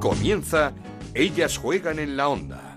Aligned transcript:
Comienza 0.00 0.72
Ellas 1.12 1.58
juegan 1.58 1.98
en 1.98 2.16
la 2.16 2.28
onda. 2.28 2.76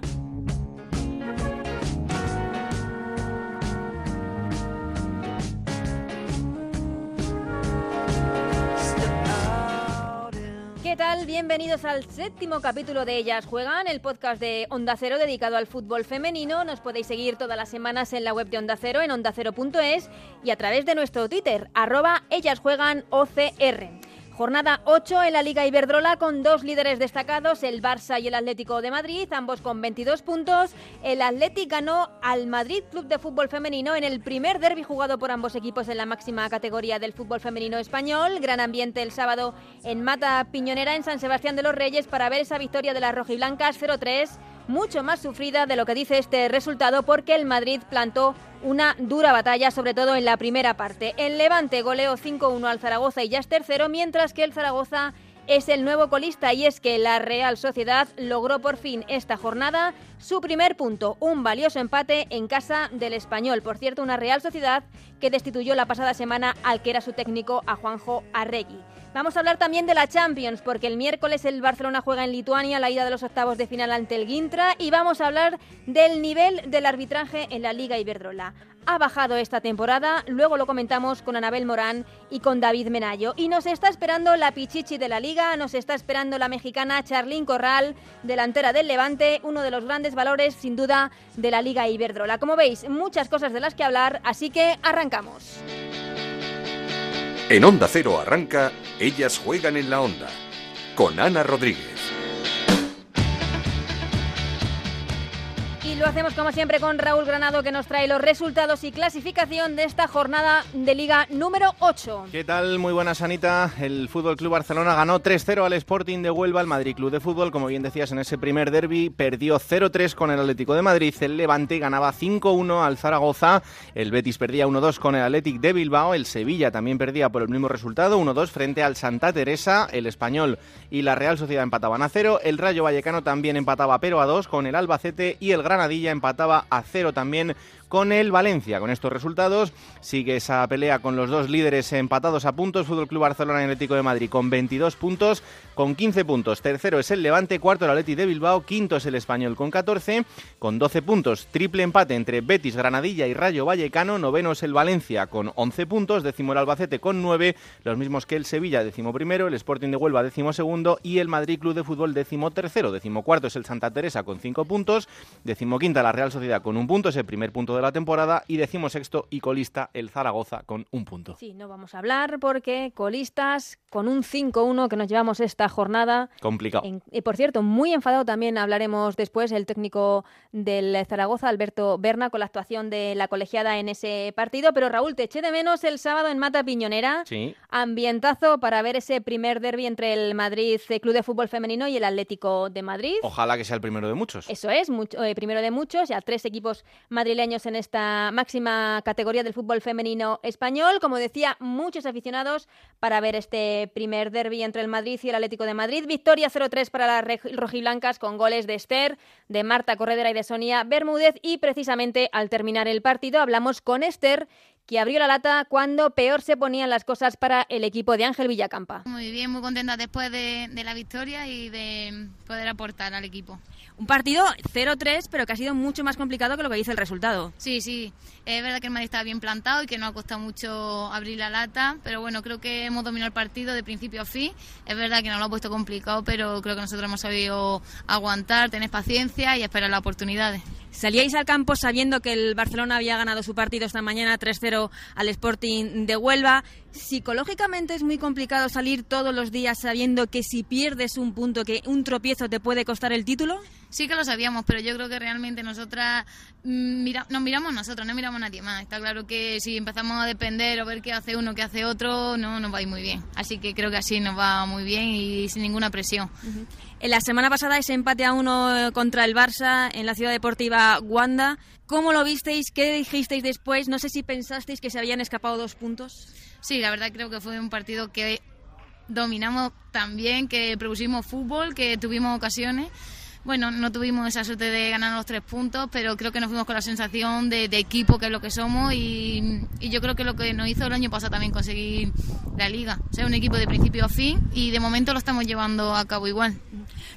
¿Qué 10.82 10.98
tal? 10.98 11.28
Bienvenidos 11.28 11.86
al 11.86 12.10
séptimo 12.10 12.60
capítulo 12.60 13.06
de 13.06 13.18
Ellas 13.18 13.46
Juegan, 13.46 13.88
el 13.88 14.02
podcast 14.02 14.42
de 14.42 14.66
Onda 14.72 14.98
Cero 14.98 15.20
dedicado 15.20 15.58
al 15.58 15.68
fútbol 15.68 16.04
femenino. 16.04 16.64
Nos 16.64 16.82
podéis 16.82 17.06
seguir 17.06 17.36
todas 17.36 17.56
las 17.56 17.70
semanas 17.70 18.14
en 18.14 18.24
la 18.24 18.34
web 18.34 18.50
de 18.50 18.58
Onda 18.58 18.78
Cero, 18.78 19.00
en 19.02 19.12
ondacero.es 19.12 20.10
y 20.44 20.50
a 20.50 20.56
través 20.56 20.88
de 20.88 20.96
nuestro 20.96 21.30
Twitter, 21.30 21.70
arroba 21.76 22.24
Ellas 22.32 22.60
Juegan 22.60 23.06
OCR. 23.12 24.11
Jornada 24.34 24.82
8 24.86 25.24
en 25.24 25.34
la 25.34 25.44
Liga 25.44 25.66
Iberdrola 25.68 26.18
con 26.18 26.42
dos 26.42 26.64
líderes 26.64 27.00
destacados, 27.00 27.64
el 27.64 27.82
Barça 27.82 28.20
y 28.22 28.28
el 28.28 28.34
Atlético 28.34 28.82
de 28.82 28.90
Madrid, 28.90 29.32
ambos 29.34 29.62
con 29.62 29.82
22 29.82 30.22
puntos. 30.22 30.72
El 31.04 31.22
Atlético 31.22 31.76
ganó 31.76 32.10
al 32.22 32.48
Madrid 32.48 32.84
Club 32.90 33.08
de 33.08 33.20
Fútbol 33.20 33.50
Femenino 33.50 33.96
en 33.96 34.04
el 34.04 34.22
primer 34.22 34.60
derby 34.60 34.84
jugado 34.84 35.20
por 35.20 35.32
ambos 35.32 35.56
equipos 35.56 35.90
en 35.90 35.98
la 35.98 36.06
máxima 36.06 36.50
categoría 36.50 36.98
del 36.98 37.14
fútbol 37.14 37.40
femenino 37.40 37.78
español. 37.78 38.40
Gran 38.40 38.60
ambiente 38.60 39.02
el 39.02 39.12
sábado 39.12 39.54
en 39.84 40.02
Mata 40.04 40.48
Piñonera, 40.52 40.96
en 40.96 41.04
San 41.04 41.20
Sebastián 41.20 41.56
de 41.56 41.64
los 41.64 41.76
Reyes, 41.76 42.08
para 42.08 42.30
ver 42.30 42.42
esa 42.42 42.58
victoria 42.58 42.94
de 42.94 43.00
las 43.00 43.14
rojiblancas 43.14 43.82
0-3 43.82 44.30
mucho 44.72 45.04
más 45.04 45.22
sufrida 45.22 45.66
de 45.66 45.76
lo 45.76 45.86
que 45.86 45.94
dice 45.94 46.18
este 46.18 46.48
resultado 46.48 47.04
porque 47.04 47.36
el 47.36 47.46
Madrid 47.46 47.82
plantó 47.90 48.34
una 48.64 48.96
dura 48.98 49.32
batalla, 49.34 49.70
sobre 49.70 49.94
todo 49.94 50.16
en 50.16 50.24
la 50.24 50.38
primera 50.38 50.78
parte. 50.78 51.14
El 51.18 51.38
Levante 51.38 51.82
goleó 51.82 52.16
5-1 52.16 52.66
al 52.66 52.80
Zaragoza 52.80 53.22
y 53.22 53.30
ya 53.30 53.40
es 53.40 53.48
tercero, 53.48 53.90
mientras 53.90 54.34
que 54.34 54.44
el 54.44 54.54
Zaragoza 54.54 55.14
es 55.48 55.70
el 55.70 55.84
nuevo 55.84 56.10
colista 56.10 56.54
y 56.54 56.66
es 56.66 56.80
que 56.80 56.98
la 56.98 57.20
Real 57.20 57.58
Sociedad 57.58 58.08
logró 58.18 58.60
por 58.60 58.78
fin 58.78 59.04
esta 59.08 59.38
jornada 59.38 59.94
su 60.20 60.40
primer 60.42 60.78
punto, 60.78 61.18
un 61.20 61.44
valioso 61.44 61.80
empate 61.80 62.28
en 62.30 62.48
casa 62.48 62.90
del 62.92 63.14
español. 63.14 63.62
Por 63.62 63.78
cierto, 63.78 64.04
una 64.04 64.18
Real 64.18 64.42
Sociedad 64.42 64.84
que 65.20 65.30
destituyó 65.30 65.76
la 65.76 65.86
pasada 65.86 66.14
semana 66.14 66.56
al 66.64 66.82
que 66.82 66.92
era 66.92 67.02
su 67.02 67.14
técnico, 67.14 67.64
a 67.66 67.76
Juanjo 67.76 68.24
Arregui. 68.34 68.80
Vamos 69.14 69.36
a 69.36 69.40
hablar 69.40 69.58
también 69.58 69.86
de 69.86 69.94
la 69.94 70.08
Champions, 70.08 70.62
porque 70.62 70.88
el 70.88 70.96
miércoles 70.96 71.44
el 71.44 71.62
Barcelona 71.62 72.02
juega 72.02 72.24
en 72.24 72.32
Lituania 72.32 72.80
la 72.80 72.90
ida 72.90 73.04
de 73.04 73.12
los 73.12 73.24
octavos 73.24 73.58
de 73.58 73.68
final 73.68 73.92
ante 73.92 74.16
el 74.16 74.26
Gintra 74.26 74.76
y 74.78 74.90
vamos 74.90 75.20
a 75.20 75.28
hablar 75.28 75.60
del 75.86 76.22
nivel 76.22 76.72
del 76.72 76.86
arbitraje 76.86 77.48
en 77.50 77.62
la 77.62 77.74
Liga 77.74 77.98
Iberdrola. 77.98 78.54
Ha 78.86 78.98
bajado 78.98 79.36
esta 79.36 79.62
temporada, 79.62 80.24
luego 80.28 80.58
lo 80.58 80.66
comentamos 80.66 81.22
con 81.22 81.36
Anabel 81.36 81.66
Morán 81.66 82.06
y 82.30 82.40
con 82.40 82.60
David 82.60 82.88
Menayo. 82.88 83.34
Y 83.38 83.48
nos 83.48 83.66
está 83.66 83.90
esperando 83.90 84.36
la 84.36 84.52
Pichichi 84.54 84.98
de 84.98 85.08
la 85.08 85.20
Liga, 85.20 85.56
nos 85.56 85.76
está 85.76 85.94
esperando 85.94 86.38
la 86.40 86.50
mexicana 86.50 87.04
Charlín 87.04 87.46
Corral, 87.46 87.96
delantera 88.24 88.74
del 88.74 88.88
Levante, 88.88 89.40
uno 89.44 89.62
de 89.62 89.72
los 89.72 89.86
grandes 89.86 90.16
valores 90.16 90.56
sin 90.56 90.76
duda 90.76 91.12
de 91.38 91.52
la 91.52 91.62
Liga 91.62 91.88
Iberdrola. 91.88 92.40
Como 92.40 92.56
veis, 92.56 92.90
muchas 92.90 93.30
cosas 93.30 93.54
de 93.54 93.60
las 93.60 93.76
que 93.76 93.84
hablar, 93.84 94.20
así 94.24 94.50
que 94.50 94.78
arrancamos. 94.82 95.60
En 97.50 97.64
Onda 97.64 97.88
Cero 97.88 98.20
arranca 98.20 98.72
Ellas 99.00 99.38
juegan 99.38 99.78
en 99.78 99.90
la 99.90 100.02
onda 100.02 100.30
con 100.96 101.20
Ana 101.20 101.44
Rodríguez. 101.44 102.01
Lo 106.02 106.08
hacemos 106.08 106.34
como 106.34 106.52
siempre 106.52 106.80
con 106.80 106.98
Raúl 106.98 107.26
Granado 107.26 107.62
que 107.62 107.72
nos 107.72 107.86
trae 107.86 108.08
los 108.08 108.20
resultados 108.20 108.84
y 108.84 108.92
clasificación 108.92 109.76
de 109.76 109.84
esta 109.84 110.08
jornada 110.08 110.64
de 110.74 110.96
Liga 110.96 111.28
número 111.30 111.76
8. 111.78 112.26
¿Qué 112.32 112.44
tal? 112.44 112.80
Muy 112.80 112.92
buenas, 112.92 113.22
Anita. 113.22 113.72
El 113.80 114.10
Fútbol 114.10 114.36
Club 114.36 114.54
Barcelona 114.54 114.96
ganó 114.96 115.20
3-0 115.20 115.64
al 115.64 115.74
Sporting 115.74 116.24
de 116.24 116.32
Huelva, 116.32 116.60
el 116.60 116.66
Madrid 116.66 116.96
Club 116.96 117.12
de 117.12 117.20
Fútbol, 117.20 117.52
como 117.52 117.68
bien 117.68 117.84
decías 117.84 118.12
en 118.12 118.18
ese 118.18 118.40
primer 118.40 118.72
derby, 118.72 119.12
perdió 119.12 119.60
0-3 119.60 120.16
con 120.16 120.32
el 120.32 120.40
Atlético 120.40 120.74
de 120.74 120.82
Madrid, 120.82 121.14
el 121.20 121.38
Levante 121.38 121.78
ganaba 121.78 122.12
5-1 122.12 122.84
al 122.84 122.98
Zaragoza, 122.98 123.62
el 123.94 124.10
Betis 124.10 124.40
perdía 124.40 124.66
1-2 124.66 124.98
con 124.98 125.14
el 125.14 125.22
Athletic 125.22 125.60
de 125.62 125.74
Bilbao, 125.74 126.16
el 126.16 126.26
Sevilla 126.26 126.72
también 126.72 126.98
perdía 126.98 127.30
por 127.30 127.44
el 127.44 127.50
mismo 127.50 127.68
resultado, 127.68 128.20
1-2 128.20 128.48
frente 128.48 128.82
al 128.82 128.96
Santa 128.96 129.34
Teresa, 129.34 129.88
el 129.92 130.08
Español 130.08 130.58
y 130.90 131.04
la 131.04 131.14
Real 131.14 131.38
Sociedad 131.38 131.62
empataban 131.62 132.02
a 132.02 132.10
0, 132.10 132.40
el 132.44 132.58
Rayo 132.58 132.86
Vallecano 132.86 133.22
también 133.22 133.56
empataba 133.56 134.00
pero 134.00 134.20
a 134.20 134.26
2 134.26 134.48
con 134.48 134.66
el 134.66 134.74
Albacete 134.74 135.38
y 135.40 135.52
el 135.52 135.64
Granadilla 135.92 136.12
empataba 136.12 136.66
a 136.70 136.84
0 136.84 137.12
también 137.12 137.56
con 137.92 138.14
el 138.14 138.32
Valencia. 138.32 138.80
Con 138.80 138.90
estos 138.90 139.12
resultados 139.12 139.74
sigue 140.00 140.38
esa 140.38 140.66
pelea 140.70 141.00
con 141.00 141.18
los 141.18 141.30
dos 141.30 141.50
líderes 141.50 141.92
empatados 141.92 142.46
a 142.46 142.54
puntos, 142.54 142.88
Fútbol 142.88 143.10
Club 143.10 143.24
Barcelona 143.24 143.60
y 143.60 143.64
Atlético 143.66 143.96
de 143.96 144.02
Madrid 144.02 144.30
con 144.30 144.50
22 144.50 144.96
puntos, 144.96 145.44
con 145.76 145.96
15 145.96 146.24
puntos. 146.24 146.62
Tercero 146.62 147.00
es 147.00 147.12
el 147.12 147.22
Levante, 147.22 147.60
cuarto 147.60 147.84
el 147.84 147.92
Atleti 147.92 148.16
de 148.16 148.26
Bilbao, 148.26 148.66
quinto 148.66 148.96
es 148.96 149.06
el 149.08 149.16
Español 149.16 149.58
con 149.58 149.72
14, 149.72 150.24
con 150.58 150.80
12 150.80 151.02
puntos. 151.02 151.48
Triple 151.52 151.84
empate 151.84 152.16
entre 152.16 152.40
Betis, 152.40 152.78
Granadilla 152.78 153.28
y 153.28 153.34
Rayo 153.34 153.66
Vallecano, 153.66 154.18
noveno 154.18 154.54
es 154.54 154.64
el 154.64 154.72
Valencia 154.72 155.28
con 155.28 155.52
11 155.54 155.86
puntos, 155.86 156.24
décimo 156.24 156.54
el 156.54 156.60
Albacete 156.60 157.00
con 157.00 157.22
9, 157.22 157.58
los 157.84 157.98
mismos 157.98 158.26
que 158.26 158.38
el 158.38 158.46
Sevilla, 158.46 158.86
décimo 158.86 159.12
primero, 159.12 159.50
el 159.50 159.54
Sporting 159.54 159.90
de 159.90 159.98
Huelva, 159.98 160.24
décimo 160.24 160.54
segundo 160.54 160.98
y 161.04 161.18
el 161.20 161.28
Madrid 161.28 161.60
Club 161.60 161.74
de 161.74 161.84
Fútbol, 161.84 162.14
décimo 162.14 162.52
tercero, 162.52 162.94
décimo 162.94 163.24
cuarto 163.24 163.48
es 163.48 163.58
el 163.58 163.66
Santa 163.66 163.92
Teresa 163.92 164.24
con 164.24 164.40
5 164.40 164.64
puntos, 164.64 165.10
décimo 165.44 165.78
quinta 165.78 166.02
la 166.02 166.14
Real 166.14 166.32
Sociedad 166.32 166.62
con 166.62 166.78
un 166.78 166.88
punto, 166.88 167.10
es 167.10 167.18
el 167.18 167.26
primer 167.26 167.52
punto 167.52 167.76
de 167.76 167.81
la 167.82 167.92
temporada 167.92 168.44
y 168.48 168.58
decimosexto 168.58 169.28
y 169.30 169.40
colista 169.40 169.90
el 169.94 170.10
Zaragoza 170.10 170.64
con 170.64 170.86
un 170.92 171.06
punto. 171.06 171.36
Sí, 171.40 171.54
no 171.54 171.68
vamos 171.68 171.94
a 171.96 172.00
hablar 172.00 172.40
porque 172.40 172.92
colistas 172.96 173.78
con 173.90 174.08
un 174.08 174.24
5-1 174.24 174.88
que 174.88 174.96
nos 174.96 175.08
llevamos 175.08 175.40
esta 175.40 175.68
jornada. 175.70 176.30
Complicado. 176.42 176.86
En- 176.86 177.04
y 177.12 177.22
por 177.22 177.36
cierto, 177.36 177.62
muy 177.62 177.94
enfadado 177.94 178.24
también 178.26 178.58
hablaremos 178.58 179.16
después 179.16 179.52
el 179.52 179.66
técnico 179.66 180.24
del 180.52 180.98
Zaragoza, 181.08 181.50
Alberto 181.50 181.98
Berna, 181.98 182.30
con 182.30 182.40
la 182.40 182.46
actuación 182.46 182.90
de 182.90 183.16
la 183.16 183.28
colegiada 183.28 183.80
en 183.80 183.90
ese 183.90 184.34
partido. 184.36 184.74
Pero 184.74 184.90
Raúl, 184.90 185.16
te 185.16 185.24
eché 185.24 185.42
de 185.42 185.52
menos 185.52 185.84
el 185.84 186.00
sábado 186.00 186.28
en 186.30 186.38
Mata 186.40 186.64
Piñonera. 186.64 187.24
Sí. 187.26 187.56
Ambientazo 187.70 188.60
para 188.60 188.82
ver 188.82 188.96
ese 188.96 189.22
primer 189.22 189.60
derby 189.60 189.86
entre 189.86 190.14
el 190.14 190.36
Madrid 190.36 190.80
eh, 190.90 191.00
Club 191.00 191.14
de 191.14 191.24
Fútbol 191.24 191.48
Femenino 191.50 191.88
y 191.88 191.98
el 191.98 192.04
Atlético 192.04 192.70
de 192.70 192.82
Madrid. 192.84 193.16
Ojalá 193.24 193.58
que 193.58 193.64
sea 193.66 193.76
el 193.76 193.82
primero 193.82 194.08
de 194.08 194.14
muchos. 194.14 194.50
Eso 194.50 194.70
es, 194.70 194.90
mucho- 194.90 195.22
eh, 195.24 195.36
primero 195.36 195.62
de 195.62 195.72
muchos, 195.72 196.08
ya 196.10 196.22
tres 196.22 196.46
equipos 196.46 196.86
madrileños 197.10 197.66
en 197.66 197.71
esta 197.76 198.32
máxima 198.32 199.02
categoría 199.04 199.44
del 199.44 199.54
fútbol 199.54 199.82
femenino 199.82 200.40
español. 200.44 201.00
Como 201.00 201.18
decía, 201.18 201.58
muchos 201.60 202.06
aficionados 202.06 202.68
para 203.00 203.20
ver 203.20 203.36
este 203.36 203.92
primer 203.94 204.32
derby 204.32 204.64
entre 204.64 204.82
el 204.82 204.88
Madrid 204.88 205.20
y 205.24 205.30
el 205.30 205.36
Atlético 205.36 205.66
de 205.66 205.74
Madrid. 205.74 206.06
Victoria 206.08 206.50
0-3 206.50 206.90
para 206.90 207.08
las 207.08 207.42
rojiblancas 207.54 208.20
con 208.20 208.38
goles 208.38 208.68
de 208.68 208.76
Esther, 208.76 209.18
de 209.48 209.64
Marta 209.64 209.96
Corredera 209.96 210.32
y 210.32 210.34
de 210.34 210.44
Sonia 210.44 210.84
Bermúdez. 210.84 211.36
Y 211.42 211.58
precisamente 211.58 212.30
al 212.32 212.50
terminar 212.50 212.88
el 212.88 213.02
partido 213.02 213.40
hablamos 213.40 213.82
con 213.82 214.04
Esther, 214.04 214.48
que 214.86 215.00
abrió 215.00 215.20
la 215.20 215.28
lata 215.28 215.66
cuando 215.70 216.12
peor 216.12 216.42
se 216.42 216.58
ponían 216.58 216.90
las 216.90 217.06
cosas 217.06 217.38
para 217.38 217.66
el 217.70 217.84
equipo 217.84 218.18
de 218.18 218.26
Ángel 218.26 218.48
Villacampa. 218.48 219.04
Muy 219.06 219.32
bien, 219.32 219.50
muy 219.52 219.62
contenta 219.62 219.98
después 219.98 220.32
de, 220.32 220.68
de 220.72 220.84
la 220.84 220.94
victoria 220.94 221.48
y 221.48 221.70
de 221.70 222.28
poder 222.46 222.68
aportar 222.68 223.14
al 223.14 223.24
equipo. 223.24 223.60
Un 223.98 224.08
partido 224.08 224.44
0-3, 224.74 225.28
pero 225.30 225.46
que 225.46 225.54
ha 225.54 225.56
sido 225.56 225.76
mucho 225.76 226.04
más 226.04 226.18
complicado 226.18 226.58
que 226.58 226.64
lo 226.64 226.70
que 226.70 226.76
dice 226.78 226.92
el 226.92 226.98
resultado. 226.98 227.54
Sí, 227.58 227.82
sí, 227.82 228.12
es 228.46 228.64
verdad 228.64 228.80
que 228.80 228.88
el 228.88 228.94
Madrid 228.94 229.06
estaba 229.06 229.24
bien 229.24 229.40
plantado 229.40 229.84
y 229.84 229.86
que 229.86 229.98
nos 230.00 230.10
ha 230.10 230.14
costado 230.14 230.42
mucho 230.42 231.12
abrir 231.14 231.38
la 231.38 231.50
lata, 231.52 231.98
pero 232.04 232.20
bueno, 232.20 232.42
creo 232.42 232.60
que 232.60 232.86
hemos 232.86 233.04
dominado 233.04 233.28
el 233.28 233.34
partido 233.34 233.74
de 233.74 233.84
principio 233.84 234.24
a 234.24 234.26
fin. 234.26 234.52
Es 234.88 234.96
verdad 234.96 235.22
que 235.22 235.30
nos 235.30 235.38
lo 235.40 235.46
ha 235.46 235.50
puesto 235.50 235.70
complicado, 235.70 236.24
pero 236.24 236.62
creo 236.62 236.76
que 236.76 236.82
nosotros 236.82 237.06
hemos 237.06 237.22
sabido 237.22 237.84
aguantar, 238.08 238.72
tener 238.72 238.90
paciencia 238.90 239.56
y 239.58 239.64
esperar 239.64 239.90
las 239.90 240.00
oportunidades. 240.00 240.64
Salíais 240.92 241.34
al 241.36 241.46
campo 241.46 241.76
sabiendo 241.76 242.20
que 242.20 242.34
el 242.34 242.54
Barcelona 242.54 242.98
había 242.98 243.18
ganado 243.18 243.44
su 243.44 243.56
partido 243.56 243.86
esta 243.86 244.02
mañana 244.02 244.38
3-0 244.38 244.90
al 245.16 245.30
Sporting 245.30 246.06
de 246.06 246.18
Huelva. 246.18 246.64
Psicológicamente 246.92 247.96
es 247.96 248.04
muy 248.04 248.18
complicado 248.18 248.68
salir 248.68 249.04
todos 249.04 249.34
los 249.34 249.52
días 249.52 249.80
sabiendo 249.82 250.28
que 250.28 250.44
si 250.44 250.64
pierdes 250.64 251.18
un 251.18 251.34
punto, 251.34 251.64
que 251.64 251.82
un 251.86 252.04
tropiezo 252.04 252.50
te 252.50 252.60
puede 252.60 252.84
costar 252.84 253.14
el 253.14 253.24
título. 253.24 253.62
Sí 253.90 254.08
que 254.08 254.16
lo 254.16 254.26
sabíamos, 254.26 254.66
pero 254.66 254.82
yo 254.82 254.94
creo 254.96 255.08
que 255.08 255.18
realmente 255.18 255.64
nosotras 255.64 256.26
mm, 256.64 257.04
mira, 257.04 257.26
nos 257.30 257.42
miramos 257.42 257.74
nosotros, 257.74 258.06
no 258.06 258.14
miramos 258.14 258.38
a 258.38 258.48
nadie 258.48 258.62
más. 258.62 258.82
Está 258.82 259.00
claro 259.00 259.26
que 259.26 259.60
si 259.62 259.78
empezamos 259.78 260.22
a 260.22 260.26
depender 260.26 260.82
o 260.82 260.86
ver 260.86 261.02
qué 261.02 261.14
hace 261.14 261.38
uno, 261.38 261.56
qué 261.56 261.62
hace 261.62 261.86
otro, 261.86 262.36
no 262.36 262.60
nos 262.60 262.74
va 262.74 262.80
a 262.80 262.82
ir 262.82 262.90
muy 262.90 263.02
bien. 263.02 263.24
Así 263.36 263.60
que 263.60 263.74
creo 263.74 263.90
que 263.90 263.98
así 263.98 264.20
nos 264.20 264.38
va 264.38 264.66
muy 264.66 264.84
bien 264.84 265.04
y 265.06 265.48
sin 265.48 265.62
ninguna 265.62 265.90
presión. 265.90 266.30
En 267.02 267.10
la 267.10 267.20
semana 267.20 267.50
pasada 267.50 267.80
ese 267.80 267.94
empate 267.94 268.26
a 268.26 268.32
uno 268.32 268.78
eh, 268.78 268.92
contra 268.92 269.26
el 269.26 269.34
Barça 269.34 269.90
en 269.92 270.06
la 270.06 270.14
ciudad 270.14 270.30
deportiva 270.30 271.00
Wanda. 271.00 271.58
¿Cómo 271.88 272.14
lo 272.14 272.24
visteis? 272.24 272.70
¿Qué 272.70 272.94
dijisteis 272.94 273.42
después? 273.42 273.88
No 273.88 273.98
sé 273.98 274.10
si 274.10 274.22
pensasteis 274.22 274.80
que 274.80 274.92
se 274.92 275.00
habían 275.00 275.20
escapado 275.20 275.58
dos 275.58 275.74
puntos. 275.74 276.28
Sí, 276.62 276.78
la 276.78 276.92
verdad 276.92 277.10
creo 277.12 277.32
que 277.32 277.42
fue 277.42 277.60
un 277.60 277.72
partido 277.72 278.12
que 278.12 278.40
dominamos 279.08 279.72
también, 279.92 280.48
que 280.48 280.78
producimos 280.78 281.26
fútbol, 281.26 281.74
que 281.74 281.98
tuvimos 281.98 282.38
ocasiones. 282.38 282.90
Bueno, 283.44 283.72
no 283.72 283.92
tuvimos 283.92 284.28
esa 284.28 284.44
suerte 284.44 284.66
de 284.66 284.92
ganar 284.92 285.16
los 285.16 285.26
tres 285.26 285.42
puntos, 285.42 285.90
pero 285.92 286.16
creo 286.16 286.32
que 286.32 286.40
nos 286.40 286.50
fuimos 286.50 286.66
con 286.66 286.76
la 286.76 286.82
sensación 286.82 287.50
de, 287.50 287.68
de 287.68 287.80
equipo, 287.80 288.20
que 288.20 288.28
es 288.28 288.32
lo 288.32 288.40
que 288.40 288.52
somos, 288.52 288.94
y, 288.94 289.62
y 289.80 289.90
yo 289.90 290.00
creo 290.00 290.16
que 290.16 290.24
lo 290.24 290.36
que 290.36 290.54
nos 290.54 290.68
hizo 290.68 290.86
el 290.86 290.94
año 290.94 291.10
pasado 291.10 291.32
también 291.32 291.52
conseguir 291.52 292.12
la 292.56 292.70
liga. 292.70 293.00
O 293.10 293.14
sea, 293.14 293.26
un 293.26 293.34
equipo 293.34 293.58
de 293.58 293.66
principio 293.66 294.06
a 294.06 294.10
fin, 294.10 294.40
y 294.54 294.70
de 294.70 294.80
momento 294.80 295.14
lo 295.14 295.20
estamos 295.20 295.46
llevando 295.48 295.96
a 295.96 296.06
cabo 296.06 296.28
igual. 296.28 296.60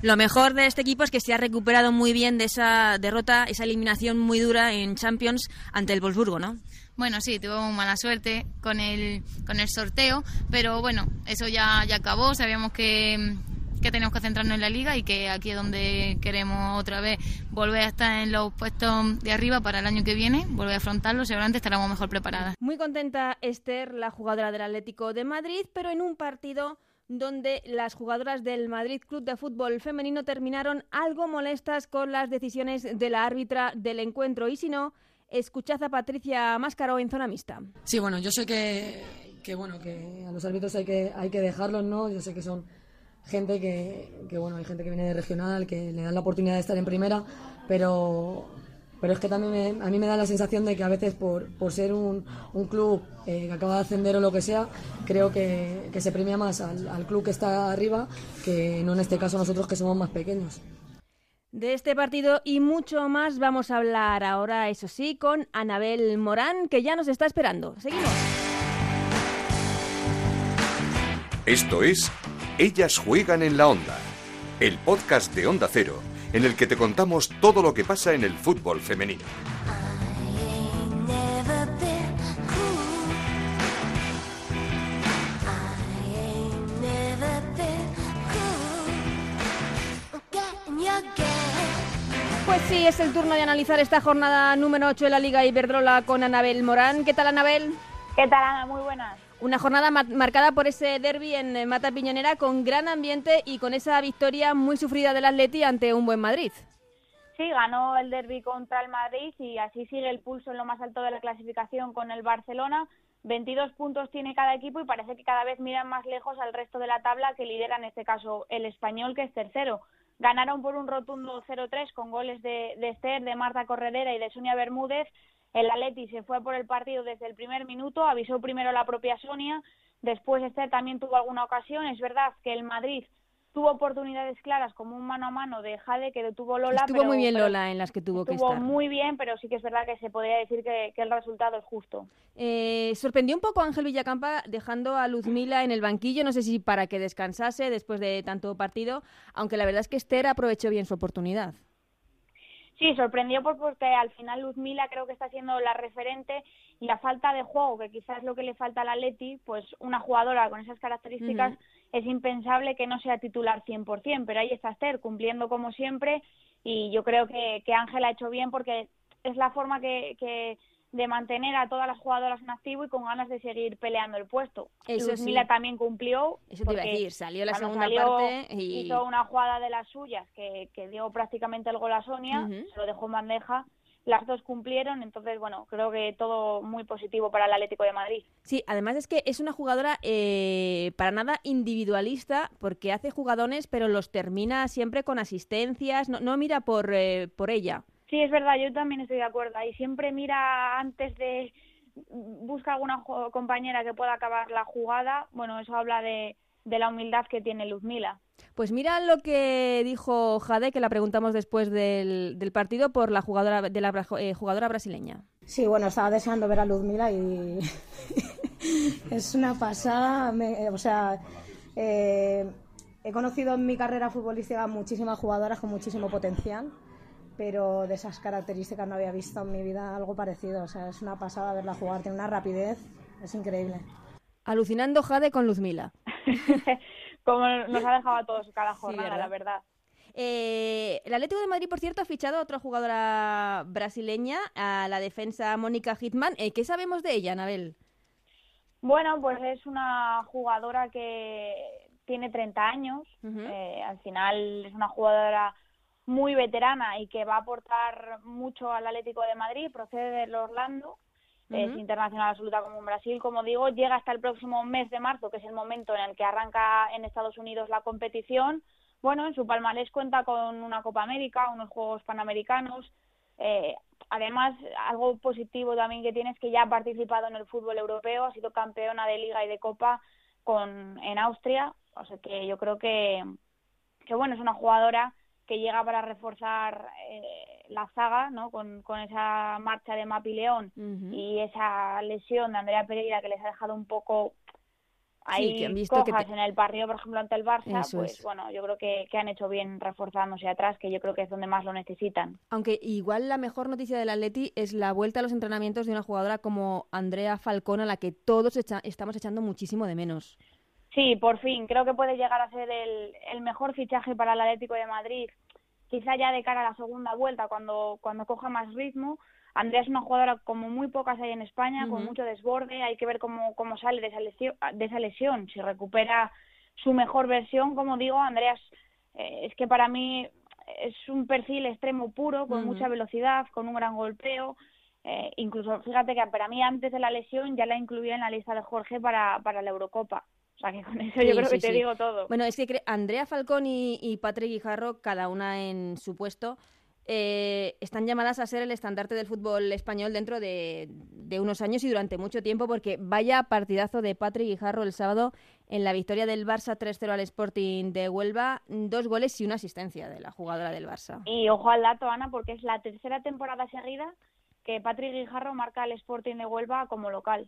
lo 0.01 0.17
mejor 0.17 0.55
de 0.55 0.67
este 0.67 0.81
equipo 0.81 1.05
es 1.05 1.11
que 1.11 1.21
se 1.21 1.35
ha 1.35 1.37
recuperado 1.37 1.93
muy 1.93 2.15
bien 2.15 2.39
de 2.39 2.45
esa 2.45 2.97
derrota, 2.99 3.45
esa 3.45 3.65
eliminación 3.65 4.19
muy 4.19 4.41
dura 4.41 4.73
en 4.73 4.97
Champions 4.97 5.51
ante 5.73 5.93
el 5.93 6.01
Wolfsburgo, 6.01 6.39
¿no? 6.39 6.57
Bueno, 6.97 7.21
sí, 7.21 7.41
tuvo 7.41 7.61
mala 7.73 7.97
suerte 7.97 8.47
con 8.61 8.79
el, 8.81 9.23
con 9.47 9.59
el 9.59 9.69
sorteo, 9.69 10.23
pero 10.51 10.81
bueno, 10.81 11.07
eso 11.27 11.49
ya, 11.49 11.85
ya 11.87 11.97
acabó. 11.97 12.35
Sabíamos 12.37 12.73
que, 12.73 13.37
que 13.85 13.93
tenemos 13.93 14.15
que 14.15 14.21
centrarnos 14.21 14.55
en 14.55 14.63
la 14.63 14.71
liga 14.71 14.97
y 14.97 15.03
que 15.03 15.29
aquí 15.29 15.51
es 15.51 15.57
donde 15.57 16.17
queremos 16.23 16.81
otra 16.81 17.03
vez 17.03 17.19
volver 17.51 17.83
a 17.83 17.89
estar 17.89 18.23
en 18.23 18.33
los 18.33 18.51
puestos 18.55 19.21
de 19.21 19.31
arriba 19.31 19.61
para 19.61 19.81
el 19.81 19.87
año 19.87 20.03
que 20.03 20.15
viene, 20.15 20.47
volver 20.49 20.73
a 20.73 20.77
afrontarlo, 20.79 21.27
seguramente 21.27 21.59
estaremos 21.59 21.91
mejor 21.91 22.09
preparadas. 22.09 22.55
Muy 22.61 22.79
contenta 22.79 23.37
Esther, 23.43 23.93
la 23.93 24.11
jugadora 24.11 24.53
del 24.53 24.63
Atlético 24.63 25.13
de 25.13 25.25
Madrid, 25.25 25.67
pero 25.75 25.91
en 25.91 26.01
un 26.01 26.17
partido 26.17 26.79
donde 27.09 27.63
las 27.67 27.93
jugadoras 27.93 28.43
del 28.43 28.71
Madrid 28.71 29.03
Club 29.07 29.23
de 29.23 29.37
Fútbol 29.37 29.79
Femenino 29.83 30.25
terminaron 30.25 30.85
algo 30.91 31.29
molestas 31.29 31.87
con 31.87 32.11
las 32.11 32.31
decisiones 32.31 32.87
de 32.99 33.11
la 33.11 33.27
árbitra 33.27 33.75
del 33.77 34.01
encuentro 34.01 34.49
y 34.49 34.57
si 34.57 34.71
no, 34.71 34.95
Escuchad 35.29 35.83
a 35.83 35.91
Patricia 35.91 36.59
Máscaro 36.59 36.99
en 36.99 37.11
zona 37.11 37.27
mixta. 37.27 37.61
Sí, 37.85 37.99
bueno, 37.99 38.19
yo 38.19 38.31
sé 38.31 38.47
que, 38.47 39.03
que, 39.43 39.55
bueno, 39.55 39.79
que 39.79 40.25
a 40.27 40.33
los 40.33 40.45
árbitros 40.45 40.75
hay 40.75 40.85
que, 40.87 41.13
hay 41.15 41.29
que 41.29 41.41
dejarlos, 41.41 41.85
¿no? 41.85 42.09
Yo 42.09 42.21
sé 42.21 42.33
que 42.33 42.41
son 42.41 42.65
gente 43.27 43.61
que, 43.61 44.27
que, 44.29 44.39
bueno, 44.39 44.57
hay 44.57 44.65
gente 44.65 44.83
que 44.83 44.91
viene 44.91 45.05
de 45.05 45.15
regional, 45.15 45.67
que 45.67 45.93
le 45.93 46.03
dan 46.03 46.15
la 46.15 46.21
oportunidad 46.21 46.55
de 46.55 46.61
estar 46.61 46.77
en 46.77 46.85
primera, 46.85 47.25
pero, 47.69 48.47
pero 49.01 49.13
es 49.13 49.19
que 49.19 49.29
también 49.29 49.83
a 49.83 49.91
mí 49.91 49.99
me 49.99 50.07
da 50.07 50.17
la 50.17 50.27
sensación 50.27 50.65
de 50.65 50.77
que 50.77 50.85
a 50.85 50.89
veces 50.89 51.15
por, 51.15 51.49
por 51.57 51.73
ser 51.73 51.93
un, 51.93 52.25
un 52.53 52.67
club 52.67 53.03
eh, 53.27 53.47
que 53.47 53.53
acaba 53.53 53.77
de 53.77 53.81
ascender 53.81 54.17
o 54.17 54.21
lo 54.21 54.33
que 54.33 54.43
sea, 54.43 54.69
creo 55.07 55.33
que, 55.33 55.89
que 55.93 56.01
se 56.01 56.13
premia 56.13 56.37
más 56.37 56.61
al, 56.61 56.89
al 56.89 57.07
club 57.07 57.25
que 57.25 57.31
está 57.31 57.73
arriba 57.73 58.09
que 58.45 58.83
no 58.85 58.93
en 58.93 59.01
este 59.01 59.19
caso 59.19 59.39
nosotros 59.39 59.67
que 59.67 59.77
somos 59.77 59.97
más 59.97 60.11
pequeños. 60.11 60.61
De 61.51 61.73
este 61.73 61.95
partido 61.95 62.41
y 62.45 62.59
mucho 62.59 63.09
más 63.09 63.39
vamos 63.39 63.71
a 63.71 63.77
hablar 63.77 64.25
ahora, 64.25 64.69
eso 64.71 64.89
sí, 64.89 65.17
con 65.17 65.47
Anabel 65.53 66.19
Morán, 66.19 66.69
que 66.69 66.83
ya 66.83 66.97
nos 66.97 67.07
está 67.07 67.27
esperando. 67.27 67.77
Seguimos. 67.79 68.11
Esto 71.47 71.83
es 71.83 72.11
Ellas 72.57 72.99
juegan 72.99 73.43
en 73.43 73.57
la 73.57 73.67
onda, 73.67 73.99
el 74.61 74.79
podcast 74.79 75.35
de 75.35 75.49
Onda 75.49 75.67
Cero, 75.69 76.01
en 76.33 76.45
el 76.45 76.55
que 76.55 76.69
te 76.69 76.77
contamos 76.77 77.29
todo 77.41 77.63
lo 77.63 77.75
que 77.75 77.83
pasa 77.83 78.13
en 78.13 78.23
el 78.23 78.33
fútbol 78.33 78.81
femenino. 78.81 79.25
Pues 92.47 92.63
sí, 92.69 92.87
es 92.87 93.01
el 93.01 93.13
turno 93.13 93.35
de 93.35 93.43
analizar 93.43 93.81
esta 93.81 94.01
jornada 94.01 94.55
número 94.55 94.87
8 94.87 95.07
de 95.07 95.11
la 95.11 95.19
Liga 95.19 95.45
Iberdrola 95.45 96.03
con 96.03 96.23
Anabel 96.23 96.63
Morán. 96.63 97.05
¿Qué 97.05 97.15
tal, 97.15 97.27
Anabel? 97.27 97.75
¿Qué 98.15 98.29
tal, 98.29 98.45
Ana? 98.45 98.67
Muy 98.67 98.81
buenas. 98.81 99.24
Una 99.45 99.59
jornada 99.59 99.91
ma 99.91 100.05
marcada 100.05 100.53
por 100.53 100.67
ese 100.67 100.99
derby 101.01 101.35
en 101.35 101.69
Mata 101.69 101.93
Piñonera 101.93 102.37
con 102.37 102.65
gran 102.65 102.89
ambiente 102.89 103.43
y 103.45 103.59
con 103.59 103.75
esa 103.75 104.01
victoria 104.01 104.55
muy 104.55 104.79
sufrida 104.79 105.13
del 105.13 105.27
Atleti 105.27 105.63
ante 105.63 105.93
un 105.93 106.07
buen 106.07 106.19
Madrid. 106.19 106.51
Sí, 107.37 107.51
ganó 107.51 107.95
el 107.99 108.09
derby 108.09 108.41
contra 108.41 108.81
el 108.81 108.89
Madrid 108.89 109.35
y 109.39 109.59
así 109.59 109.85
sigue 109.85 110.09
el 110.09 110.21
pulso 110.21 110.51
en 110.51 110.57
lo 110.57 110.65
más 110.65 110.81
alto 110.81 111.03
de 111.03 111.11
la 111.11 111.21
clasificación 111.21 111.93
con 111.93 112.11
el 112.11 112.23
Barcelona. 112.23 112.89
22 113.25 113.73
puntos 113.73 114.11
tiene 114.11 114.35
cada 114.35 114.55
equipo 114.55 114.81
y 114.81 114.87
parece 114.87 115.15
que 115.15 115.25
cada 115.25 115.45
vez 115.45 115.61
miran 115.61 115.89
más 115.89 116.07
lejos 116.07 116.39
al 116.39 116.55
resto 116.55 116.79
de 116.79 116.87
la 116.87 117.03
tabla 117.03 117.35
que 117.37 117.45
lidera 117.45 117.77
en 117.77 117.85
este 117.85 118.07
caso 118.07 118.47
el 118.49 118.65
español 118.65 119.15
que 119.15 119.25
es 119.25 119.35
tercero. 119.35 119.83
Ganaron 120.21 120.63
por 120.63 120.75
un 120.75 120.89
rotundo 120.89 121.43
0-3 121.47 121.93
con 121.93 122.11
goles 122.11 122.41
de, 122.41 122.77
de 122.79 122.89
Esther, 122.89 123.23
de 123.23 123.37
Marta 123.37 123.67
Corredera 123.67 124.15
y 124.15 124.19
de 124.19 124.31
Sonia 124.31 124.55
Bermúdez. 124.55 125.07
El 125.55 125.71
Atleti 125.71 126.09
se 126.09 126.23
fue 126.25 126.43
por 126.43 126.55
el 126.55 126.67
partido 126.67 127.05
desde 127.05 127.27
el 127.27 127.37
primer 127.37 127.65
minuto, 127.65 128.05
avisó 128.05 128.41
primero 128.41 128.73
la 128.73 128.85
propia 128.85 129.17
Sonia, 129.19 129.63
después 130.03 130.43
Esther 130.43 130.69
también 130.69 130.99
tuvo 130.99 131.17
alguna 131.17 131.45
ocasión. 131.45 131.87
Es 131.87 132.01
verdad 132.01 132.33
que 132.43 132.53
el 132.53 132.65
Madrid 132.65 133.05
tuvo 133.53 133.71
oportunidades 133.71 134.37
claras 134.43 134.75
como 134.75 134.97
un 134.97 135.07
mano 135.07 135.27
a 135.27 135.31
mano 135.31 135.63
de 135.63 135.79
Jade 135.79 136.11
que 136.11 136.25
detuvo 136.25 136.59
Lola. 136.59 136.81
Estuvo 136.81 136.99
pero, 136.99 137.09
muy 137.09 137.19
bien 137.19 137.35
Lola 137.35 137.71
en 137.71 137.79
las 137.79 137.93
que 137.93 138.03
tuvo 138.03 138.25
que 138.25 138.33
estuvo 138.33 138.51
estar. 138.51 138.63
muy 138.63 138.89
bien, 138.89 139.17
pero 139.17 139.39
sí 139.39 139.49
que 139.49 139.55
es 139.55 139.63
verdad 139.63 139.87
que 139.87 139.97
se 139.99 140.11
podría 140.11 140.39
decir 140.39 140.65
que, 140.65 140.93
que 140.95 141.03
el 141.03 141.11
resultado 141.11 141.57
es 141.57 141.65
justo. 141.65 142.09
Eh, 142.35 142.93
sorprendió 142.97 143.37
un 143.37 143.41
poco 143.41 143.61
a 143.61 143.65
Ángel 143.65 143.85
Villacampa 143.85 144.43
dejando 144.49 144.97
a 144.97 145.07
Luzmila 145.07 145.63
en 145.63 145.71
el 145.71 145.81
banquillo, 145.81 146.25
no 146.25 146.33
sé 146.33 146.43
si 146.43 146.59
para 146.59 146.89
que 146.89 146.99
descansase 146.99 147.71
después 147.71 148.01
de 148.01 148.25
tanto 148.25 148.57
partido, 148.57 149.05
aunque 149.35 149.57
la 149.57 149.67
verdad 149.67 149.83
es 149.83 149.89
que 149.89 149.97
Esther 149.97 150.27
aprovechó 150.27 150.69
bien 150.69 150.85
su 150.85 150.95
oportunidad. 150.95 151.55
Sí, 152.79 152.95
sorprendió 152.97 153.43
por- 153.43 153.57
porque 153.57 153.87
al 153.87 154.11
final 154.11 154.41
Luzmila 154.41 154.89
creo 154.89 155.07
que 155.07 155.13
está 155.13 155.29
siendo 155.29 155.59
la 155.61 155.75
referente 155.75 156.43
y 156.81 156.87
la 156.87 156.99
falta 156.99 157.33
de 157.33 157.43
juego, 157.45 157.79
que 157.79 157.91
quizás 157.91 158.19
es 158.19 158.25
lo 158.25 158.35
que 158.35 158.43
le 158.43 158.55
falta 158.55 158.81
al 158.81 158.89
Atleti, 158.89 159.39
pues 159.45 159.65
una 159.79 160.01
jugadora 160.01 160.51
con 160.51 160.61
esas 160.61 160.79
características 160.81 161.53
es 161.93 162.05
impensable 162.05 162.75
que 162.75 162.89
no 162.89 162.99
sea 162.99 163.19
titular 163.19 163.63
100%, 163.65 164.27
pero 164.27 164.41
ahí 164.41 164.51
está 164.51 164.71
Esther 164.71 164.99
cumpliendo 165.01 165.49
como 165.49 165.71
siempre 165.73 166.23
y 166.65 166.91
yo 166.91 167.05
creo 167.05 167.29
que, 167.29 167.63
que 167.65 167.75
Ángel 167.75 168.05
ha 168.05 168.11
hecho 168.11 168.29
bien 168.31 168.51
porque 168.51 168.89
es 169.23 169.37
la 169.37 169.51
forma 169.51 169.81
que, 169.81 170.17
que 170.19 170.59
de 170.95 171.09
mantener 171.09 171.57
a 171.57 171.69
todas 171.69 171.89
las 171.89 171.99
jugadoras 171.99 172.41
en 172.41 172.51
activo 172.51 172.85
y 172.85 172.89
con 172.89 173.05
ganas 173.05 173.29
de 173.29 173.41
seguir 173.41 173.77
peleando 173.79 174.17
el 174.17 174.27
puesto. 174.27 174.69
Eso 174.87 175.11
Luzmila 175.11 175.43
sí. 175.43 175.49
también 175.49 175.77
cumplió. 175.77 176.39
Eso 176.49 176.65
te 176.65 176.73
iba 176.73 176.83
a 176.83 176.87
decir, 176.87 177.11
salió 177.11 177.45
la 177.45 177.55
segunda 177.55 177.81
salió, 177.81 178.17
parte 178.17 178.47
y... 178.51 178.83
hizo 178.83 179.05
una 179.05 179.25
jugada 179.25 179.59
de 179.59 179.71
las 179.71 179.89
suyas 179.89 180.29
que, 180.37 180.69
que 180.73 180.89
dio 180.89 181.11
prácticamente 181.11 181.69
el 181.71 181.79
gol 181.79 181.93
a 181.93 182.03
Sonia, 182.03 182.49
se 182.49 182.79
lo 182.79 182.87
dejó 182.87 183.07
en 183.07 183.13
bandeja, 183.13 183.67
las 184.05 184.25
dos 184.27 184.41
cumplieron, 184.43 185.03
entonces 185.03 185.41
bueno, 185.41 185.67
creo 185.69 185.91
que 185.91 186.15
todo 186.17 186.63
muy 186.63 186.85
positivo 186.85 187.33
para 187.33 187.47
el 187.47 187.53
Atlético 187.53 187.83
de 187.83 187.93
Madrid. 187.93 188.23
Sí, 188.45 188.63
además 188.69 188.95
es 188.95 189.09
que 189.09 189.25
es 189.27 189.41
una 189.41 189.51
jugadora 189.51 189.99
eh, 190.03 190.93
para 190.97 191.11
nada 191.11 191.41
individualista 191.43 192.53
porque 192.61 192.93
hace 192.93 193.11
jugadones 193.11 193.67
pero 193.67 193.89
los 193.89 194.13
termina 194.13 194.69
siempre 194.69 195.03
con 195.03 195.19
asistencias, 195.19 196.09
no, 196.09 196.21
no 196.21 196.37
mira 196.37 196.61
por, 196.61 196.95
eh, 196.95 197.27
por 197.35 197.51
ella. 197.51 197.83
Sí, 198.11 198.21
es 198.21 198.31
verdad, 198.31 198.55
yo 198.63 198.73
también 198.73 199.01
estoy 199.01 199.17
de 199.17 199.23
acuerdo. 199.23 199.55
Y 199.69 199.73
siempre 199.75 200.13
mira 200.13 200.79
antes 200.79 201.15
de 201.17 201.53
busca 202.07 202.75
alguna 202.75 203.05
compañera 203.33 203.85
que 203.85 203.95
pueda 203.95 204.15
acabar 204.15 204.51
la 204.51 204.65
jugada. 204.65 205.29
Bueno, 205.33 205.59
eso 205.61 205.75
habla 205.77 206.03
de, 206.03 206.37
de 206.65 206.79
la 206.79 206.89
humildad 206.89 207.25
que 207.31 207.41
tiene 207.41 207.67
Luzmila. 207.67 208.21
Pues 208.55 208.73
mira 208.73 209.01
lo 209.01 209.19
que 209.19 209.83
dijo 209.85 210.39
Jade, 210.41 210.71
que 210.73 210.81
la 210.81 210.89
preguntamos 210.89 211.33
después 211.33 211.71
del, 211.71 212.35
del 212.39 212.53
partido 212.53 212.91
por 212.93 213.11
la 213.11 213.23
jugadora 213.23 213.63
de 213.63 213.81
la 213.81 213.93
bra- 213.93 214.21
eh, 214.21 214.35
jugadora 214.35 214.69
brasileña. 214.69 215.23
Sí, 215.45 215.67
bueno, 215.67 215.87
estaba 215.87 216.11
deseando 216.11 216.49
ver 216.49 216.61
a 216.61 216.65
Luzmila 216.65 217.11
y 217.13 217.59
es 219.11 219.35
una 219.35 219.55
pasada. 219.55 220.33
me- 220.33 220.69
o 220.71 220.79
sea, 220.79 221.19
eh, 221.77 222.45
he 223.03 223.13
conocido 223.13 223.55
en 223.55 223.67
mi 223.67 223.77
carrera 223.77 224.11
futbolística 224.11 224.67
muchísimas 224.67 225.19
jugadoras 225.19 225.61
con 225.61 225.71
muchísimo 225.71 226.09
potencial, 226.09 226.71
pero 227.37 227.87
de 227.87 227.95
esas 227.95 228.19
características 228.21 228.87
no 228.87 228.95
había 228.95 229.13
visto 229.13 229.41
en 229.43 229.53
mi 229.53 229.63
vida 229.63 229.97
algo 229.97 230.15
parecido. 230.15 230.63
O 230.65 230.69
sea, 230.69 230.89
es 230.89 231.03
una 231.03 231.19
pasada 231.19 231.53
verla 231.53 231.75
jugar, 231.75 232.03
tiene 232.03 232.17
una 232.17 232.27
rapidez, 232.27 232.79
es 233.23 233.35
increíble. 233.35 233.81
Alucinando 234.45 235.03
Jade 235.03 235.31
con 235.31 235.47
Luzmila. 235.47 235.93
Como 237.25 237.47
nos 237.47 237.85
ha 237.85 237.95
dejado 237.95 238.17
a 238.17 238.25
todos 238.27 238.51
cada 238.55 238.75
jornada, 238.75 239.09
¿verdad? 239.09 239.19
la 239.19 239.29
verdad. 239.29 239.63
Eh, 240.17 241.03
el 241.05 241.15
Atlético 241.15 241.41
de 241.41 241.49
Madrid, 241.49 241.69
por 241.69 241.81
cierto, 241.81 242.03
ha 242.03 242.05
fichado 242.05 242.37
a 242.37 242.43
otra 242.43 242.61
jugadora 242.61 243.65
brasileña, 243.67 244.39
a 244.55 244.87
la 244.89 245.01
defensa 245.01 245.57
Mónica 245.57 245.97
Hitman. 245.97 246.35
Eh, 246.37 246.53
¿Qué 246.53 246.65
sabemos 246.65 247.03
de 247.03 247.15
ella, 247.15 247.33
Anabel? 247.33 247.77
Bueno, 248.81 249.21
pues 249.21 249.39
es 249.43 249.67
una 249.67 250.23
jugadora 250.27 250.91
que 250.91 251.55
tiene 252.05 252.31
30 252.31 252.69
años. 252.69 253.09
Eh, 253.25 253.83
al 253.83 253.99
final 254.01 254.67
es 254.67 254.75
una 254.75 254.89
jugadora 254.89 255.55
muy 256.07 256.35
veterana 256.35 256.99
y 256.99 257.07
que 257.07 257.25
va 257.25 257.37
a 257.37 257.41
aportar 257.41 258.21
mucho 258.25 258.73
al 258.73 258.87
Atlético 258.87 259.23
de 259.23 259.35
Madrid. 259.35 259.71
Procede 259.73 260.11
del 260.11 260.35
Orlando. 260.35 260.99
Es 261.51 261.77
internacional 261.77 262.31
absoluta 262.31 262.63
como 262.63 262.79
en 262.79 262.87
Brasil, 262.87 263.21
como 263.21 263.43
digo, 263.43 263.69
llega 263.69 263.97
hasta 263.97 264.11
el 264.13 264.19
próximo 264.19 264.65
mes 264.65 264.91
de 264.91 264.99
marzo, 264.99 265.31
que 265.31 265.37
es 265.37 265.45
el 265.45 265.53
momento 265.53 265.95
en 265.95 266.01
el 266.01 266.17
que 266.17 266.25
arranca 266.25 266.89
en 266.97 267.05
Estados 267.05 267.39
Unidos 267.39 267.69
la 267.69 267.83
competición. 267.83 268.63
Bueno, 269.03 269.27
en 269.27 269.35
su 269.35 269.47
palmarés 269.47 269.91
cuenta 269.91 270.25
con 270.25 270.63
una 270.63 270.83
Copa 270.83 271.03
América, 271.03 271.51
unos 271.53 271.69
Juegos 271.69 272.03
Panamericanos. 272.05 272.91
Eh, 273.39 273.75
además, 274.09 274.57
algo 274.89 275.19
positivo 275.19 275.77
también 275.77 276.03
que 276.03 276.13
tiene 276.13 276.31
es 276.31 276.39
que 276.39 276.51
ya 276.51 276.63
ha 276.63 276.69
participado 276.69 277.29
en 277.29 277.37
el 277.37 277.47
fútbol 277.47 277.79
europeo, 277.79 278.25
ha 278.25 278.33
sido 278.33 278.51
campeona 278.51 279.07
de 279.07 279.19
Liga 279.19 279.45
y 279.45 279.49
de 279.49 279.59
Copa 279.59 280.01
con 280.43 280.99
en 281.03 281.19
Austria, 281.19 281.73
o 281.95 282.05
sea 282.05 282.19
que 282.19 282.47
yo 282.47 282.59
creo 282.59 282.79
que, 282.79 283.23
que 284.07 284.15
bueno, 284.15 284.35
es 284.35 284.41
una 284.41 284.55
jugadora 284.55 285.15
que 285.47 285.59
llega 285.59 285.85
para 285.85 286.03
reforzar 286.03 286.87
eh, 287.11 287.23
la 287.69 287.87
zaga, 287.95 288.31
¿no? 288.31 288.51
Con, 288.51 288.83
con 288.83 289.01
esa 289.01 289.59
marcha 289.61 289.95
de 289.95 290.07
Mapi 290.07 290.33
León 290.35 290.73
y 291.13 291.39
esa 291.41 292.01
lesión 292.03 292.53
de 292.53 292.59
Andrea 292.59 292.87
Pereira 292.87 293.21
que 293.21 293.29
les 293.29 293.41
ha 293.41 293.49
dejado 293.49 293.75
un 293.75 293.85
poco 293.87 294.33
hay 295.27 295.57
que 295.57 295.67
han 295.67 295.75
visto 295.75 296.05
que 296.05 296.11
cojas 296.11 296.27
te- 296.27 296.33
en 296.35 296.39
el 296.39 296.53
partido, 296.53 296.87
por 296.87 296.97
ejemplo, 296.97 297.19
ante 297.19 297.35
el 297.35 297.47
Barça, 297.47 297.81
Eso 297.81 297.97
pues 297.99 298.13
es. 298.19 298.23
bueno, 298.23 298.51
yo 298.51 298.63
creo 298.63 298.77
que, 298.77 299.07
que 299.11 299.17
han 299.17 299.29
hecho 299.29 299.49
bien 299.49 299.81
reforzándose 299.81 300.47
atrás, 300.47 300.77
que 300.79 300.91
yo 300.93 301.01
creo 301.01 301.15
que 301.15 301.23
es 301.23 301.31
donde 301.31 301.47
más 301.47 301.65
lo 301.65 301.73
necesitan. 301.73 302.39
Aunque 302.51 302.79
igual 302.83 303.31
la 303.31 303.39
mejor 303.39 303.71
noticia 303.71 303.97
del 303.99 304.11
Atleti 304.11 304.53
es 304.55 304.75
la 304.75 304.93
vuelta 304.93 305.21
a 305.21 305.23
los 305.23 305.33
entrenamientos 305.33 305.87
de 305.87 305.93
una 305.93 306.03
jugadora 306.03 306.37
como 306.39 306.89
Andrea 306.93 307.39
Falcón, 307.39 307.81
a 307.81 307.87
la 307.87 307.97
que 307.97 308.13
todos 308.13 308.59
echa- 308.59 308.81
estamos 308.85 309.17
echando 309.17 309.41
muchísimo 309.41 309.87
de 309.87 309.95
menos. 309.95 310.37
Sí, 310.95 311.17
por 311.17 311.39
fin, 311.39 311.67
creo 311.67 311.85
que 311.85 311.95
puede 311.95 312.17
llegar 312.17 312.41
a 312.41 312.51
ser 312.51 312.71
el, 312.71 313.13
el 313.33 313.41
mejor 313.41 313.75
fichaje 313.75 314.15
para 314.15 314.35
el 314.35 314.41
Atlético 314.41 314.75
de 314.75 314.87
Madrid, 314.87 315.29
quizá 315.89 316.17
ya 316.17 316.31
de 316.31 316.45
cara 316.45 316.61
a 316.61 316.71
la 316.71 316.77
segunda 316.77 317.15
vuelta, 317.15 317.49
cuando, 317.49 317.99
cuando 318.01 318.27
coja 318.27 318.49
más 318.49 318.73
ritmo. 318.75 319.19
Andrea 319.55 319.83
es 319.83 319.89
una 319.89 320.01
jugadora 320.01 320.39
como 320.45 320.69
muy 320.69 320.89
pocas 320.89 321.21
hay 321.21 321.31
en 321.31 321.43
España, 321.43 321.89
con 321.89 322.05
mucho 322.05 322.25
desborde, 322.25 322.83
hay 322.83 322.97
que 322.97 323.07
ver 323.07 323.19
cómo, 323.19 323.55
cómo 323.55 323.77
sale 323.77 324.01
de 324.01 324.09
esa, 324.09 324.19
lesión, 324.19 324.57
de 324.73 324.85
esa 324.85 324.99
lesión, 324.99 325.49
si 325.49 325.61
recupera 325.61 326.33
su 326.77 326.93
mejor 326.93 327.29
versión, 327.29 327.77
como 327.77 327.97
digo, 327.97 328.19
Andrea 328.19 328.55
es, 328.55 328.61
eh, 329.15 329.47
es 329.47 329.55
que 329.55 329.69
para 329.69 329.87
mí 329.87 330.29
es 330.81 331.09
un 331.09 331.29
perfil 331.29 331.67
extremo 331.67 332.11
puro, 332.11 332.49
con 332.49 332.65
mucha 332.65 332.89
velocidad, 332.89 333.47
con 333.53 333.69
un 333.69 333.75
gran 333.75 333.95
golpeo, 333.95 334.57
eh, 335.05 335.31
incluso 335.37 335.81
fíjate 335.83 336.15
que 336.15 336.27
para 336.29 336.49
mí 336.49 336.61
antes 336.63 336.91
de 336.91 336.99
la 336.99 337.11
lesión 337.11 337.57
ya 337.57 337.67
la 337.67 337.77
incluía 337.77 338.17
en 338.17 338.23
la 338.23 338.31
lista 338.31 338.55
de 338.55 338.63
Jorge 338.63 339.01
para, 339.01 339.39
para 339.45 339.63
la 339.63 339.71
Eurocopa. 339.71 340.25
O 340.57 340.59
sea 340.59 340.73
que 340.73 340.83
con 340.83 341.01
eso 341.01 341.21
Sí, 341.21 341.27
yo 341.27 341.35
creo 341.35 341.47
sí, 341.47 341.57
que 341.57 341.61
te 341.61 341.67
sí. 341.69 341.73
digo 341.73 341.97
todo. 341.97 342.29
Bueno, 342.29 342.45
es 342.45 342.57
que 342.57 342.83
Andrea 342.87 343.27
Falcón 343.27 343.67
y, 343.67 343.99
y 344.01 344.17
Patrick 344.19 344.51
Guijarro, 344.51 345.01
cada 345.01 345.29
una 345.29 345.63
en 345.69 345.97
su 345.97 346.17
puesto, 346.17 346.57
eh, 347.07 347.77
están 347.81 348.07
llamadas 348.07 348.39
a 348.39 348.47
ser 348.47 348.63
el 348.63 348.71
estandarte 348.71 349.15
del 349.15 349.27
fútbol 349.27 349.71
español 349.73 350.15
dentro 350.15 350.41
de, 350.41 350.89
de 350.91 351.39
unos 351.41 351.61
años 351.61 351.85
y 351.85 351.89
durante 351.89 352.17
mucho 352.17 352.43
tiempo, 352.43 352.67
porque 352.67 352.97
vaya 352.99 353.43
partidazo 353.43 354.01
de 354.01 354.15
Patrick 354.15 354.47
Guijarro 354.47 354.83
el 354.85 354.93
sábado 354.93 355.33
en 355.69 355.85
la 355.85 355.93
victoria 355.93 356.25
del 356.25 356.47
Barça 356.47 356.79
3-0 356.79 357.11
al 357.11 357.21
Sporting 357.21 357.93
de 357.93 358.09
Huelva, 358.09 358.63
dos 358.69 359.07
goles 359.07 359.39
y 359.41 359.45
una 359.45 359.57
asistencia 359.57 360.09
de 360.09 360.21
la 360.21 360.31
jugadora 360.31 360.71
del 360.71 360.87
Barça. 360.87 361.23
Y 361.27 361.49
ojo 361.51 361.69
al 361.69 361.83
dato, 361.83 362.09
Ana, 362.09 362.31
porque 362.31 362.53
es 362.53 362.63
la 362.63 362.81
tercera 362.81 363.23
temporada 363.23 363.67
seguida 363.69 364.15
que 364.65 364.81
Patrick 364.81 365.13
Guijarro 365.13 365.55
marca 365.55 365.83
al 365.83 365.93
Sporting 365.93 366.37
de 366.37 366.47
Huelva 366.47 366.87
como 366.87 367.11
local 367.11 367.47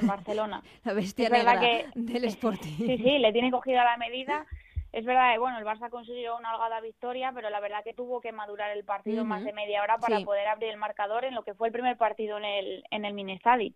en 0.00 0.06
Barcelona. 0.06 0.62
La 0.84 0.92
bestia 0.92 1.26
Es 1.26 1.30
negra 1.32 1.60
que- 1.60 1.86
del 1.94 2.24
Sporting. 2.36 2.76
Sí, 2.76 2.98
sí, 2.98 3.18
le 3.18 3.32
tiene 3.32 3.50
cogida 3.50 3.84
la 3.84 3.96
medida. 3.96 4.44
Es 4.90 5.04
verdad 5.04 5.32
que, 5.32 5.38
bueno, 5.38 5.58
el 5.58 5.64
Barça 5.66 5.90
consiguió 5.90 6.36
una 6.36 6.54
holgada 6.54 6.80
victoria, 6.80 7.30
pero 7.34 7.50
la 7.50 7.60
verdad 7.60 7.84
que 7.84 7.92
tuvo 7.92 8.20
que 8.22 8.32
madurar 8.32 8.70
el 8.70 8.84
partido 8.84 9.22
más 9.24 9.44
de 9.44 9.52
media 9.52 9.82
hora 9.82 9.98
para 9.98 10.16
Sí. 10.18 10.24
poder 10.24 10.48
abrir 10.48 10.70
el 10.70 10.78
marcador 10.78 11.24
en 11.26 11.34
lo 11.34 11.42
que 11.42 11.52
fue 11.54 11.68
el 11.68 11.72
primer 11.72 11.98
partido 11.98 12.38
en 12.38 12.44
el, 12.46 12.84
en 12.90 13.04
el 13.04 13.12
Minestadi. 13.12 13.74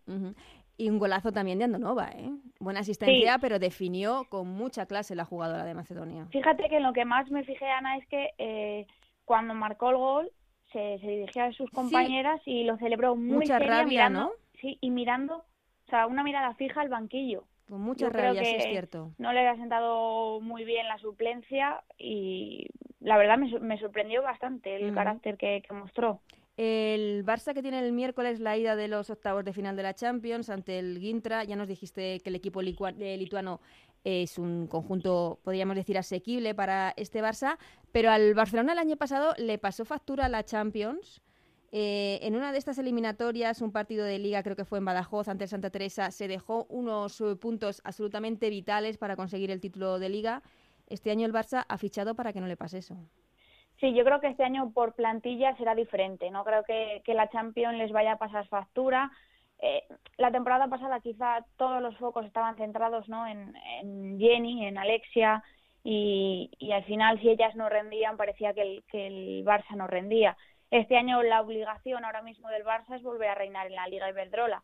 Y 0.75 0.89
un 0.89 0.97
golazo 0.97 1.31
también 1.31 1.59
de 1.59 1.65
Andonova, 1.65 2.09
¿eh? 2.15 2.31
Buena 2.59 2.79
asistencia, 2.79 3.37
pero 3.37 3.59
definió 3.59 4.25
con 4.27 4.47
mucha 4.47 4.87
clase 4.87 5.13
la 5.15 5.23
jugadora 5.23 5.65
de 5.65 5.75
Macedonia. 5.75 6.25
Fíjate 6.31 6.67
que 6.67 6.77
en 6.77 6.83
lo 6.83 6.93
que 6.93 7.05
más 7.05 7.29
me 7.29 7.43
fijé, 7.43 7.69
Ana, 7.69 7.97
es 7.97 8.07
que 8.07 8.31
eh, 8.39 8.87
cuando 9.23 9.53
marcó 9.53 9.91
el 9.91 9.97
gol 9.97 10.31
se, 10.73 10.99
se 10.99 11.07
dirigió 11.07 11.43
a 11.43 11.53
sus 11.53 11.69
compañeras 11.69 12.41
y 12.45 12.63
lo 12.63 12.77
celebró 12.77 13.15
muy 13.15 13.37
Mucha 13.37 13.59
seria, 13.59 13.77
rabia, 13.77 14.09
mirando, 14.09 14.19
¿no? 14.19 14.31
Sí, 14.59 14.77
y 14.81 14.89
mirando, 14.89 15.37
o 15.37 15.89
sea, 15.89 16.07
una 16.07 16.23
mirada 16.23 16.53
fija 16.55 16.81
al 16.81 16.89
banquillo. 16.89 17.45
Con 17.69 17.81
mucha 17.81 18.07
Yo 18.07 18.11
creo 18.11 18.25
rabia, 18.33 18.43
sí 18.43 18.55
es 18.57 18.65
cierto. 18.65 19.11
No 19.17 19.31
le 19.31 19.39
había 19.39 19.55
sentado 19.55 20.41
muy 20.41 20.65
bien 20.65 20.87
la 20.87 20.97
suplencia 20.97 21.83
y 21.97 22.67
la 22.99 23.17
verdad 23.17 23.37
me, 23.37 23.57
me 23.59 23.79
sorprendió 23.79 24.21
bastante 24.21 24.75
el 24.75 24.93
carácter 24.93 25.37
que, 25.37 25.63
que 25.65 25.73
mostró. 25.73 26.19
El 26.55 27.25
Barça 27.25 27.53
que 27.55 27.63
tiene 27.63 27.79
el 27.79 27.93
miércoles 27.93 28.39
la 28.39 28.55
ida 28.55 28.75
de 28.75 28.87
los 28.87 29.09
octavos 29.09 29.43
de 29.43 29.53
final 29.53 29.75
de 29.75 29.83
la 29.83 29.95
Champions 29.95 30.49
ante 30.49 30.77
el 30.77 30.99
Gintra. 30.99 31.43
Ya 31.45 31.55
nos 31.55 31.67
dijiste 31.67 32.19
que 32.19 32.29
el 32.29 32.35
equipo 32.35 32.61
eh, 32.61 33.17
lituano 33.17 33.59
es 34.03 34.37
un 34.37 34.67
conjunto, 34.67 35.39
podríamos 35.43 35.75
decir, 35.75 35.97
asequible 35.97 36.53
para 36.53 36.93
este 36.97 37.21
Barça. 37.21 37.57
Pero 37.91 38.11
al 38.11 38.33
Barcelona 38.33 38.73
el 38.73 38.79
año 38.79 38.97
pasado 38.97 39.33
le 39.37 39.57
pasó 39.57 39.85
factura 39.85 40.25
a 40.25 40.29
la 40.29 40.43
Champions. 40.43 41.21
Eh, 41.71 42.19
en 42.21 42.35
una 42.35 42.51
de 42.51 42.59
estas 42.59 42.77
eliminatorias, 42.77 43.61
un 43.61 43.71
partido 43.71 44.05
de 44.05 44.19
liga, 44.19 44.43
creo 44.43 44.55
que 44.55 44.65
fue 44.65 44.77
en 44.77 44.85
Badajoz 44.85 45.27
ante 45.27 45.47
Santa 45.47 45.71
Teresa, 45.71 46.11
se 46.11 46.27
dejó 46.27 46.65
unos 46.69 47.19
eh, 47.19 47.35
puntos 47.35 47.81
absolutamente 47.83 48.51
vitales 48.51 48.99
para 48.99 49.15
conseguir 49.15 49.49
el 49.49 49.59
título 49.59 49.97
de 49.97 50.09
liga. 50.09 50.43
Este 50.87 51.09
año 51.09 51.25
el 51.25 51.33
Barça 51.33 51.65
ha 51.67 51.77
fichado 51.79 52.13
para 52.13 52.31
que 52.31 52.41
no 52.41 52.47
le 52.47 52.57
pase 52.57 52.77
eso. 52.77 52.95
Sí, 53.79 53.93
yo 53.95 54.03
creo 54.03 54.21
que 54.21 54.27
este 54.27 54.43
año 54.43 54.71
por 54.71 54.93
plantilla 54.93 55.57
será 55.57 55.73
diferente. 55.73 56.29
No 56.29 56.43
creo 56.43 56.63
que, 56.63 57.01
que 57.03 57.15
la 57.15 57.29
Champions 57.29 57.77
les 57.77 57.91
vaya 57.91 58.13
a 58.13 58.17
pasar 58.17 58.47
factura. 58.47 59.11
Eh, 59.59 59.83
la 60.17 60.31
temporada 60.31 60.67
pasada 60.67 60.99
quizá 60.99 61.45
todos 61.57 61.81
los 61.81 61.97
focos 61.97 62.25
estaban 62.25 62.55
centrados 62.57 63.07
¿no? 63.07 63.25
en, 63.27 63.55
en 63.81 64.19
Jenny, 64.19 64.65
en 64.65 64.77
Alexia, 64.77 65.43
y, 65.83 66.49
y 66.59 66.71
al 66.71 66.83
final 66.85 67.19
si 67.19 67.29
ellas 67.29 67.55
no 67.55 67.69
rendían 67.69 68.17
parecía 68.17 68.53
que 68.53 68.61
el, 68.61 68.83
que 68.89 69.07
el 69.07 69.45
Barça 69.45 69.75
no 69.75 69.87
rendía. 69.87 70.37
Este 70.71 70.97
año 70.97 71.21
la 71.21 71.41
obligación 71.41 72.03
ahora 72.03 72.21
mismo 72.21 72.49
del 72.49 72.65
Barça 72.65 72.95
es 72.95 73.03
volver 73.03 73.29
a 73.29 73.35
reinar 73.35 73.67
en 73.67 73.75
la 73.75 73.87
Liga 73.87 74.09
Iberdrola. 74.09 74.63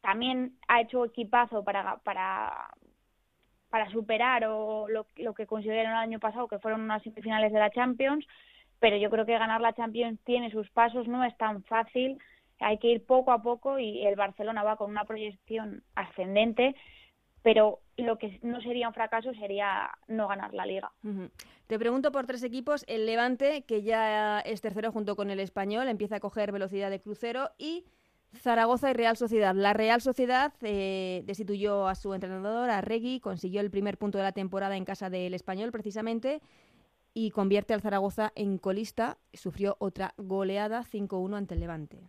También 0.00 0.52
ha 0.68 0.80
hecho 0.80 1.04
equipazo 1.04 1.64
para, 1.64 1.96
para, 1.98 2.70
para 3.70 3.90
superar 3.90 4.44
o 4.46 4.88
lo, 4.88 5.06
lo 5.16 5.34
que 5.34 5.46
consiguieron 5.46 5.92
el 5.92 5.98
año 5.98 6.18
pasado, 6.18 6.48
que 6.48 6.58
fueron 6.58 6.82
unas 6.82 7.02
semifinales 7.02 7.52
de 7.52 7.58
la 7.58 7.70
Champions, 7.70 8.26
pero 8.78 8.96
yo 8.96 9.10
creo 9.10 9.26
que 9.26 9.38
ganar 9.38 9.60
la 9.60 9.72
Champions 9.72 10.20
tiene 10.24 10.50
sus 10.50 10.68
pasos, 10.70 11.08
no 11.08 11.24
es 11.24 11.36
tan 11.36 11.64
fácil, 11.64 12.18
hay 12.60 12.78
que 12.78 12.88
ir 12.88 13.06
poco 13.06 13.32
a 13.32 13.42
poco 13.42 13.78
y 13.78 14.06
el 14.06 14.16
Barcelona 14.16 14.62
va 14.62 14.76
con 14.76 14.90
una 14.90 15.04
proyección 15.04 15.82
ascendente, 15.94 16.74
pero 17.42 17.80
lo 17.96 18.18
que 18.18 18.38
no 18.42 18.60
sería 18.60 18.88
un 18.88 18.94
fracaso 18.94 19.32
sería 19.34 19.90
no 20.06 20.28
ganar 20.28 20.54
la 20.54 20.66
liga. 20.66 20.92
Te 21.66 21.78
pregunto 21.78 22.12
por 22.12 22.26
tres 22.26 22.42
equipos. 22.42 22.84
El 22.88 23.06
Levante, 23.06 23.62
que 23.62 23.82
ya 23.82 24.40
es 24.40 24.60
tercero 24.60 24.92
junto 24.92 25.16
con 25.16 25.30
el 25.30 25.40
Español, 25.40 25.88
empieza 25.88 26.16
a 26.16 26.20
coger 26.20 26.52
velocidad 26.52 26.90
de 26.90 27.00
crucero. 27.00 27.50
Y 27.58 27.84
Zaragoza 28.34 28.90
y 28.90 28.94
Real 28.94 29.16
Sociedad. 29.16 29.54
La 29.54 29.72
Real 29.72 30.00
Sociedad 30.00 30.52
eh, 30.62 31.22
destituyó 31.26 31.88
a 31.88 31.94
su 31.94 32.12
entrenador, 32.14 32.70
a 32.70 32.80
Regui, 32.80 33.20
consiguió 33.20 33.60
el 33.60 33.70
primer 33.70 33.98
punto 33.98 34.18
de 34.18 34.24
la 34.24 34.32
temporada 34.32 34.76
en 34.76 34.84
casa 34.84 35.08
del 35.10 35.34
Español, 35.34 35.72
precisamente, 35.72 36.40
y 37.14 37.30
convierte 37.30 37.74
al 37.74 37.80
Zaragoza 37.80 38.32
en 38.34 38.58
colista. 38.58 39.18
Sufrió 39.32 39.76
otra 39.78 40.14
goleada 40.18 40.84
5-1 40.84 41.36
ante 41.36 41.54
el 41.54 41.60
Levante. 41.60 42.08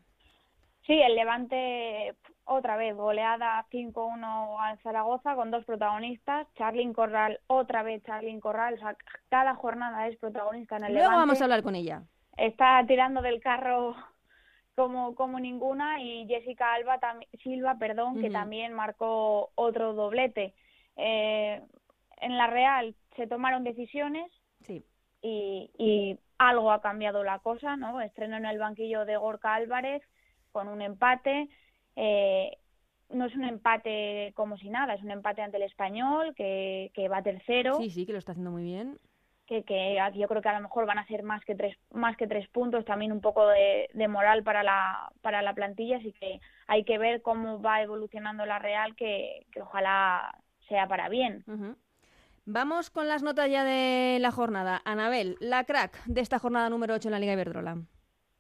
Sí, 0.90 1.00
el 1.00 1.14
Levante 1.14 2.16
otra 2.46 2.76
vez 2.76 2.96
goleada 2.96 3.64
5-1 3.72 4.56
al 4.60 4.80
Zaragoza 4.80 5.36
con 5.36 5.52
dos 5.52 5.64
protagonistas, 5.64 6.48
Charlyn 6.56 6.94
Corral, 6.94 7.40
otra 7.46 7.84
vez 7.84 8.02
Charlyn 8.06 8.40
Corral, 8.40 8.74
o 8.74 8.78
sea, 8.78 8.98
cada 9.30 9.54
jornada 9.54 10.08
es 10.08 10.18
protagonista 10.18 10.78
en 10.78 10.86
el 10.86 10.94
Luego 10.94 11.10
Levante. 11.12 11.20
vamos 11.28 11.42
a 11.42 11.44
hablar 11.44 11.62
con 11.62 11.76
ella. 11.76 12.02
Está 12.38 12.84
tirando 12.88 13.22
del 13.22 13.40
carro 13.40 13.96
como, 14.76 15.14
como 15.14 15.40
ninguna 15.40 16.02
y 16.02 16.26
Jessica 16.28 16.74
Alba 16.74 17.00
Silva, 17.44 17.76
perdón, 17.78 18.20
que 18.20 18.32
también 18.32 18.74
marcó 18.74 19.52
otro 19.54 19.94
doblete. 19.94 20.56
Eh, 20.96 21.62
en 22.18 22.36
la 22.36 22.48
Real 22.48 22.96
se 23.16 23.28
tomaron 23.28 23.64
decisiones 23.64 24.26
Sí. 24.66 24.84
y, 25.22 25.70
y 25.78 26.20
algo 26.40 26.72
ha 26.72 26.82
cambiado 26.82 27.24
la 27.24 27.38
cosa, 27.38 27.76
¿no? 27.78 28.02
Estreno 28.02 28.38
en 28.38 28.46
el 28.48 28.58
banquillo 28.58 29.06
de 29.06 29.18
Gorka 29.18 29.54
Álvarez 29.54 30.02
con 30.52 30.68
un 30.68 30.82
empate. 30.82 31.50
Eh, 31.96 32.58
no 33.10 33.26
es 33.26 33.36
un 33.36 33.44
empate 33.44 34.32
como 34.36 34.58
si 34.58 34.70
nada, 34.70 34.94
es 34.94 35.02
un 35.02 35.12
empate 35.12 35.42
ante 35.42 35.58
el 35.58 35.64
español 35.64 36.34
que, 36.36 36.92
que 36.94 37.08
va 37.10 37.24
tercero, 37.24 37.76
Sí, 37.78 37.90
sí, 37.90 38.06
que 38.06 38.12
lo 38.14 38.20
está 38.20 38.34
haciendo 38.34 38.52
muy 38.52 38.64
bien. 38.64 39.00
que, 39.48 39.64
que 39.64 39.98
yo 40.14 40.28
creo 40.28 40.42
que 40.44 40.50
a 40.50 40.54
lo 40.54 40.62
mejor 40.62 40.86
van 40.86 41.00
a 41.00 41.08
ser 41.08 41.24
más 41.24 41.44
que 41.44 41.56
tres, 41.56 41.76
más 41.92 42.16
que 42.18 42.28
tres 42.28 42.48
puntos, 42.50 42.86
también 42.86 43.12
un 43.12 43.20
poco 43.20 43.48
de, 43.48 43.90
de 43.94 44.08
moral 44.08 44.44
para 44.44 44.62
la, 44.62 45.12
para 45.22 45.42
la 45.42 45.56
plantilla, 45.56 45.98
así 45.98 46.14
que 46.14 46.40
hay 46.68 46.84
que 46.84 47.00
ver 47.00 47.24
cómo 47.24 47.60
va 47.60 47.82
evolucionando 47.82 48.46
la 48.46 48.60
Real, 48.60 48.96
que, 48.96 49.48
que 49.52 49.62
ojalá 49.64 50.36
sea 50.68 50.88
para 50.88 51.10
bien. 51.10 51.44
Ujú. 51.48 51.76
Vamos 52.46 52.92
con 52.92 53.08
las 53.08 53.24
notas 53.24 53.50
ya 53.50 53.64
de 53.64 54.20
la 54.20 54.32
jornada. 54.32 54.82
Anabel, 54.86 55.36
la 55.40 55.64
crack 55.64 56.04
de 56.06 56.22
esta 56.22 56.38
jornada 56.38 56.70
número 56.70 56.94
8 56.94 57.08
en 57.08 57.14
la 57.14 57.20
Liga 57.20 57.34
Iberdrola. 57.34 57.78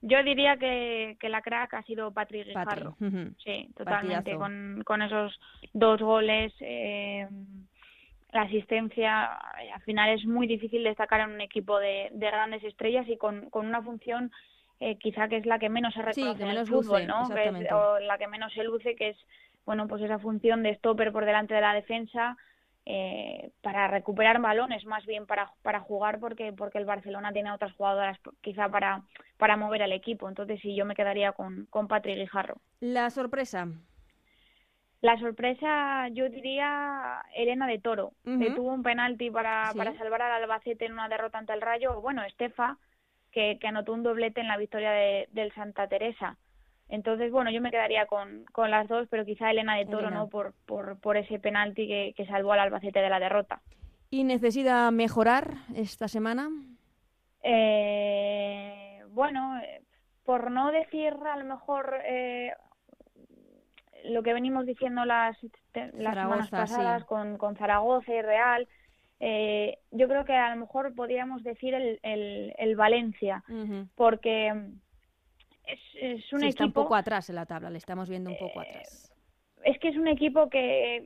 Yo 0.01 0.24
diría 0.24 0.58
que, 0.58 1.18
que 1.20 1.29
la 1.29 1.41
crack 1.41 1.74
ha 1.74 1.84
sido 1.84 2.12
Patrick 2.13 2.53
Patri. 2.53 2.84
Guijarro. 2.86 2.98
Sí, 3.44 3.68
totalmente. 3.75 4.36
Con, 4.36 4.82
con 4.86 5.01
esos 5.01 5.38
dos 5.74 6.01
goles, 6.01 6.53
eh, 6.62 7.27
la 8.32 8.44
asistencia, 8.44 9.38
eh, 9.62 9.72
al 9.72 9.82
final 9.82 10.10
es 10.12 10.25
muy 10.25 10.48
difícil 10.48 10.84
destacar 10.84 11.22
en 11.22 11.32
un 11.32 11.41
equipo 11.41 11.79
de, 11.79 12.10
de 12.12 12.27
grandes 12.27 12.63
estrellas 12.63 13.08
y 13.10 13.18
con, 13.18 13.50
con 13.50 13.65
una 13.68 13.82
función 13.82 14.32
eh, 14.79 14.98
quizá 14.98 15.27
que 15.27 15.38
es 15.38 15.46
la 15.46 15.60
que 15.60 15.68
menos 15.68 15.94
se 15.94 16.00
Sí, 16.13 16.22
reconoce 16.22 16.38
que 16.38 16.44
en 16.50 16.58
el 16.58 16.65
fútbol, 16.68 17.01
luce, 17.01 17.06
¿no? 17.08 17.27
Que 17.27 17.34
es- 17.34 17.38
exactamente. 17.39 17.74
o 17.74 18.00
la 18.00 18.18
que 18.18 18.27
menos 18.27 18.53
se 18.53 18.63
luce, 18.63 18.96
que 18.96 19.10
es 19.10 19.18
bueno 19.65 19.88
pues 19.89 20.01
esa 20.01 20.20
función 20.20 20.63
de 20.63 20.75
stopper 20.75 21.12
por 21.12 21.25
delante 21.25 21.53
de 21.53 21.62
la 21.62 21.74
defensa 21.74 22.38
eh, 22.91 23.51
para 23.62 23.88
recuperar 23.88 24.41
balones 24.41 24.84
más 24.86 25.05
bien 25.05 25.27
para, 25.27 25.51
para 25.62 25.79
jugar 25.79 26.19
porque 26.19 26.51
porque 26.53 26.79
el 26.79 26.86
Barcelona 26.86 27.31
tiene 27.31 27.51
otras 27.51 27.72
jugadoras 27.74 28.17
quizá 28.41 28.67
para 28.67 29.03
para 29.38 29.58
mover 29.58 29.84
al 29.84 29.91
equipo 29.91 30.27
entonces 30.27 30.60
sí 30.60 30.75
yo 30.75 30.86
me 30.86 30.96
quedaría 30.96 31.34
con 31.34 31.67
con 31.69 31.88
Patrick 31.88 32.17
Guijarro 32.17 32.55
La 32.79 33.12
sorpresa. 33.12 33.67
La 35.01 35.17
sorpresa, 35.19 36.10
yo 36.10 36.29
diría 36.29 37.22
Elena 37.34 37.67
de 37.67 37.79
Toro, 37.79 38.12
que 38.25 38.51
tuvo 38.51 38.74
un 38.74 38.84
penalti 38.84 39.31
para, 39.31 39.72
para 39.74 39.98
salvar 39.98 40.22
al 40.22 40.43
Albacete 40.43 40.86
en 40.86 40.91
una 40.91 41.08
derrota 41.08 41.38
ante 41.38 41.53
el 41.53 41.62
Rayo. 41.62 42.01
Bueno, 42.01 42.22
Estefa, 42.24 42.77
que, 43.31 43.60
que 43.60 43.67
anotó 43.67 43.93
un 43.93 44.03
doblete 44.03 44.41
en 44.41 44.50
la 44.50 44.58
victoria 44.58 44.91
de, 44.91 45.29
del 45.31 45.53
Santa 45.53 45.88
Teresa. 45.88 46.38
Entonces, 46.89 47.31
bueno, 47.31 47.51
yo 47.51 47.62
me 47.62 47.72
quedaría 47.72 48.08
con, 48.08 48.46
con 48.51 48.72
las 48.72 48.88
dos, 48.88 49.08
pero 49.10 49.24
quizá 49.24 49.51
Elena 49.51 49.75
de 49.75 49.86
Toro, 49.86 50.10
¿no? 50.10 50.27
Por, 50.27 50.53
por, 50.65 51.00
por 51.00 51.17
ese 51.17 51.39
penalti 51.39 51.88
que, 51.88 52.13
que 52.17 52.25
salvó 52.25 52.53
al 52.53 52.60
Albacete 52.60 53.00
de 53.00 53.10
la 53.10 53.19
derrota. 53.19 53.62
¿Y 54.10 54.24
necesita 54.24 54.89
mejorar 54.89 55.53
esta 55.75 56.08
semana? 56.08 56.50
Eh, 57.43 59.03
bueno, 59.10 59.60
eh, 59.60 59.84
por 60.25 60.50
no 60.50 60.72
decir 60.72 61.13
a 61.31 61.38
lo 61.38 61.46
mejor 61.46 62.01
eh, 62.03 62.53
lo 64.05 64.24
que 64.24 64.34
venimos 64.34 64.65
diciendo 64.65 65.05
las, 65.05 65.38
las 65.93 66.15
semanas 66.15 66.50
pasadas 66.50 67.05
con, 67.05 67.38
con 67.38 67.55
Zaragoza 67.55 68.13
y 68.13 68.22
Real, 68.24 68.67
eh, 69.19 69.77
yo 69.91 70.08
creo 70.08 70.25
que 70.25 70.36
a 70.36 70.53
lo 70.55 70.62
mejor 70.62 70.96
podríamos 70.96 71.43
decir 71.43 71.74
el, 71.75 72.00
el, 72.01 72.55
el 72.58 72.75
Valencia, 72.75 73.43
porque 73.96 74.72
es, 75.72 75.80
es 75.96 76.34
un 76.34 76.40
sí, 76.40 76.46
equipo... 76.46 76.64
Está 76.64 76.66
un 76.66 76.74
poco 76.74 76.96
atrás 76.96 77.30
en 77.30 77.36
la 77.36 77.46
tabla, 77.46 77.70
le 77.70 77.78
estamos 77.78 78.10
viendo 78.10 78.30
un 78.30 78.38
poco 78.38 78.62
eh, 78.62 78.68
atrás. 78.68 79.14
Es 79.64 79.78
que 79.80 79.90
es 79.90 79.98
un 79.98 80.08
equipo 80.08 80.50
que, 80.50 81.06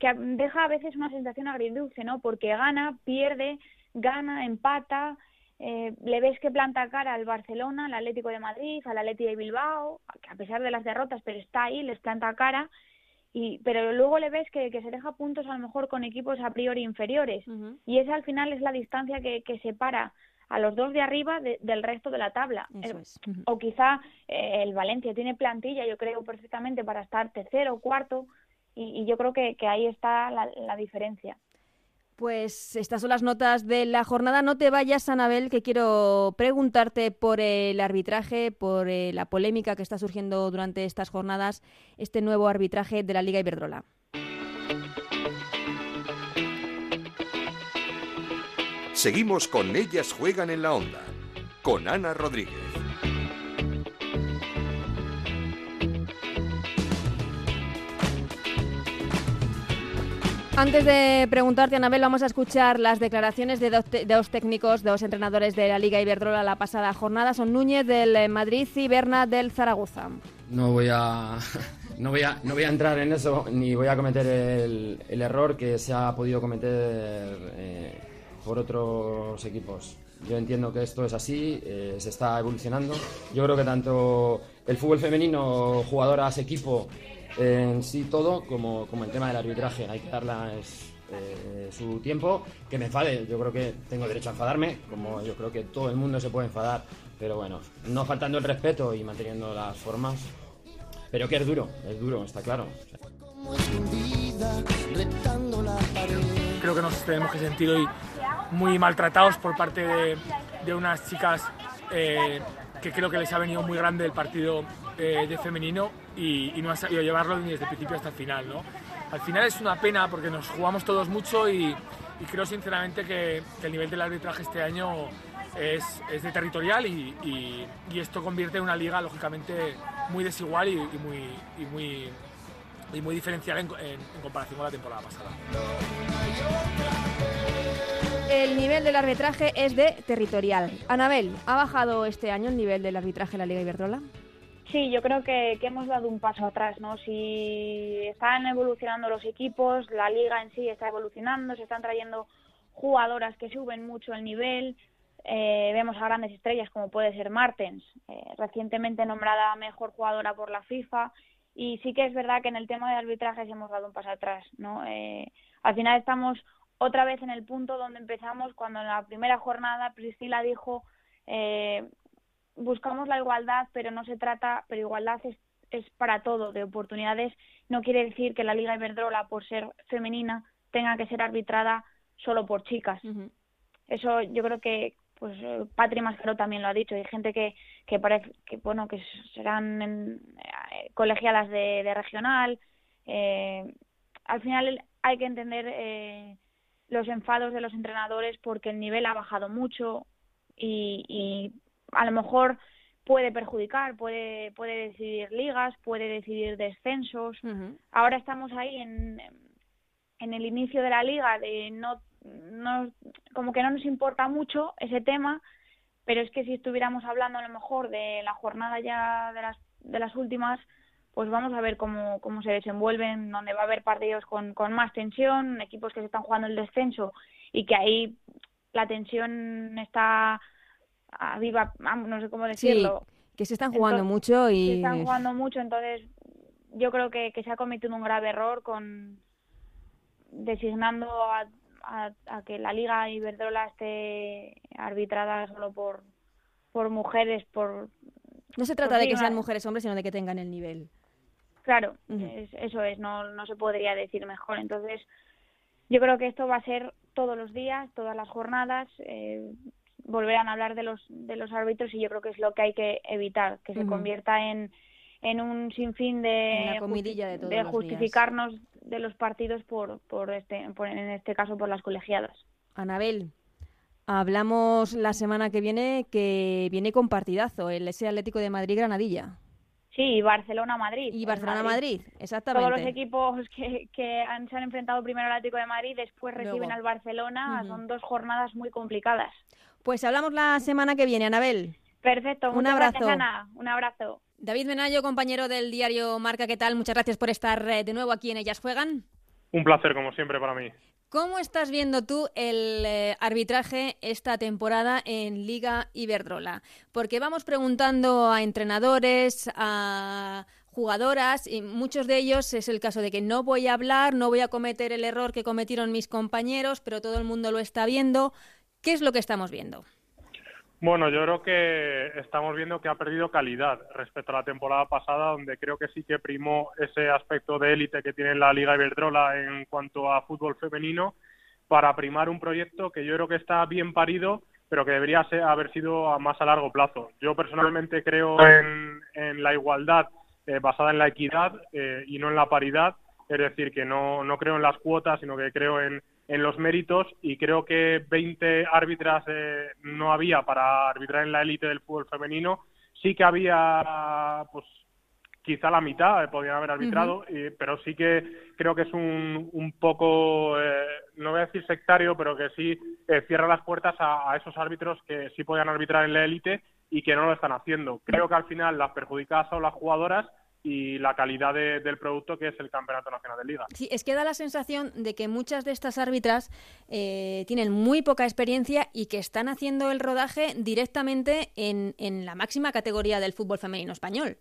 que 0.00 0.14
deja 0.14 0.64
a 0.64 0.68
veces 0.68 0.96
una 0.96 1.10
sensación 1.10 1.48
agridulce, 1.48 2.04
¿no? 2.04 2.20
Porque 2.20 2.48
gana, 2.48 2.98
pierde, 3.04 3.58
gana, 3.94 4.46
empata, 4.46 5.16
eh, 5.58 5.94
le 6.02 6.20
ves 6.20 6.40
que 6.40 6.50
planta 6.50 6.88
cara 6.88 7.14
al 7.14 7.24
Barcelona, 7.24 7.86
al 7.86 7.94
Atlético 7.94 8.30
de 8.30 8.40
Madrid, 8.40 8.82
al 8.86 8.98
Atlético 8.98 9.30
de 9.30 9.36
Bilbao, 9.36 10.00
que 10.20 10.30
a 10.30 10.34
pesar 10.34 10.60
de 10.62 10.70
las 10.70 10.82
derrotas, 10.82 11.22
pero 11.22 11.38
está 11.38 11.64
ahí, 11.64 11.82
les 11.82 12.00
planta 12.00 12.34
cara, 12.34 12.68
y, 13.32 13.60
pero 13.64 13.92
luego 13.92 14.18
le 14.18 14.30
ves 14.30 14.50
que, 14.50 14.70
que 14.70 14.82
se 14.82 14.90
deja 14.90 15.12
puntos 15.12 15.46
a 15.46 15.52
lo 15.52 15.58
mejor 15.60 15.88
con 15.88 16.02
equipos 16.04 16.40
a 16.40 16.50
priori 16.50 16.82
inferiores, 16.82 17.46
uh 17.46 17.52
-huh. 17.52 17.78
y 17.86 17.98
esa 17.98 18.14
al 18.14 18.24
final 18.24 18.52
es 18.52 18.60
la 18.60 18.72
distancia 18.72 19.20
que, 19.20 19.42
que 19.42 19.58
separa 19.60 20.12
a 20.48 20.58
los 20.58 20.74
dos 20.74 20.92
de 20.92 21.00
arriba 21.00 21.40
de, 21.40 21.58
del 21.62 21.82
resto 21.82 22.10
de 22.10 22.18
la 22.18 22.30
tabla. 22.30 22.68
Eso 22.82 22.98
es. 22.98 23.20
-huh. 23.20 23.42
O 23.46 23.58
quizá 23.58 24.00
eh, 24.28 24.62
el 24.62 24.74
Valencia 24.74 25.14
tiene 25.14 25.34
plantilla, 25.34 25.86
yo 25.86 25.96
creo 25.96 26.22
perfectamente, 26.22 26.84
para 26.84 27.02
estar 27.02 27.32
tercero 27.32 27.74
o 27.74 27.80
cuarto, 27.80 28.26
y, 28.74 29.02
y 29.02 29.06
yo 29.06 29.16
creo 29.16 29.32
que, 29.32 29.54
que 29.56 29.66
ahí 29.66 29.86
está 29.86 30.30
la, 30.30 30.50
la 30.56 30.76
diferencia. 30.76 31.36
Pues 32.16 32.76
estas 32.76 33.00
son 33.00 33.10
las 33.10 33.22
notas 33.22 33.66
de 33.66 33.84
la 33.84 34.04
jornada. 34.04 34.42
No 34.42 34.56
te 34.56 34.70
vayas, 34.70 35.08
Anabel, 35.08 35.48
que 35.48 35.62
quiero 35.62 36.34
preguntarte 36.36 37.10
por 37.10 37.40
el 37.40 37.80
arbitraje, 37.80 38.52
por 38.52 38.88
eh, 38.88 39.12
la 39.12 39.24
polémica 39.24 39.74
que 39.74 39.82
está 39.82 39.98
surgiendo 39.98 40.50
durante 40.50 40.84
estas 40.84 41.10
jornadas, 41.10 41.62
este 41.96 42.20
nuevo 42.20 42.46
arbitraje 42.46 43.02
de 43.02 43.14
la 43.14 43.22
Liga 43.22 43.40
Iberdrola. 43.40 43.84
Seguimos 49.02 49.48
con 49.48 49.74
Ellas 49.74 50.12
Juegan 50.12 50.48
en 50.48 50.62
la 50.62 50.74
Onda, 50.74 51.00
con 51.60 51.88
Ana 51.88 52.14
Rodríguez. 52.14 52.54
Antes 60.56 60.84
de 60.84 61.26
preguntarte, 61.28 61.74
Anabel, 61.74 62.00
vamos 62.00 62.22
a 62.22 62.26
escuchar 62.26 62.78
las 62.78 63.00
declaraciones 63.00 63.58
de 63.58 63.70
dos, 63.70 63.90
de 63.90 64.04
dos, 64.06 64.30
técnicos, 64.30 64.84
de 64.84 64.90
dos 64.90 65.02
entrenadores 65.02 65.56
de 65.56 65.66
la 65.66 65.80
Liga 65.80 66.00
Iberdrola 66.00 66.44
la 66.44 66.54
pasada 66.54 66.94
jornada. 66.94 67.34
Son 67.34 67.52
Núñez 67.52 67.84
del 67.84 68.28
Madrid 68.28 68.68
y 68.76 68.86
Berna 68.86 69.26
del 69.26 69.50
Zaragoza. 69.50 70.10
No 70.48 70.70
voy 70.70 70.86
a, 70.92 71.38
no 71.98 72.10
voy 72.10 72.22
a, 72.22 72.38
no 72.44 72.54
voy 72.54 72.62
a 72.62 72.68
entrar 72.68 73.00
en 73.00 73.14
eso, 73.14 73.46
ni 73.50 73.74
voy 73.74 73.88
a 73.88 73.96
cometer 73.96 74.24
el, 74.24 75.02
el 75.08 75.22
error 75.22 75.56
que 75.56 75.76
se 75.76 75.92
ha 75.92 76.14
podido 76.14 76.40
cometer 76.40 77.36
eh, 77.56 78.11
por 78.44 78.58
otros 78.58 79.44
equipos. 79.44 79.96
Yo 80.28 80.36
entiendo 80.36 80.72
que 80.72 80.82
esto 80.82 81.04
es 81.04 81.12
así, 81.12 81.60
eh, 81.64 81.96
se 81.98 82.10
está 82.10 82.38
evolucionando. 82.38 82.94
Yo 83.34 83.44
creo 83.44 83.56
que 83.56 83.64
tanto 83.64 84.40
el 84.66 84.76
fútbol 84.76 84.98
femenino, 84.98 85.82
jugadoras, 85.88 86.38
equipo, 86.38 86.88
en 87.36 87.82
sí 87.82 88.04
todo 88.04 88.44
como, 88.44 88.86
como 88.86 89.04
el 89.04 89.10
tema 89.10 89.28
del 89.28 89.36
arbitraje. 89.36 89.86
Hay 89.88 90.00
que 90.00 90.10
darle 90.10 90.32
eh, 91.10 91.68
su 91.76 91.98
tiempo, 91.98 92.44
que 92.70 92.78
me 92.78 92.86
enfade. 92.86 93.26
Yo 93.28 93.38
creo 93.38 93.52
que 93.52 93.74
tengo 93.88 94.06
derecho 94.06 94.28
a 94.28 94.32
enfadarme, 94.32 94.78
como 94.88 95.22
yo 95.22 95.34
creo 95.34 95.50
que 95.50 95.64
todo 95.64 95.90
el 95.90 95.96
mundo 95.96 96.20
se 96.20 96.30
puede 96.30 96.46
enfadar, 96.46 96.84
pero 97.18 97.36
bueno, 97.36 97.60
no 97.88 98.04
faltando 98.04 98.38
el 98.38 98.44
respeto 98.44 98.94
y 98.94 99.02
manteniendo 99.02 99.52
las 99.52 99.76
formas. 99.76 100.20
Pero 101.10 101.28
que 101.28 101.36
es 101.36 101.46
duro, 101.46 101.68
es 101.86 102.00
duro, 102.00 102.24
está 102.24 102.40
claro. 102.40 102.66
Creo 106.60 106.74
que 106.74 106.82
nos 106.82 106.94
tenemos 107.04 107.30
que 107.32 107.38
sentir 107.38 107.68
hoy 107.68 107.86
muy 108.52 108.78
maltratados 108.78 109.38
por 109.38 109.56
parte 109.56 109.82
de, 110.64 110.74
unas 110.74 111.08
chicas 111.08 111.42
eh, 111.90 112.40
que 112.80 112.92
creo 112.92 113.10
que 113.10 113.18
les 113.18 113.32
ha 113.32 113.38
venido 113.38 113.62
muy 113.62 113.76
grande 113.76 114.04
el 114.04 114.12
partido 114.12 114.64
eh, 114.98 115.26
de 115.28 115.38
femenino 115.38 115.90
y, 116.16 116.52
no 116.62 116.70
han 116.70 116.76
sabido 116.76 117.02
llevarlo 117.02 117.38
ni 117.38 117.50
desde 117.50 117.64
el 117.64 117.68
principio 117.68 117.96
hasta 117.96 118.10
el 118.10 118.14
final. 118.14 118.48
¿no? 118.48 118.62
Al 119.10 119.20
final 119.20 119.46
es 119.46 119.60
una 119.60 119.80
pena 119.80 120.08
porque 120.08 120.30
nos 120.30 120.48
jugamos 120.48 120.84
todos 120.84 121.08
mucho 121.08 121.48
y, 121.48 121.74
creo 122.30 122.46
sinceramente 122.46 123.04
que, 123.04 123.42
el 123.62 123.72
nivel 123.72 123.90
del 123.90 124.02
arbitraje 124.02 124.42
este 124.42 124.62
año 124.62 125.08
es, 125.58 125.84
es 126.10 126.22
de 126.22 126.30
territorial 126.30 126.86
y, 126.86 127.66
esto 127.94 128.22
convierte 128.22 128.58
en 128.58 128.64
una 128.64 128.76
liga 128.76 129.00
lógicamente 129.00 129.74
muy 130.10 130.24
desigual 130.24 130.68
y, 130.68 130.76
muy, 130.76 131.28
muy, 131.70 132.10
muy 133.00 133.14
diferencial 133.14 133.58
en, 133.58 133.70
en, 133.78 134.00
en 134.00 134.20
comparación 134.22 134.56
con 134.56 134.64
la 134.66 134.70
temporada 134.70 135.02
pasada. 135.02 135.30
El 138.32 138.56
nivel 138.56 138.82
del 138.82 138.96
arbitraje 138.96 139.52
es 139.54 139.76
de 139.76 139.94
territorial. 140.06 140.70
Anabel, 140.88 141.34
¿ha 141.46 141.54
bajado 141.54 142.06
este 142.06 142.30
año 142.30 142.48
el 142.48 142.56
nivel 142.56 142.82
del 142.82 142.96
arbitraje 142.96 143.34
en 143.34 143.40
la 143.40 143.46
Liga 143.46 143.60
Iberdrola? 143.60 144.00
Sí, 144.70 144.90
yo 144.90 145.02
creo 145.02 145.22
que, 145.22 145.58
que, 145.60 145.66
hemos 145.66 145.86
dado 145.86 146.08
un 146.08 146.18
paso 146.18 146.46
atrás, 146.46 146.80
¿no? 146.80 146.96
Si 146.96 148.06
están 148.06 148.46
evolucionando 148.46 149.10
los 149.10 149.22
equipos, 149.26 149.86
la 149.90 150.08
liga 150.08 150.40
en 150.40 150.50
sí 150.52 150.66
está 150.66 150.88
evolucionando, 150.88 151.54
se 151.56 151.64
están 151.64 151.82
trayendo 151.82 152.26
jugadoras 152.72 153.36
que 153.36 153.50
suben 153.50 153.86
mucho 153.86 154.14
el 154.14 154.24
nivel, 154.24 154.78
eh, 155.24 155.70
vemos 155.74 155.96
a 155.98 156.06
grandes 156.06 156.32
estrellas 156.32 156.70
como 156.70 156.88
puede 156.88 157.12
ser 157.12 157.28
Martens, 157.28 157.84
eh, 158.08 158.24
recientemente 158.38 159.04
nombrada 159.04 159.54
mejor 159.56 159.92
jugadora 159.92 160.32
por 160.32 160.50
la 160.50 160.62
FIFA, 160.62 161.12
y 161.54 161.78
sí 161.82 161.92
que 161.92 162.06
es 162.06 162.14
verdad 162.14 162.40
que 162.40 162.48
en 162.48 162.56
el 162.56 162.66
tema 162.66 162.90
de 162.90 162.96
arbitrajes 162.96 163.46
hemos 163.46 163.70
dado 163.70 163.88
un 163.88 163.92
paso 163.92 164.08
atrás, 164.08 164.46
¿no? 164.56 164.86
Eh, 164.86 165.30
al 165.62 165.74
final 165.74 165.98
estamos 165.98 166.42
otra 166.82 167.04
vez 167.04 167.22
en 167.22 167.30
el 167.30 167.44
punto 167.44 167.78
donde 167.78 167.98
empezamos 168.00 168.52
cuando 168.54 168.80
en 168.80 168.86
la 168.86 169.06
primera 169.06 169.38
jornada 169.38 169.92
Priscila 169.94 170.42
dijo 170.42 170.82
eh, 171.26 171.88
buscamos 172.56 173.08
la 173.08 173.18
igualdad 173.18 173.68
pero 173.72 173.90
no 173.90 174.04
se 174.04 174.16
trata 174.16 174.64
pero 174.68 174.82
igualdad 174.82 175.20
es, 175.24 175.36
es 175.70 175.88
para 175.90 176.22
todo 176.22 176.52
de 176.52 176.64
oportunidades. 176.64 177.32
No 177.68 177.82
quiere 177.82 178.04
decir 178.04 178.34
que 178.34 178.44
la 178.44 178.54
Liga 178.54 178.74
Iberdrola 178.74 179.28
por 179.28 179.44
ser 179.46 179.68
femenina 179.88 180.44
tenga 180.70 180.96
que 180.96 181.06
ser 181.06 181.22
arbitrada 181.22 181.84
solo 182.16 182.46
por 182.46 182.64
chicas. 182.64 183.02
Uh 183.04 183.08
-huh. 183.08 183.30
eso 183.88 184.20
yo 184.22 184.42
creo 184.42 184.60
que 184.60 184.94
pues 185.18 185.38
Patri 185.76 186.00
Mascaro 186.00 186.34
también 186.36 186.62
lo 186.62 186.68
ha 186.68 186.74
dicho. 186.74 186.94
Hay 186.94 187.04
gente 187.04 187.32
que 187.32 187.54
que 187.86 187.98
parece 187.98 188.32
que 188.46 188.56
bueno 188.56 188.88
que 188.88 189.02
serán 189.34 189.82
en, 189.82 190.20
eh, 190.38 190.90
colegiadas 190.94 191.48
de, 191.48 191.82
de 191.84 191.94
regional. 191.94 192.58
Eh, 193.06 193.72
al 194.24 194.40
final 194.40 194.84
hay 195.02 195.18
que 195.18 195.26
entender 195.26 195.66
eh, 195.68 196.36
los 196.92 197.08
enfados 197.08 197.54
de 197.54 197.62
los 197.62 197.72
entrenadores 197.72 198.36
porque 198.42 198.68
el 198.70 198.78
nivel 198.78 199.06
ha 199.06 199.14
bajado 199.14 199.48
mucho 199.48 200.06
y, 200.56 201.04
y 201.08 201.52
a 201.92 202.04
lo 202.04 202.12
mejor 202.12 202.58
puede 203.04 203.32
perjudicar, 203.32 203.96
puede, 203.96 204.52
puede 204.52 204.88
decidir 204.88 205.32
ligas, 205.32 205.74
puede 205.84 206.06
decidir 206.06 206.58
descensos. 206.58 207.42
Uh 207.42 207.48
-huh. 207.48 207.78
Ahora 207.92 208.18
estamos 208.18 208.52
ahí 208.52 208.76
en, 208.76 209.20
en 210.18 210.34
el 210.34 210.44
inicio 210.44 210.82
de 210.82 210.90
la 210.90 211.02
liga, 211.02 211.38
de 211.38 211.70
no, 211.70 212.02
no, 212.52 212.90
como 213.32 213.52
que 213.52 213.62
no 213.62 213.70
nos 213.70 213.84
importa 213.86 214.28
mucho 214.28 214.74
ese 214.78 215.00
tema, 215.00 215.40
pero 216.04 216.20
es 216.20 216.30
que 216.30 216.44
si 216.44 216.52
estuviéramos 216.52 217.04
hablando 217.04 217.38
a 217.38 217.48
lo 217.48 217.54
mejor 217.54 217.88
de 217.88 218.20
la 218.22 218.34
jornada 218.34 218.80
ya 218.80 219.32
de 219.32 219.40
las, 219.40 219.56
de 219.80 219.98
las 219.98 220.14
últimas, 220.14 220.60
pues 221.14 221.28
vamos 221.28 221.52
a 221.52 221.60
ver 221.60 221.76
cómo, 221.76 222.20
cómo 222.20 222.42
se 222.42 222.52
desenvuelven, 222.52 223.30
donde 223.30 223.52
va 223.52 223.60
a 223.60 223.64
haber 223.64 223.82
partidos 223.82 224.24
con, 224.24 224.54
con 224.54 224.72
más 224.72 224.92
tensión, 224.92 225.60
equipos 225.60 225.92
que 225.92 226.00
se 226.00 226.06
están 226.06 226.22
jugando 226.22 226.46
el 226.46 226.56
descenso 226.56 227.12
y 227.52 227.66
que 227.66 227.74
ahí 227.74 228.16
la 228.72 228.86
tensión 228.86 229.78
está 229.78 230.40
a 231.10 231.38
viva, 231.38 231.74
no 231.78 232.20
sé 232.20 232.30
cómo 232.30 232.46
decirlo. 232.46 233.04
Sí, 233.06 233.12
que 233.36 233.44
se 233.46 233.54
están 233.54 233.72
jugando 233.72 234.02
entonces, 234.02 234.30
mucho 234.30 234.50
y... 234.50 234.66
Se 234.68 234.76
están 234.76 235.02
jugando 235.02 235.34
mucho, 235.34 235.60
entonces 235.60 236.02
yo 236.74 236.90
creo 236.90 237.10
que, 237.10 237.32
que 237.32 237.42
se 237.42 237.50
ha 237.50 237.56
cometido 237.56 237.94
un 237.94 238.02
grave 238.02 238.30
error 238.30 238.62
con 238.62 239.18
designando 240.30 241.06
a, 241.24 241.46
a, 241.82 242.12
a 242.26 242.42
que 242.42 242.58
la 242.58 242.72
Liga 242.72 243.10
Iberdrola 243.10 243.66
esté 243.66 244.62
arbitrada 244.78 245.46
solo 245.48 245.72
por, 245.72 246.04
por 246.72 246.88
mujeres, 246.88 247.44
por... 247.52 247.90
No 248.56 248.64
se 248.64 248.74
trata 248.74 248.96
de 248.96 249.08
que 249.08 249.16
sean 249.18 249.34
mujeres 249.34 249.66
hombres, 249.66 249.82
sino 249.82 249.94
de 249.94 250.02
que 250.02 250.10
tengan 250.10 250.38
el 250.38 250.50
nivel. 250.50 250.88
Claro, 251.62 251.94
eso 252.08 252.82
es, 252.82 252.98
no, 252.98 253.30
no 253.32 253.46
se 253.46 253.56
podría 253.56 253.94
decir 253.94 254.26
mejor. 254.26 254.58
Entonces, 254.58 255.00
yo 255.88 256.00
creo 256.00 256.18
que 256.18 256.26
esto 256.26 256.46
va 256.46 256.56
a 256.56 256.64
ser 256.64 256.92
todos 257.14 257.36
los 257.36 257.52
días, 257.52 257.88
todas 257.94 258.16
las 258.16 258.28
jornadas. 258.28 258.88
Eh, 258.98 259.52
volverán 260.04 260.48
a 260.48 260.52
hablar 260.52 260.74
de 260.74 260.82
los, 260.82 261.00
de 261.08 261.36
los 261.36 261.52
árbitros 261.52 261.92
y 261.94 262.00
yo 262.00 262.08
creo 262.08 262.20
que 262.20 262.30
es 262.30 262.38
lo 262.38 262.52
que 262.52 262.62
hay 262.62 262.74
que 262.74 263.00
evitar, 263.04 263.60
que 263.64 263.74
se 263.74 263.86
convierta 263.86 264.50
en, 264.50 264.72
en 265.22 265.40
un 265.40 265.72
sinfín 265.72 266.22
de, 266.22 266.80
de, 267.48 267.64
justificarnos 267.64 268.54
de 268.80 268.98
los 268.98 269.14
partidos 269.14 269.62
por, 269.62 270.00
por 270.08 270.32
este, 270.32 270.56
en 270.56 270.98
este 271.10 271.34
caso 271.34 271.56
por 271.56 271.68
las 271.68 271.82
colegiadas. 271.82 272.36
Anabel, 272.74 273.30
hablamos 274.06 274.94
la 274.94 275.12
semana 275.12 275.50
que 275.50 275.60
viene 275.60 276.06
que 276.10 276.68
viene 276.72 276.90
con 276.90 277.08
partidazo, 277.08 277.70
el 277.70 277.86
ese 277.86 278.08
Atlético 278.08 278.40
de 278.40 278.50
Madrid-Granadilla. 278.50 279.38
Sí, 279.94 280.22
Barcelona-Madrid. 280.22 281.12
Y 281.12 281.26
Barcelona-Madrid, 281.26 282.00
exactamente. 282.18 282.66
Todos 282.66 282.80
los 282.80 282.88
equipos 282.88 283.46
que, 283.54 283.88
que 283.92 284.22
han, 284.22 284.48
se 284.48 284.56
han 284.56 284.62
enfrentado 284.62 285.02
primero 285.02 285.26
al 285.26 285.34
Atlético 285.34 285.58
de 285.58 285.66
Madrid, 285.66 285.94
después 285.96 286.34
reciben 286.34 286.72
al 286.72 286.82
Barcelona. 286.82 287.62
Son 287.66 287.86
dos 287.86 288.02
jornadas 288.02 288.54
muy 288.54 288.70
complicadas. 288.70 289.32
Pues 289.82 290.02
hablamos 290.04 290.32
la 290.32 290.60
semana 290.60 290.96
que 290.96 291.04
viene, 291.04 291.26
Anabel. 291.26 291.76
Perfecto, 292.00 292.50
un 292.52 292.66
abrazo. 292.66 292.98
Un 293.54 293.68
abrazo. 293.68 294.20
David 294.38 294.66
Menayo, 294.66 295.02
compañero 295.02 295.46
del 295.46 295.70
diario 295.70 296.18
Marca, 296.18 296.46
¿qué 296.46 296.56
tal? 296.56 296.74
Muchas 296.74 296.94
gracias 296.94 297.16
por 297.16 297.30
estar 297.30 297.68
eh, 297.68 297.84
de 297.84 297.92
nuevo 297.92 298.10
aquí 298.10 298.30
en 298.30 298.38
Ellas 298.38 298.60
Juegan. 298.60 299.04
Un 299.52 299.62
placer, 299.62 299.94
como 299.94 300.10
siempre, 300.12 300.40
para 300.40 300.54
mí. 300.54 300.68
¿Cómo 301.12 301.38
estás 301.38 301.70
viendo 301.70 302.00
tú 302.00 302.30
el 302.34 302.86
eh, 302.86 303.18
arbitraje 303.20 303.98
esta 304.00 304.38
temporada 304.38 305.02
en 305.04 305.46
Liga 305.46 305.90
Iberdrola? 305.92 306.62
Porque 306.90 307.20
vamos 307.20 307.44
preguntando 307.44 308.30
a 308.30 308.42
entrenadores, 308.42 309.50
a 309.54 310.46
jugadoras 310.64 311.46
y 311.46 311.60
muchos 311.60 312.06
de 312.06 312.16
ellos 312.16 312.54
es 312.54 312.66
el 312.70 312.80
caso 312.80 313.02
de 313.02 313.10
que 313.10 313.20
no 313.20 313.42
voy 313.42 313.66
a 313.66 313.74
hablar, 313.74 314.14
no 314.14 314.30
voy 314.30 314.40
a 314.40 314.48
cometer 314.48 314.90
el 314.90 315.04
error 315.04 315.34
que 315.34 315.44
cometieron 315.44 315.92
mis 315.92 316.08
compañeros, 316.08 316.80
pero 316.80 317.02
todo 317.02 317.18
el 317.18 317.24
mundo 317.24 317.52
lo 317.52 317.58
está 317.58 317.84
viendo. 317.84 318.32
¿Qué 318.80 318.94
es 318.94 319.02
lo 319.02 319.12
que 319.12 319.18
estamos 319.18 319.50
viendo? 319.50 319.84
Bueno, 320.82 321.10
yo 321.10 321.22
creo 321.22 321.42
que 321.42 322.06
estamos 322.18 322.56
viendo 322.56 322.80
que 322.80 322.88
ha 322.88 322.96
perdido 322.96 323.30
calidad 323.30 323.78
respecto 323.94 324.32
a 324.32 324.38
la 324.38 324.42
temporada 324.42 324.86
pasada, 324.86 325.30
donde 325.30 325.56
creo 325.56 325.78
que 325.78 325.86
sí 325.86 326.02
que 326.02 326.18
primó 326.18 326.72
ese 326.76 327.08
aspecto 327.08 327.56
de 327.60 327.72
élite 327.72 328.02
que 328.02 328.12
tiene 328.12 328.34
la 328.34 328.52
Liga 328.52 328.74
Iberdrola 328.74 329.38
en 329.38 329.64
cuanto 329.66 330.12
a 330.12 330.22
fútbol 330.22 330.56
femenino, 330.56 331.14
para 331.68 331.94
primar 331.94 332.28
un 332.28 332.40
proyecto 332.40 332.90
que 332.90 333.04
yo 333.04 333.14
creo 333.14 333.28
que 333.28 333.36
está 333.36 333.64
bien 333.66 333.92
parido, 333.92 334.42
pero 334.68 334.84
que 334.84 334.90
debería 334.90 335.24
haber 335.46 335.70
sido 335.70 336.10
a 336.10 336.18
más 336.18 336.40
a 336.40 336.46
largo 336.46 336.72
plazo. 336.72 337.12
Yo 337.20 337.36
personalmente 337.36 338.02
creo 338.02 338.36
en, 338.40 339.40
la 339.40 339.54
igualdad 339.54 340.08
eh, 340.48 340.58
basada 340.58 340.90
en 340.90 340.98
la 340.98 341.06
equidad 341.06 341.52
eh, 341.72 342.02
y 342.08 342.18
no 342.18 342.28
en 342.28 342.34
la 342.34 342.48
paridad, 342.48 342.96
es 343.28 343.38
decir, 343.38 343.70
que 343.70 343.84
no, 343.84 344.24
no 344.24 344.36
creo 344.36 344.56
en 344.56 344.62
las 344.62 344.78
cuotas, 344.78 345.20
sino 345.20 345.36
que 345.36 345.52
creo 345.52 345.80
en, 345.80 346.02
en 346.28 346.42
los 346.42 346.58
méritos 346.58 347.06
y 347.20 347.36
creo 347.36 347.64
que 347.64 348.04
20 348.08 348.66
árbitras 348.72 349.24
eh, 349.26 349.68
no 349.82 350.12
había 350.12 350.42
para 350.42 350.88
arbitrar 350.90 351.24
en 351.24 351.32
la 351.32 351.42
élite 351.42 351.66
del 351.66 351.80
fútbol 351.80 352.06
femenino. 352.08 352.60
Sí 353.00 353.14
que 353.14 353.24
había, 353.24 354.44
pues, 354.52 354.64
quizá 355.42 355.70
la 355.70 355.80
mitad 355.80 356.22
eh, 356.22 356.28
podían 356.28 356.56
haber 356.56 356.70
arbitrado, 356.70 357.24
pero 357.58 357.78
sí 357.82 357.94
que 357.94 358.24
creo 358.56 358.74
que 358.74 358.82
es 358.82 358.92
un, 358.92 359.50
un 359.52 359.72
poco, 359.72 360.60
eh, 360.60 360.86
no 361.16 361.32
voy 361.32 361.40
a 361.40 361.46
decir 361.46 361.66
sectario, 361.66 362.16
pero 362.16 362.36
que 362.36 362.50
sí 362.50 362.78
cierra 363.26 363.48
las 363.48 363.62
puertas 363.62 363.96
a, 363.98 364.30
a, 364.30 364.36
esos 364.36 364.56
árbitros 364.56 365.02
que 365.06 365.30
sí 365.36 365.42
podían 365.42 365.68
arbitrar 365.68 366.04
en 366.04 366.14
la 366.14 366.24
élite 366.24 366.62
y 366.90 367.02
que 367.02 367.16
no 367.16 367.26
lo 367.26 367.32
están 367.32 367.52
haciendo. 367.52 368.00
Creo 368.04 368.28
que 368.28 368.34
al 368.34 368.44
final 368.44 368.78
las 368.78 368.92
perjudicadas 368.92 369.48
son 369.50 369.62
las 369.62 369.74
jugadoras 369.74 370.26
y 370.62 370.98
la 370.98 371.14
calidad 371.14 371.54
del 371.54 371.98
producto 371.98 372.38
que 372.38 372.48
es 372.48 372.60
el 372.60 372.70
Campeonato 372.70 373.10
Nacional 373.10 373.38
de 373.38 373.44
Liga. 373.44 373.66
Sí, 373.74 373.88
es 373.90 374.04
que 374.04 374.14
da 374.14 374.24
la 374.24 374.34
sensación 374.34 374.92
de 374.94 375.14
que 375.14 375.26
muchas 375.26 375.64
de 375.64 375.72
estas 375.72 375.98
árbitras 375.98 376.50
eh, 376.88 377.44
tienen 377.48 377.72
muy 377.72 378.02
poca 378.02 378.24
experiencia 378.24 378.88
y 378.92 379.06
que 379.06 379.18
están 379.18 379.48
haciendo 379.48 379.90
el 379.90 379.98
rodaje 379.98 380.54
directamente 380.56 381.50
en, 381.56 381.94
en 381.98 382.24
la 382.24 382.34
máxima 382.34 382.70
categoría 382.70 383.18
del 383.18 383.32
fútbol 383.32 383.58
femenino 383.58 383.92
español. 383.92 384.36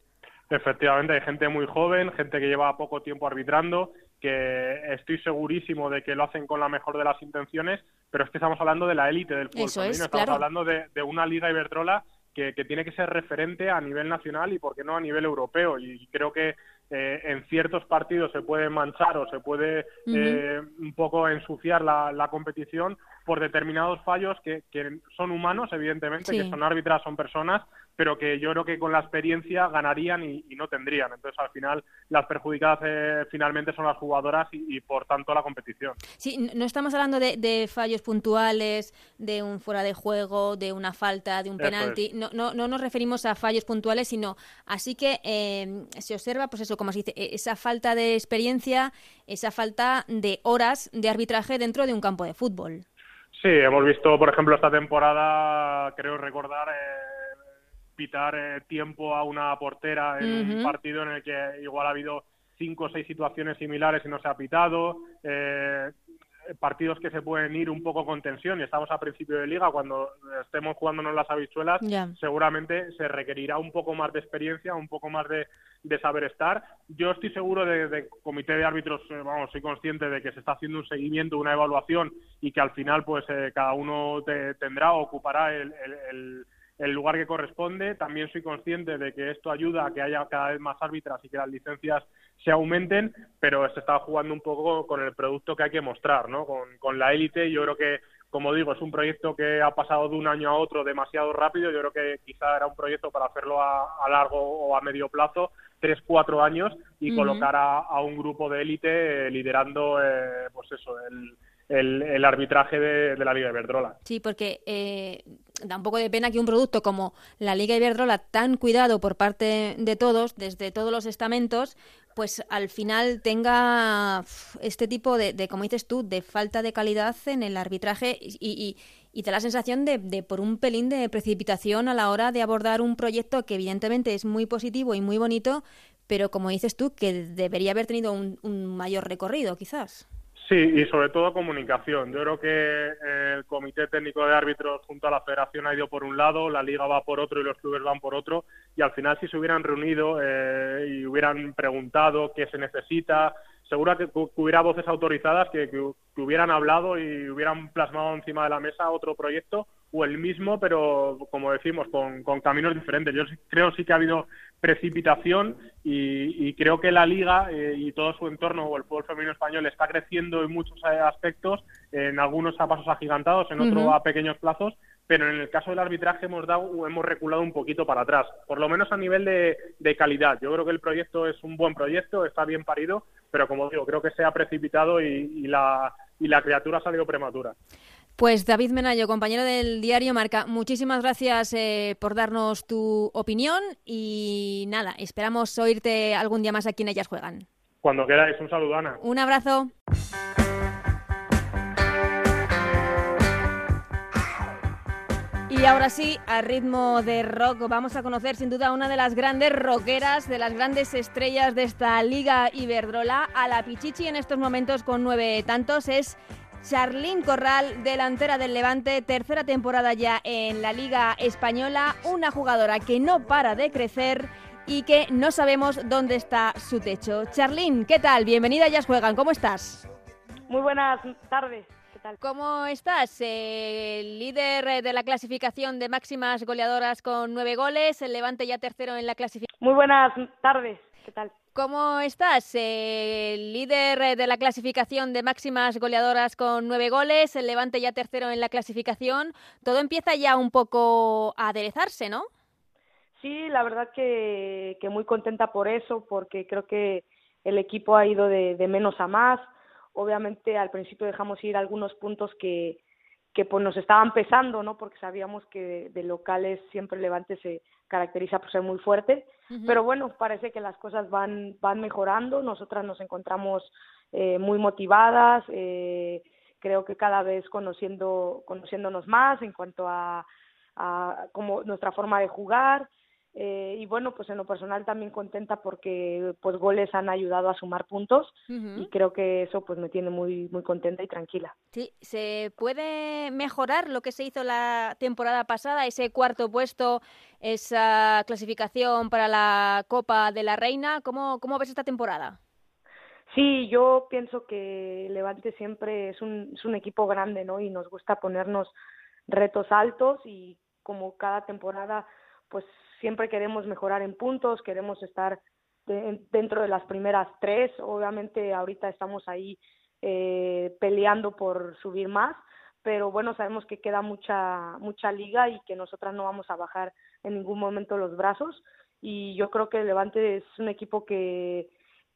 Efectivamente, 0.49 1.13
hay 1.13 1.21
gente 1.21 1.47
muy 1.47 1.65
joven, 1.65 2.11
gente 2.11 2.39
que 2.39 2.47
lleva 2.47 2.75
poco 2.77 3.01
tiempo 3.01 3.25
arbitrando, 3.25 3.93
que 4.19 4.93
estoy 4.93 5.17
segurísimo 5.19 5.89
de 5.89 6.03
que 6.03 6.13
lo 6.13 6.25
hacen 6.25 6.45
con 6.45 6.59
la 6.59 6.69
mejor 6.69 6.97
de 6.97 7.05
las 7.05 7.19
intenciones, 7.21 7.79
pero 8.11 8.25
es 8.25 8.29
que 8.29 8.37
estamos 8.37 8.59
hablando 8.59 8.85
de 8.85 8.93
la 8.93 9.09
élite 9.09 9.33
del 9.33 9.49
fútbol 9.49 9.69
femenino, 9.69 10.05
estamos 10.05 10.29
hablando 10.29 10.65
de, 10.65 10.87
de 10.93 11.01
una 11.01 11.25
liga 11.25 11.49
Iberdrola 11.49 12.03
que, 12.33 12.53
tiene 12.65 12.85
que 12.85 12.91
ser 12.91 13.09
referente 13.09 13.69
a 13.69 13.81
nivel 13.81 14.07
nacional 14.07 14.53
y, 14.53 14.59
por 14.59 14.75
qué 14.75 14.83
no, 14.83 14.95
a 14.95 15.01
nivel 15.01 15.25
europeo. 15.25 15.79
Y 15.79 16.07
creo 16.07 16.31
que 16.31 16.55
eh, 16.89 17.21
en 17.23 17.43
ciertos 17.45 17.85
partidos 17.85 18.31
se 18.31 18.41
puede 18.41 18.69
manchar 18.69 19.17
o 19.17 19.29
se 19.29 19.39
puede 19.39 19.85
eh, 20.07 20.61
un 20.79 20.93
poco 20.93 21.27
ensuciar 21.27 21.81
la, 21.81 22.11
la, 22.11 22.29
competición 22.29 22.97
por 23.25 23.39
determinados 23.39 24.01
fallos 24.03 24.37
que, 24.43 24.63
que 24.71 24.99
son 25.15 25.31
humanos, 25.31 25.69
evidentemente, 25.71 26.31
que 26.31 26.49
son 26.49 26.63
árbitras, 26.63 27.03
son 27.03 27.15
personas, 27.15 27.61
pero 27.95 28.17
que 28.17 28.39
yo 28.39 28.51
creo 28.51 28.65
que 28.65 28.79
con 28.79 28.91
la 28.91 28.99
experiencia 28.99 29.67
ganarían 29.67 30.23
y, 30.23 30.43
no 30.55 30.67
tendrían. 30.67 31.11
Entonces, 31.13 31.37
al 31.39 31.49
final, 31.51 31.83
las 32.09 32.25
perjudicadas 32.25 32.79
eh, 32.83 33.25
finalmente 33.29 33.73
son 33.73 33.85
las 33.85 33.97
jugadoras 33.97 34.47
y, 34.51 34.79
por 34.81 35.05
tanto, 35.05 35.33
la 35.33 35.43
competición. 35.43 35.93
Sí, 36.17 36.49
no 36.55 36.65
estamos 36.65 36.93
hablando 36.93 37.19
de, 37.19 37.69
fallos 37.71 38.01
puntuales, 38.01 38.93
de 39.17 39.43
un 39.43 39.59
fuera 39.59 39.83
de 39.83 39.93
juego, 39.93 40.55
de 40.55 40.73
una 40.73 40.93
falta, 40.93 41.43
de 41.43 41.49
un 41.49 41.57
penalti. 41.57 42.11
No, 42.13 42.29
no, 42.33 42.53
no 42.53 42.67
nos 42.67 42.81
referimos 42.81 43.25
a 43.25 43.35
fallos 43.35 43.65
puntuales, 43.65 44.07
sino 44.07 44.35
así 44.65 44.95
que 44.95 45.19
eh, 45.23 45.85
se 45.99 46.13
observa, 46.13 46.47
pues 46.47 46.61
eso, 46.61 46.77
como 46.77 46.91
se 46.91 46.99
dice, 46.99 47.13
e-, 47.15 47.35
esa 47.35 47.55
falta 47.55 47.95
de 47.95 48.15
experiencia, 48.15 48.93
esa 49.27 49.51
falta 49.51 50.05
de 50.07 50.39
horas 50.43 50.89
de 50.93 51.09
arbitraje 51.09 51.57
dentro 51.57 51.85
de 51.85 51.93
un 51.93 52.01
campo 52.01 52.23
de 52.23 52.33
fútbol. 52.33 52.85
Sí, 53.41 53.49
hemos 53.49 53.83
visto, 53.83 54.19
por 54.19 54.29
ejemplo, 54.29 54.53
esta 54.53 54.69
temporada, 54.69 55.91
creo 55.95 56.15
recordar, 56.17 56.69
eh, 56.69 57.11
pitar 57.95 58.35
eh, 58.35 58.61
tiempo 58.67 59.15
a 59.15 59.23
una 59.23 59.57
portera 59.57 60.19
en 60.19 60.57
un 60.57 60.63
partido 60.63 61.01
en 61.01 61.09
el 61.09 61.23
que 61.23 61.61
igual 61.63 61.87
ha 61.87 61.89
habido 61.89 62.23
cinco 62.59 62.83
o 62.83 62.89
seis 62.89 63.07
situaciones 63.07 63.57
similares 63.57 64.03
y 64.05 64.09
no 64.09 64.19
se 64.19 64.27
ha 64.27 64.37
pitado. 64.37 64.97
Eh, 65.23 65.91
partidos 66.59 66.99
que 66.99 67.09
se 67.09 67.21
pueden 67.21 67.55
ir 67.55 67.69
un 67.69 67.83
poco 67.83 68.05
con 68.05 68.21
tensión 68.21 68.59
y 68.59 68.63
estamos 68.63 68.89
a 68.91 68.99
principio 68.99 69.37
de 69.37 69.47
liga 69.47 69.71
cuando 69.71 70.09
estemos 70.43 70.75
jugándonos 70.77 71.13
las 71.13 71.29
habichuelas 71.29 71.81
seguramente 72.19 72.91
se 72.93 73.07
requerirá 73.07 73.57
un 73.57 73.71
poco 73.71 73.93
más 73.93 74.11
de 74.13 74.19
experiencia 74.19 74.75
un 74.75 74.87
poco 74.87 75.09
más 75.09 75.27
de, 75.29 75.47
saber 75.99 76.25
estar 76.25 76.63
yo 76.87 77.11
estoy 77.11 77.31
seguro 77.31 77.65
de, 77.65 78.07
comité 78.23 78.53
de 78.53 78.63
árbitros 78.63 79.01
eh, 79.09 79.21
vamos 79.23 79.51
soy 79.51 79.61
consciente 79.61 80.09
de 80.09 80.21
que 80.21 80.31
se 80.31 80.39
está 80.39 80.53
haciendo 80.53 80.79
un 80.79 80.87
seguimiento 80.87 81.37
una 81.37 81.53
evaluación 81.53 82.11
y 82.39 82.51
que 82.51 82.61
al 82.61 82.71
final 82.71 83.03
pues 83.03 83.25
eh, 83.29 83.51
cada 83.53 83.73
uno 83.73 84.23
tendrá 84.59 84.93
o 84.93 85.01
ocupará 85.01 85.53
el 85.55 86.45
el 86.81 86.91
lugar 86.91 87.15
que 87.15 87.27
corresponde. 87.27 87.95
También 87.95 88.29
soy 88.31 88.41
consciente 88.41 88.97
de 88.97 89.13
que 89.13 89.31
esto 89.31 89.51
ayuda 89.51 89.85
a 89.85 89.93
que 89.93 90.01
haya 90.01 90.25
cada 90.29 90.49
vez 90.49 90.59
más 90.59 90.77
árbitras 90.81 91.23
y 91.23 91.29
que 91.29 91.37
las 91.37 91.47
licencias 91.47 92.03
se 92.43 92.51
aumenten, 92.51 93.13
pero 93.39 93.71
se 93.73 93.79
está 93.79 93.99
jugando 93.99 94.33
un 94.33 94.41
poco 94.41 94.87
con 94.87 95.01
el 95.01 95.13
producto 95.13 95.55
que 95.55 95.63
hay 95.63 95.69
que 95.69 95.81
mostrar, 95.81 96.29
¿no? 96.29 96.45
Con, 96.45 96.99
la 96.99 97.13
élite. 97.13 97.51
Yo 97.51 97.63
creo 97.63 97.75
que, 97.75 97.99
como 98.29 98.53
digo, 98.53 98.73
es 98.73 98.81
un 98.81 98.91
proyecto 98.91 99.35
que 99.35 99.61
ha 99.61 99.71
pasado 99.71 100.09
de 100.09 100.15
un 100.15 100.27
año 100.27 100.49
a 100.49 100.57
otro 100.57 100.83
demasiado 100.83 101.33
rápido. 101.33 101.71
Yo 101.71 101.79
creo 101.79 101.91
que 101.91 102.19
quizá 102.25 102.55
era 102.57 102.67
un 102.67 102.75
proyecto 102.75 103.11
para 103.11 103.25
hacerlo 103.25 103.61
a, 103.61 104.09
largo 104.09 104.39
o 104.39 104.75
a 104.75 104.81
medio 104.81 105.09
plazo, 105.09 105.51
tres, 105.79 105.99
cuatro 106.05 106.43
años, 106.43 106.73
y 106.99 107.15
colocar 107.15 107.55
a, 107.55 108.01
un 108.01 108.17
grupo 108.17 108.49
de 108.49 108.61
élite 108.61 109.27
eh, 109.27 109.31
liderando, 109.31 110.01
eh, 110.03 110.47
pues 110.53 110.71
eso, 110.71 110.95
el 111.07 111.35
el, 111.71 112.25
arbitraje 112.25 112.79
de, 112.79 113.17
la 113.17 113.33
Liga 113.33 113.49
Iberdrola. 113.49 113.97
Sí, 114.03 114.19
porque 114.19 114.61
eh, 114.65 115.23
da 115.63 115.77
un 115.77 115.83
poco 115.83 115.97
de 115.97 116.09
pena 116.09 116.31
que 116.31 116.39
un 116.39 116.45
producto 116.45 116.81
como 116.81 117.13
la 117.39 117.55
Liga 117.55 117.75
Iberdrola, 117.75 118.17
tan 118.17 118.57
cuidado 118.57 118.99
por 118.99 119.15
parte 119.15 119.75
de 119.77 119.95
todos, 119.95 120.35
desde 120.35 120.71
todos 120.71 120.91
los 120.91 121.05
estamentos, 121.05 121.77
pues 122.15 122.43
al 122.49 122.69
final 122.69 123.21
tenga 123.21 124.23
este 124.61 124.87
tipo 124.87 125.17
de, 125.17 125.47
como 125.49 125.63
dices 125.63 125.87
tú, 125.87 126.07
de 126.07 126.21
falta 126.21 126.61
de 126.61 126.73
calidad 126.73 127.15
en 127.25 127.43
el 127.43 127.57
arbitraje 127.57 128.17
y, 128.21 128.75
y, 129.13 129.21
da 129.23 129.31
la 129.31 129.39
sensación 129.41 129.85
de, 129.85 129.97
de, 129.97 130.23
por 130.23 130.39
un 130.39 130.57
pelín 130.57 130.89
de 130.89 131.07
precipitación 131.09 131.87
a 131.87 131.93
la 131.93 132.09
hora 132.09 132.31
de 132.31 132.41
abordar 132.41 132.81
un 132.81 132.95
proyecto 132.95 133.45
que 133.45 133.55
evidentemente 133.55 134.13
es 134.13 134.25
muy 134.25 134.45
positivo 134.45 134.95
y 134.95 135.01
muy 135.01 135.17
bonito, 135.17 135.63
pero 136.07 136.31
como 136.31 136.49
dices 136.49 136.75
tú, 136.75 136.93
que 136.93 137.25
debería 137.25 137.71
haber 137.71 137.87
tenido 137.87 138.13
un 138.13 138.65
mayor 138.65 139.07
recorrido, 139.07 139.57
quizás. 139.57 140.07
Sí, 140.51 140.57
y 140.57 140.85
sobre 140.87 141.07
todo 141.07 141.31
comunicación. 141.31 142.11
Yo 142.11 142.19
creo 142.19 142.37
que 142.37 143.35
el 143.37 143.45
Comité 143.45 143.87
Técnico 143.87 144.27
de 144.27 144.35
Árbitros 144.35 144.81
junto 144.85 145.07
a 145.07 145.11
la 145.11 145.21
Federación 145.21 145.65
ha 145.65 145.73
ido 145.73 145.87
por 145.87 146.03
un 146.03 146.17
lado, 146.17 146.49
la 146.49 146.61
Liga 146.61 146.85
va 146.87 147.05
por 147.05 147.21
otro 147.21 147.39
y 147.39 147.45
los 147.45 147.57
clubes 147.59 147.81
van 147.81 148.01
por 148.01 148.13
otro. 148.13 148.43
Y 148.75 148.81
al 148.81 148.91
final, 148.91 149.17
si 149.21 149.29
se 149.29 149.37
hubieran 149.37 149.63
reunido 149.63 150.19
eh, 150.21 150.87
y 150.89 151.05
hubieran 151.05 151.53
preguntado 151.53 152.33
qué 152.35 152.47
se 152.47 152.57
necesita, 152.57 153.33
seguro 153.69 153.97
que, 153.97 154.09
hubiera 154.35 154.59
voces 154.59 154.85
autorizadas 154.89 155.47
que, 155.51 155.69
hubieran 156.17 156.51
hablado 156.51 156.99
y 156.99 157.29
hubieran 157.29 157.71
plasmado 157.71 158.13
encima 158.13 158.43
de 158.43 158.49
la 158.49 158.59
mesa 158.59 158.91
otro 158.91 159.15
proyecto 159.15 159.67
o 159.93 160.03
el 160.03 160.17
mismo, 160.17 160.59
pero 160.59 161.17
como 161.31 161.53
decimos, 161.53 161.87
con, 161.87 162.23
con 162.23 162.41
caminos 162.41 162.73
diferentes. 162.73 163.15
Yo 163.15 163.23
creo 163.47 163.71
sí 163.71 163.85
que 163.85 163.93
ha 163.93 163.95
habido 163.95 164.27
precipitación 164.61 165.57
y, 165.83 166.53
creo 166.53 166.79
que 166.79 166.91
la 166.91 167.07
liga 167.07 167.47
eh, 167.51 167.73
y 167.75 167.91
todo 167.91 168.13
su 168.13 168.27
entorno 168.27 168.65
o 168.65 168.77
el 168.77 168.83
fútbol 168.83 169.03
femenino 169.03 169.31
español 169.31 169.65
está 169.65 169.87
creciendo 169.87 170.43
en 170.43 170.53
muchos 170.53 170.79
aspectos, 170.83 171.63
en 171.91 172.19
algunos 172.19 172.55
a 172.59 172.67
pasos 172.67 172.87
agigantados, 172.87 173.49
en 173.49 173.59
otros 173.61 173.91
a 173.91 174.03
pequeños 174.03 174.37
plazos, 174.37 174.75
pero 175.07 175.29
en 175.29 175.41
el 175.41 175.49
caso 175.49 175.71
del 175.71 175.79
arbitraje 175.79 176.27
hemos 176.27 176.45
dado, 176.45 176.87
hemos 176.87 177.03
reculado 177.03 177.41
un 177.41 177.51
poquito 177.51 177.85
para 177.85 178.01
atrás, 178.01 178.27
por 178.47 178.59
lo 178.59 178.69
menos 178.69 178.91
a 178.91 178.97
nivel 178.97 179.25
de, 179.25 179.95
calidad. 179.97 180.37
Yo 180.39 180.53
creo 180.53 180.63
que 180.63 180.71
el 180.71 180.79
proyecto 180.79 181.27
es 181.27 181.43
un 181.43 181.57
buen 181.57 181.73
proyecto, 181.73 182.23
está 182.23 182.45
bien 182.45 182.63
parido, 182.63 183.07
pero 183.31 183.47
como 183.47 183.69
digo, 183.69 183.85
creo 183.85 184.01
que 184.01 184.11
se 184.11 184.23
ha 184.23 184.31
precipitado 184.31 185.01
y, 185.01 185.47
la, 185.47 185.93
y 186.19 186.27
la 186.27 186.41
criatura 186.43 186.77
ha 186.77 186.83
salido 186.83 187.05
prematura. 187.05 187.53
Pues 188.15 188.45
David 188.45 188.71
Menayo, 188.71 189.07
compañero 189.07 189.43
del 189.43 189.81
diario 189.81 190.13
Marca, 190.13 190.45
muchísimas 190.45 191.01
gracias 191.01 191.53
eh, 191.53 191.95
por 191.99 192.13
darnos 192.13 192.67
tu 192.67 193.09
opinión 193.13 193.63
y 193.83 194.65
nada, 194.67 194.93
esperamos 194.97 195.57
oírte 195.57 196.13
algún 196.13 196.43
día 196.43 196.51
más 196.51 196.67
aquí 196.67 196.83
en 196.83 196.89
Ellas 196.89 197.07
Juegan. 197.07 197.47
Cuando 197.79 198.05
queráis, 198.05 198.39
un 198.39 198.49
saludo 198.49 198.75
Ana. 198.75 198.99
Un 199.01 199.17
abrazo. 199.17 199.71
Y 205.61 205.65
ahora 205.65 205.89
sí, 205.89 206.17
a 206.25 206.41
ritmo 206.41 207.03
de 207.03 207.21
rock, 207.21 207.67
vamos 207.67 207.95
a 207.95 208.01
conocer 208.01 208.35
sin 208.35 208.49
duda 208.49 208.71
una 208.71 208.87
de 208.87 208.95
las 208.95 209.13
grandes 209.13 209.51
rockeras, 209.51 210.27
de 210.27 210.39
las 210.39 210.53
grandes 210.53 210.93
estrellas 210.95 211.53
de 211.53 211.63
esta 211.63 212.01
Liga 212.01 212.49
Iberdrola, 212.51 213.29
a 213.35 213.47
la 213.47 213.61
Pichichi 213.61 214.07
en 214.07 214.15
estos 214.15 214.39
momentos 214.39 214.81
con 214.81 215.03
nueve 215.03 215.43
tantos, 215.45 215.87
es 215.87 216.17
Charlín 216.63 217.23
Corral, 217.23 217.83
delantera 217.83 218.37
del 218.37 218.53
Levante, 218.53 219.01
tercera 219.01 219.43
temporada 219.43 219.93
ya 219.93 220.21
en 220.23 220.61
la 220.61 220.73
Liga 220.73 221.15
Española, 221.17 221.95
una 222.03 222.29
jugadora 222.29 222.79
que 222.79 222.99
no 222.99 223.25
para 223.25 223.55
de 223.55 223.71
crecer 223.71 224.29
y 224.67 224.83
que 224.83 225.07
no 225.09 225.31
sabemos 225.31 225.79
dónde 225.89 226.15
está 226.15 226.53
su 226.57 226.79
techo. 226.79 227.25
Charlín, 227.25 227.85
¿qué 227.85 227.97
tal? 227.97 228.25
Bienvenida 228.25 228.65
a 228.65 228.67
Ellas 228.67 228.85
Juegan, 228.85 229.15
¿cómo 229.15 229.31
estás? 229.31 229.87
Muy 230.49 230.61
buenas 230.61 231.01
tardes. 231.29 231.65
¿Qué 231.93 231.99
tal? 231.99 232.19
¿Cómo 232.19 232.65
estás? 232.67 233.19
El 233.21 234.19
líder 234.19 234.83
de 234.83 234.93
la 234.93 235.03
clasificación 235.03 235.79
de 235.79 235.89
máximas 235.89 236.43
goleadoras 236.45 237.01
con 237.01 237.33
nueve 237.33 237.55
goles, 237.55 238.01
el 238.03 238.13
Levante 238.13 238.45
ya 238.45 238.59
tercero 238.59 238.95
en 238.95 239.07
la 239.07 239.15
clasificación. 239.15 239.57
Muy 239.59 239.73
buenas 239.73 240.13
tardes. 240.41 240.79
¿Qué 241.05 241.11
tal? 241.11 241.31
¿Cómo 241.53 241.99
estás? 241.99 242.55
El 242.55 243.51
líder 243.51 244.15
de 244.15 244.25
la 244.25 244.37
clasificación 244.37 245.11
de 245.11 245.21
máximas 245.21 245.77
goleadoras 245.79 246.37
con 246.37 246.69
nueve 246.69 246.89
goles, 246.89 247.35
el 247.35 247.45
Levante 247.45 247.81
ya 247.81 247.91
tercero 247.91 248.29
en 248.29 248.39
la 248.39 248.47
clasificación. 248.47 249.33
Todo 249.61 249.79
empieza 249.79 250.15
ya 250.15 250.37
un 250.37 250.49
poco 250.49 251.33
a 251.35 251.49
aderezarse, 251.49 252.07
¿no? 252.07 252.23
Sí, 253.21 253.49
la 253.49 253.63
verdad 253.63 253.89
que, 253.93 254.77
muy 254.89 255.03
contenta 255.03 255.51
por 255.51 255.67
eso, 255.67 256.05
porque 256.07 256.47
creo 256.47 256.65
que 256.65 257.03
el 257.43 257.57
equipo 257.57 257.97
ha 257.97 258.07
ido 258.07 258.29
de, 258.29 258.55
menos 258.69 258.95
a 258.99 259.07
más. 259.07 259.41
Obviamente 259.91 260.57
al 260.57 260.71
principio 260.71 261.05
dejamos 261.05 261.43
ir 261.43 261.57
algunos 261.57 261.93
puntos 261.95 262.31
que, 262.39 262.77
que 263.33 263.45
pues 263.45 263.63
nos 263.63 263.77
estaban 263.77 264.13
pesando, 264.13 264.61
¿no? 264.61 264.77
Porque 264.77 264.99
sabíamos 264.99 265.45
que 265.45 265.89
de, 265.93 266.03
locales 266.03 266.59
siempre 266.71 266.99
Levante 266.99 267.37
se 267.37 267.61
caracteriza 267.87 268.39
por 268.39 268.51
ser 268.51 268.61
muy 268.61 268.79
fuerte. 268.79 269.25
Pero 269.67 269.83
bueno, 269.83 270.13
parece 270.17 270.53
que 270.53 270.61
las 270.61 270.77
cosas 270.77 271.09
van, 271.09 271.57
van 271.59 271.81
mejorando, 271.81 272.41
nosotras 272.41 272.85
nos 272.85 273.01
encontramos 273.01 273.69
eh, 274.13 274.39
muy 274.39 274.57
motivadas, 274.57 275.43
eh, 275.49 276.23
creo 276.59 276.85
que 276.85 276.95
cada 276.95 277.21
vez 277.21 277.49
conociendo, 277.49 278.43
conociéndonos 278.45 279.07
más 279.07 279.41
en 279.41 279.51
cuanto 279.51 279.89
a, 279.89 280.25
a 280.77 281.25
como 281.33 281.63
nuestra 281.63 281.91
forma 281.91 282.21
de 282.21 282.29
jugar, 282.29 282.87
eh, 283.33 283.77
y 283.79 283.85
bueno, 283.85 284.13
pues 284.13 284.29
en 284.29 284.37
lo 284.37 284.45
personal 284.45 284.83
también 284.83 285.09
contenta 285.09 285.61
porque 285.61 286.33
pues 286.41 286.57
goles 286.57 286.93
han 286.93 287.07
ayudado 287.07 287.49
a 287.49 287.55
sumar 287.55 287.85
puntos 287.85 288.27
y 288.49 288.87
creo 288.87 289.13
que 289.13 289.43
eso 289.43 289.61
pues 289.61 289.79
me 289.79 289.87
tiene 289.87 290.09
muy 290.09 290.49
muy 290.51 290.63
contenta 290.63 291.01
y 291.01 291.07
tranquila. 291.07 291.55
Sí, 291.71 291.93
se 292.01 292.51
puede 292.57 293.31
mejorar 293.31 293.89
lo 293.89 294.01
que 294.01 294.11
se 294.11 294.25
hizo 294.25 294.43
la 294.43 294.97
temporada 294.99 295.45
pasada, 295.45 295.85
ese 295.85 296.11
cuarto 296.11 296.51
puesto, 296.51 297.01
esa 297.39 298.23
clasificación 298.27 299.09
para 299.09 299.29
la 299.29 299.85
Copa 299.87 300.33
de 300.33 300.43
la 300.43 300.57
Reina. 300.57 300.99
¿Cómo, 301.01 301.39
cómo 301.39 301.57
ves 301.57 301.69
esta 301.69 301.85
temporada? 301.85 302.41
Sí, 303.33 303.69
yo 303.69 304.07
pienso 304.09 304.45
que 304.45 305.07
Levante 305.09 305.53
siempre 305.53 306.09
es 306.09 306.21
un, 306.21 306.51
es 306.53 306.65
un 306.65 306.75
equipo 306.75 307.07
grande, 307.07 307.45
¿no? 307.45 307.61
Y 307.61 307.69
nos 307.69 307.89
gusta 307.89 308.17
ponernos 308.17 308.67
retos 309.27 309.67
altos 309.69 310.19
y 310.25 310.57
como 310.83 311.15
cada 311.15 311.45
temporada 311.45 312.05
pues 312.51 312.65
siempre 312.99 313.29
queremos 313.29 313.65
mejorar 313.65 314.01
en 314.03 314.15
puntos, 314.15 314.61
queremos 314.61 315.01
estar 315.01 315.39
dentro 315.85 316.61
de 316.61 316.67
las 316.67 316.83
primeras 316.83 317.27
tres. 317.39 317.71
Obviamente 317.79 318.53
ahorita 318.53 318.89
estamos 318.89 319.27
ahí 319.27 319.57
eh, 320.01 320.75
peleando 320.79 321.35
por 321.35 321.75
subir 321.81 322.07
más, 322.07 322.35
pero 322.83 323.11
bueno, 323.11 323.35
sabemos 323.35 323.65
que 323.65 323.81
queda 323.81 324.01
mucha, 324.01 324.77
mucha 324.79 325.11
liga 325.11 325.49
y 325.49 325.59
que 325.61 325.75
nosotras 325.75 326.13
no 326.13 326.25
vamos 326.25 326.49
a 326.49 326.55
bajar 326.55 326.93
en 327.23 327.35
ningún 327.35 327.59
momento 327.59 327.97
los 327.97 328.15
brazos. 328.15 328.63
Y 329.01 329.35
yo 329.35 329.49
creo 329.49 329.69
que 329.69 329.83
Levante 329.83 330.37
es 330.37 330.43
un 330.59 330.69
equipo 330.69 331.05
que, 331.05 331.69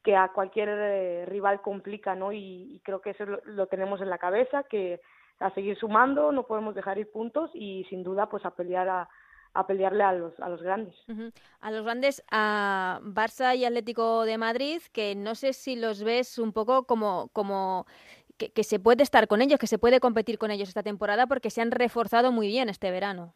que 0.06 0.16
a 0.16 0.28
cualquier 0.28 0.68
eh, 0.70 1.26
rival 1.26 1.60
complica, 1.60 2.14
¿no? 2.14 2.32
Y, 2.32 2.80
creo 2.84 3.00
que 3.00 3.10
eso 3.10 3.24
lo, 3.24 3.66
tenemos 3.66 4.00
en 4.00 4.08
la 4.08 4.18
cabeza, 4.18 4.62
que 4.62 5.00
a 5.40 5.50
seguir 5.50 5.76
sumando, 5.76 6.30
no 6.30 6.46
podemos 6.46 6.74
dejar 6.74 6.98
ir 6.98 7.10
puntos 7.10 7.50
y 7.52 7.84
sin 7.90 8.04
duda 8.04 8.28
pues 8.28 8.44
a 8.46 8.54
pelear 8.54 8.88
a, 8.88 9.08
a 9.56 9.66
pelearle 9.66 10.02
a 10.02 10.12
los, 10.12 10.38
a 10.40 10.48
los 10.48 10.62
grandes. 10.62 10.94
A 11.60 11.70
los 11.70 11.82
grandes, 11.82 12.22
a 12.30 13.00
Barça 13.02 13.56
y 13.56 13.64
Atlético 13.64 14.24
de 14.24 14.38
Madrid, 14.38 14.82
que 14.92 15.14
no 15.14 15.34
sé 15.34 15.52
si 15.52 15.76
los 15.76 16.04
ves 16.04 16.38
un 16.38 16.52
poco 16.52 16.84
como, 16.84 17.30
como 17.32 17.86
que, 18.36 18.62
se 18.62 18.78
puede 18.78 19.02
estar 19.02 19.26
con 19.28 19.40
ellos, 19.40 19.58
que 19.58 19.66
se 19.66 19.78
puede 19.78 19.98
competir 19.98 20.38
con 20.38 20.50
ellos 20.50 20.68
esta 20.68 20.82
temporada 20.82 21.26
porque 21.26 21.50
se 21.50 21.62
han 21.62 21.70
reforzado 21.70 22.32
muy 22.32 22.48
bien 22.48 22.68
este 22.68 22.90
verano. 22.90 23.34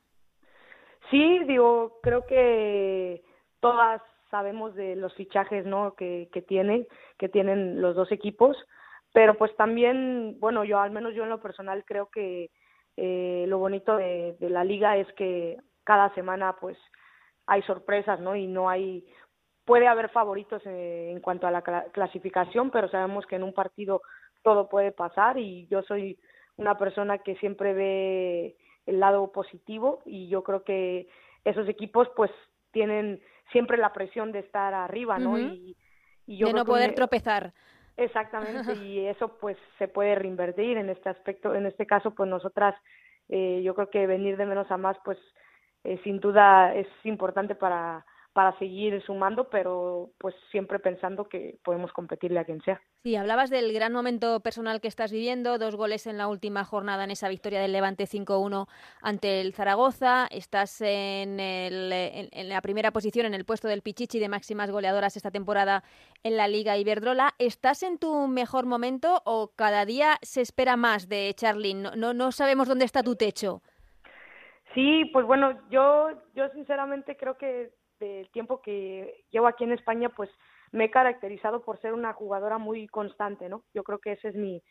Sí, 1.10 1.40
digo, 1.46 1.98
creo 2.02 2.26
que 2.26 3.22
todas 3.60 4.02
sabemos 4.30 4.74
de 4.74 4.94
los 4.96 5.14
fichajes 5.14 5.64
¿no? 5.64 5.94
que, 5.94 6.28
que 6.32 6.42
tienen, 6.42 6.86
que 7.18 7.28
tienen 7.28 7.80
los 7.80 7.96
dos 7.96 8.12
equipos, 8.12 8.56
pero 9.12 9.34
pues 9.34 9.56
también, 9.56 10.38
bueno, 10.38 10.64
yo 10.64 10.78
al 10.78 10.90
menos 10.90 11.14
yo 11.14 11.24
en 11.24 11.30
lo 11.30 11.40
personal 11.40 11.84
creo 11.84 12.10
que 12.10 12.50
eh, 13.02 13.46
lo 13.48 13.58
bonito 13.58 13.96
de, 13.96 14.36
la 14.40 14.62
liga 14.62 14.98
es 14.98 15.10
que 15.14 15.56
cada 15.84 16.12
semana 16.14 16.56
pues 16.60 16.76
hay 17.46 17.62
sorpresas, 17.62 18.20
¿no? 18.20 18.36
Y 18.36 18.46
no 18.46 18.68
hay, 18.68 19.04
puede 19.64 19.88
haber 19.88 20.08
favoritos 20.10 20.62
eh, 20.66 21.10
en 21.10 21.20
cuanto 21.20 21.46
a 21.46 21.50
la 21.50 21.62
clasificación, 21.92 22.70
pero 22.70 22.88
sabemos 22.88 23.26
que 23.26 23.36
en 23.36 23.42
un 23.42 23.52
partido 23.52 24.02
todo 24.42 24.68
puede 24.68 24.92
pasar 24.92 25.38
y 25.38 25.66
yo 25.68 25.82
soy 25.82 26.18
una 26.56 26.78
persona 26.78 27.18
que 27.18 27.36
siempre 27.36 27.74
ve 27.74 28.56
el 28.86 29.00
lado 29.00 29.32
positivo 29.32 30.02
y 30.04 30.28
yo 30.28 30.42
creo 30.42 30.64
que 30.64 31.08
esos 31.44 31.68
equipos 31.68 32.08
pues 32.16 32.30
tienen 32.70 33.20
siempre 33.52 33.78
la 33.78 33.92
presión 33.92 34.32
de 34.32 34.40
estar 34.40 34.74
arriba, 34.74 35.18
¿no? 35.18 35.38
y, 35.38 35.76
yo 36.26 36.46
de 36.46 36.52
no 36.52 36.64
poder 36.64 36.94
tropezar. 36.94 37.52
Exactamente, 37.96 38.74
y 38.84 39.06
eso 39.06 39.36
pues 39.38 39.56
se 39.78 39.88
puede 39.88 40.14
reinvertir 40.14 40.76
en 40.76 40.88
este 40.88 41.08
aspecto, 41.08 41.54
en 41.54 41.66
este 41.66 41.86
caso 41.86 42.14
pues 42.14 42.28
nosotras 42.30 42.74
eh, 43.28 43.62
yo 43.64 43.74
creo 43.74 43.90
que 43.90 44.06
venir 44.06 44.36
de 44.36 44.46
menos 44.46 44.70
a 44.70 44.76
más 44.76 44.96
pues 45.04 45.18
eh, 45.84 46.00
sin 46.04 46.20
duda 46.20 46.74
es 46.74 46.88
importante 47.04 47.54
para, 47.54 48.04
para 48.32 48.56
seguir 48.58 49.02
sumando, 49.02 49.48
pero 49.50 50.10
pues 50.18 50.34
siempre 50.50 50.78
pensando 50.78 51.28
que 51.28 51.58
podemos 51.64 51.92
competirle 51.92 52.38
a 52.38 52.44
quien 52.44 52.60
sea. 52.62 52.80
Sí, 53.02 53.16
hablabas 53.16 53.50
del 53.50 53.72
gran 53.72 53.92
momento 53.92 54.40
personal 54.40 54.80
que 54.80 54.86
estás 54.86 55.10
viviendo, 55.10 55.58
dos 55.58 55.74
goles 55.74 56.06
en 56.06 56.18
la 56.18 56.28
última 56.28 56.64
jornada 56.64 57.04
en 57.04 57.10
esa 57.10 57.28
victoria 57.28 57.60
del 57.60 57.72
Levante 57.72 58.04
5-1 58.04 58.68
ante 59.00 59.40
el 59.40 59.54
Zaragoza, 59.54 60.28
estás 60.30 60.80
en, 60.82 61.40
el, 61.40 61.90
en, 61.92 62.48
la 62.48 62.60
primera 62.60 62.92
posición 62.92 63.26
en 63.26 63.34
el 63.34 63.46
puesto 63.46 63.68
del 63.68 63.82
Pichichi 63.82 64.20
de 64.20 64.28
máximas 64.28 64.70
goleadoras 64.70 65.16
esta 65.16 65.30
temporada 65.30 65.82
en 66.22 66.36
la 66.36 66.46
Liga 66.46 66.76
Iberdrola. 66.76 67.34
¿Estás 67.38 67.82
en 67.82 67.98
tu 67.98 68.28
mejor 68.28 68.66
momento 68.66 69.22
o 69.24 69.52
cada 69.56 69.86
día 69.86 70.18
se 70.22 70.42
espera 70.42 70.76
más 70.76 71.08
de 71.08 71.32
Charlyn? 71.34 71.82
No, 71.82 71.96
no, 71.96 72.14
no 72.14 72.32
sabemos 72.32 72.68
dónde 72.68 72.84
está 72.84 73.02
tu 73.02 73.16
techo. 73.16 73.62
Sí, 74.74 75.04
pues 75.12 75.26
bueno, 75.26 75.58
yo, 75.70 76.10
yo 76.34 76.48
sinceramente 76.50 77.16
creo 77.16 77.36
que 77.36 77.70
del 77.98 78.30
tiempo 78.30 78.62
que 78.62 79.24
llevo 79.30 79.46
aquí 79.46 79.64
en 79.64 79.72
España, 79.72 80.08
pues 80.10 80.30
me 80.72 80.84
he 80.84 80.90
caracterizado 80.90 81.62
por 81.62 81.80
ser 81.80 81.92
una 81.92 82.12
jugadora 82.12 82.58
muy 82.58 82.86
constante, 82.88 83.48
¿no? 83.48 83.64
Yo 83.74 83.82
creo 83.82 83.98
que 83.98 84.12
ese 84.12 84.28
es 84.28 84.34
mi, 84.36 84.62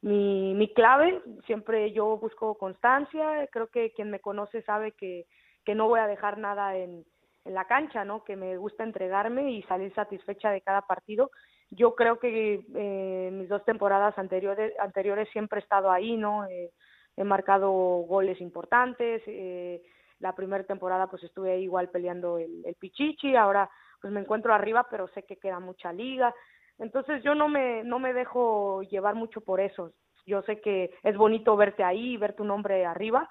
mi, 0.00 0.54
mi 0.54 0.72
clave, 0.72 1.22
siempre 1.46 1.92
yo 1.92 2.16
busco 2.18 2.56
constancia, 2.56 3.46
creo 3.52 3.68
que 3.68 3.92
quien 3.92 4.10
me 4.10 4.20
conoce 4.20 4.62
sabe 4.62 4.92
que, 4.92 5.26
que 5.64 5.74
no 5.74 5.88
voy 5.88 6.00
a 6.00 6.06
dejar 6.06 6.38
nada 6.38 6.76
en, 6.76 7.04
en 7.44 7.54
la 7.54 7.66
cancha, 7.66 8.04
¿no? 8.04 8.24
Que 8.24 8.36
me 8.36 8.56
gusta 8.56 8.82
entregarme 8.82 9.52
y 9.52 9.62
salir 9.64 9.92
satisfecha 9.94 10.50
de 10.50 10.62
cada 10.62 10.82
partido. 10.82 11.30
Yo 11.70 11.94
creo 11.94 12.18
que 12.18 12.64
eh, 12.74 13.30
mis 13.32 13.48
dos 13.48 13.64
temporadas 13.64 14.16
anteriores, 14.18 14.72
anteriores 14.78 15.28
siempre 15.30 15.60
he 15.60 15.62
estado 15.62 15.90
ahí, 15.90 16.16
¿no? 16.16 16.46
Eh, 16.46 16.70
he 17.16 17.24
marcado 17.24 17.70
goles 17.70 18.40
importantes. 18.40 19.22
Eh, 19.26 19.82
la 20.20 20.34
primera 20.34 20.64
temporada 20.64 21.06
pues 21.08 21.22
estuve 21.22 21.52
ahí 21.52 21.64
igual 21.64 21.90
peleando 21.90 22.38
el, 22.38 22.64
el 22.64 22.74
Pichichi, 22.76 23.36
ahora 23.36 23.68
pues 24.00 24.12
me 24.12 24.20
encuentro 24.20 24.52
arriba, 24.52 24.86
pero 24.90 25.08
sé 25.08 25.22
que 25.22 25.38
queda 25.38 25.60
mucha 25.60 25.92
liga. 25.92 26.34
Entonces 26.78 27.22
yo 27.22 27.34
no 27.34 27.48
me, 27.48 27.84
no 27.84 27.98
me 27.98 28.12
dejo 28.12 28.82
llevar 28.82 29.14
mucho 29.14 29.40
por 29.40 29.60
eso. 29.60 29.92
Yo 30.26 30.42
sé 30.42 30.60
que 30.60 30.90
es 31.02 31.16
bonito 31.16 31.56
verte 31.56 31.84
ahí, 31.84 32.16
ver 32.16 32.34
tu 32.34 32.44
nombre 32.44 32.86
arriba, 32.86 33.28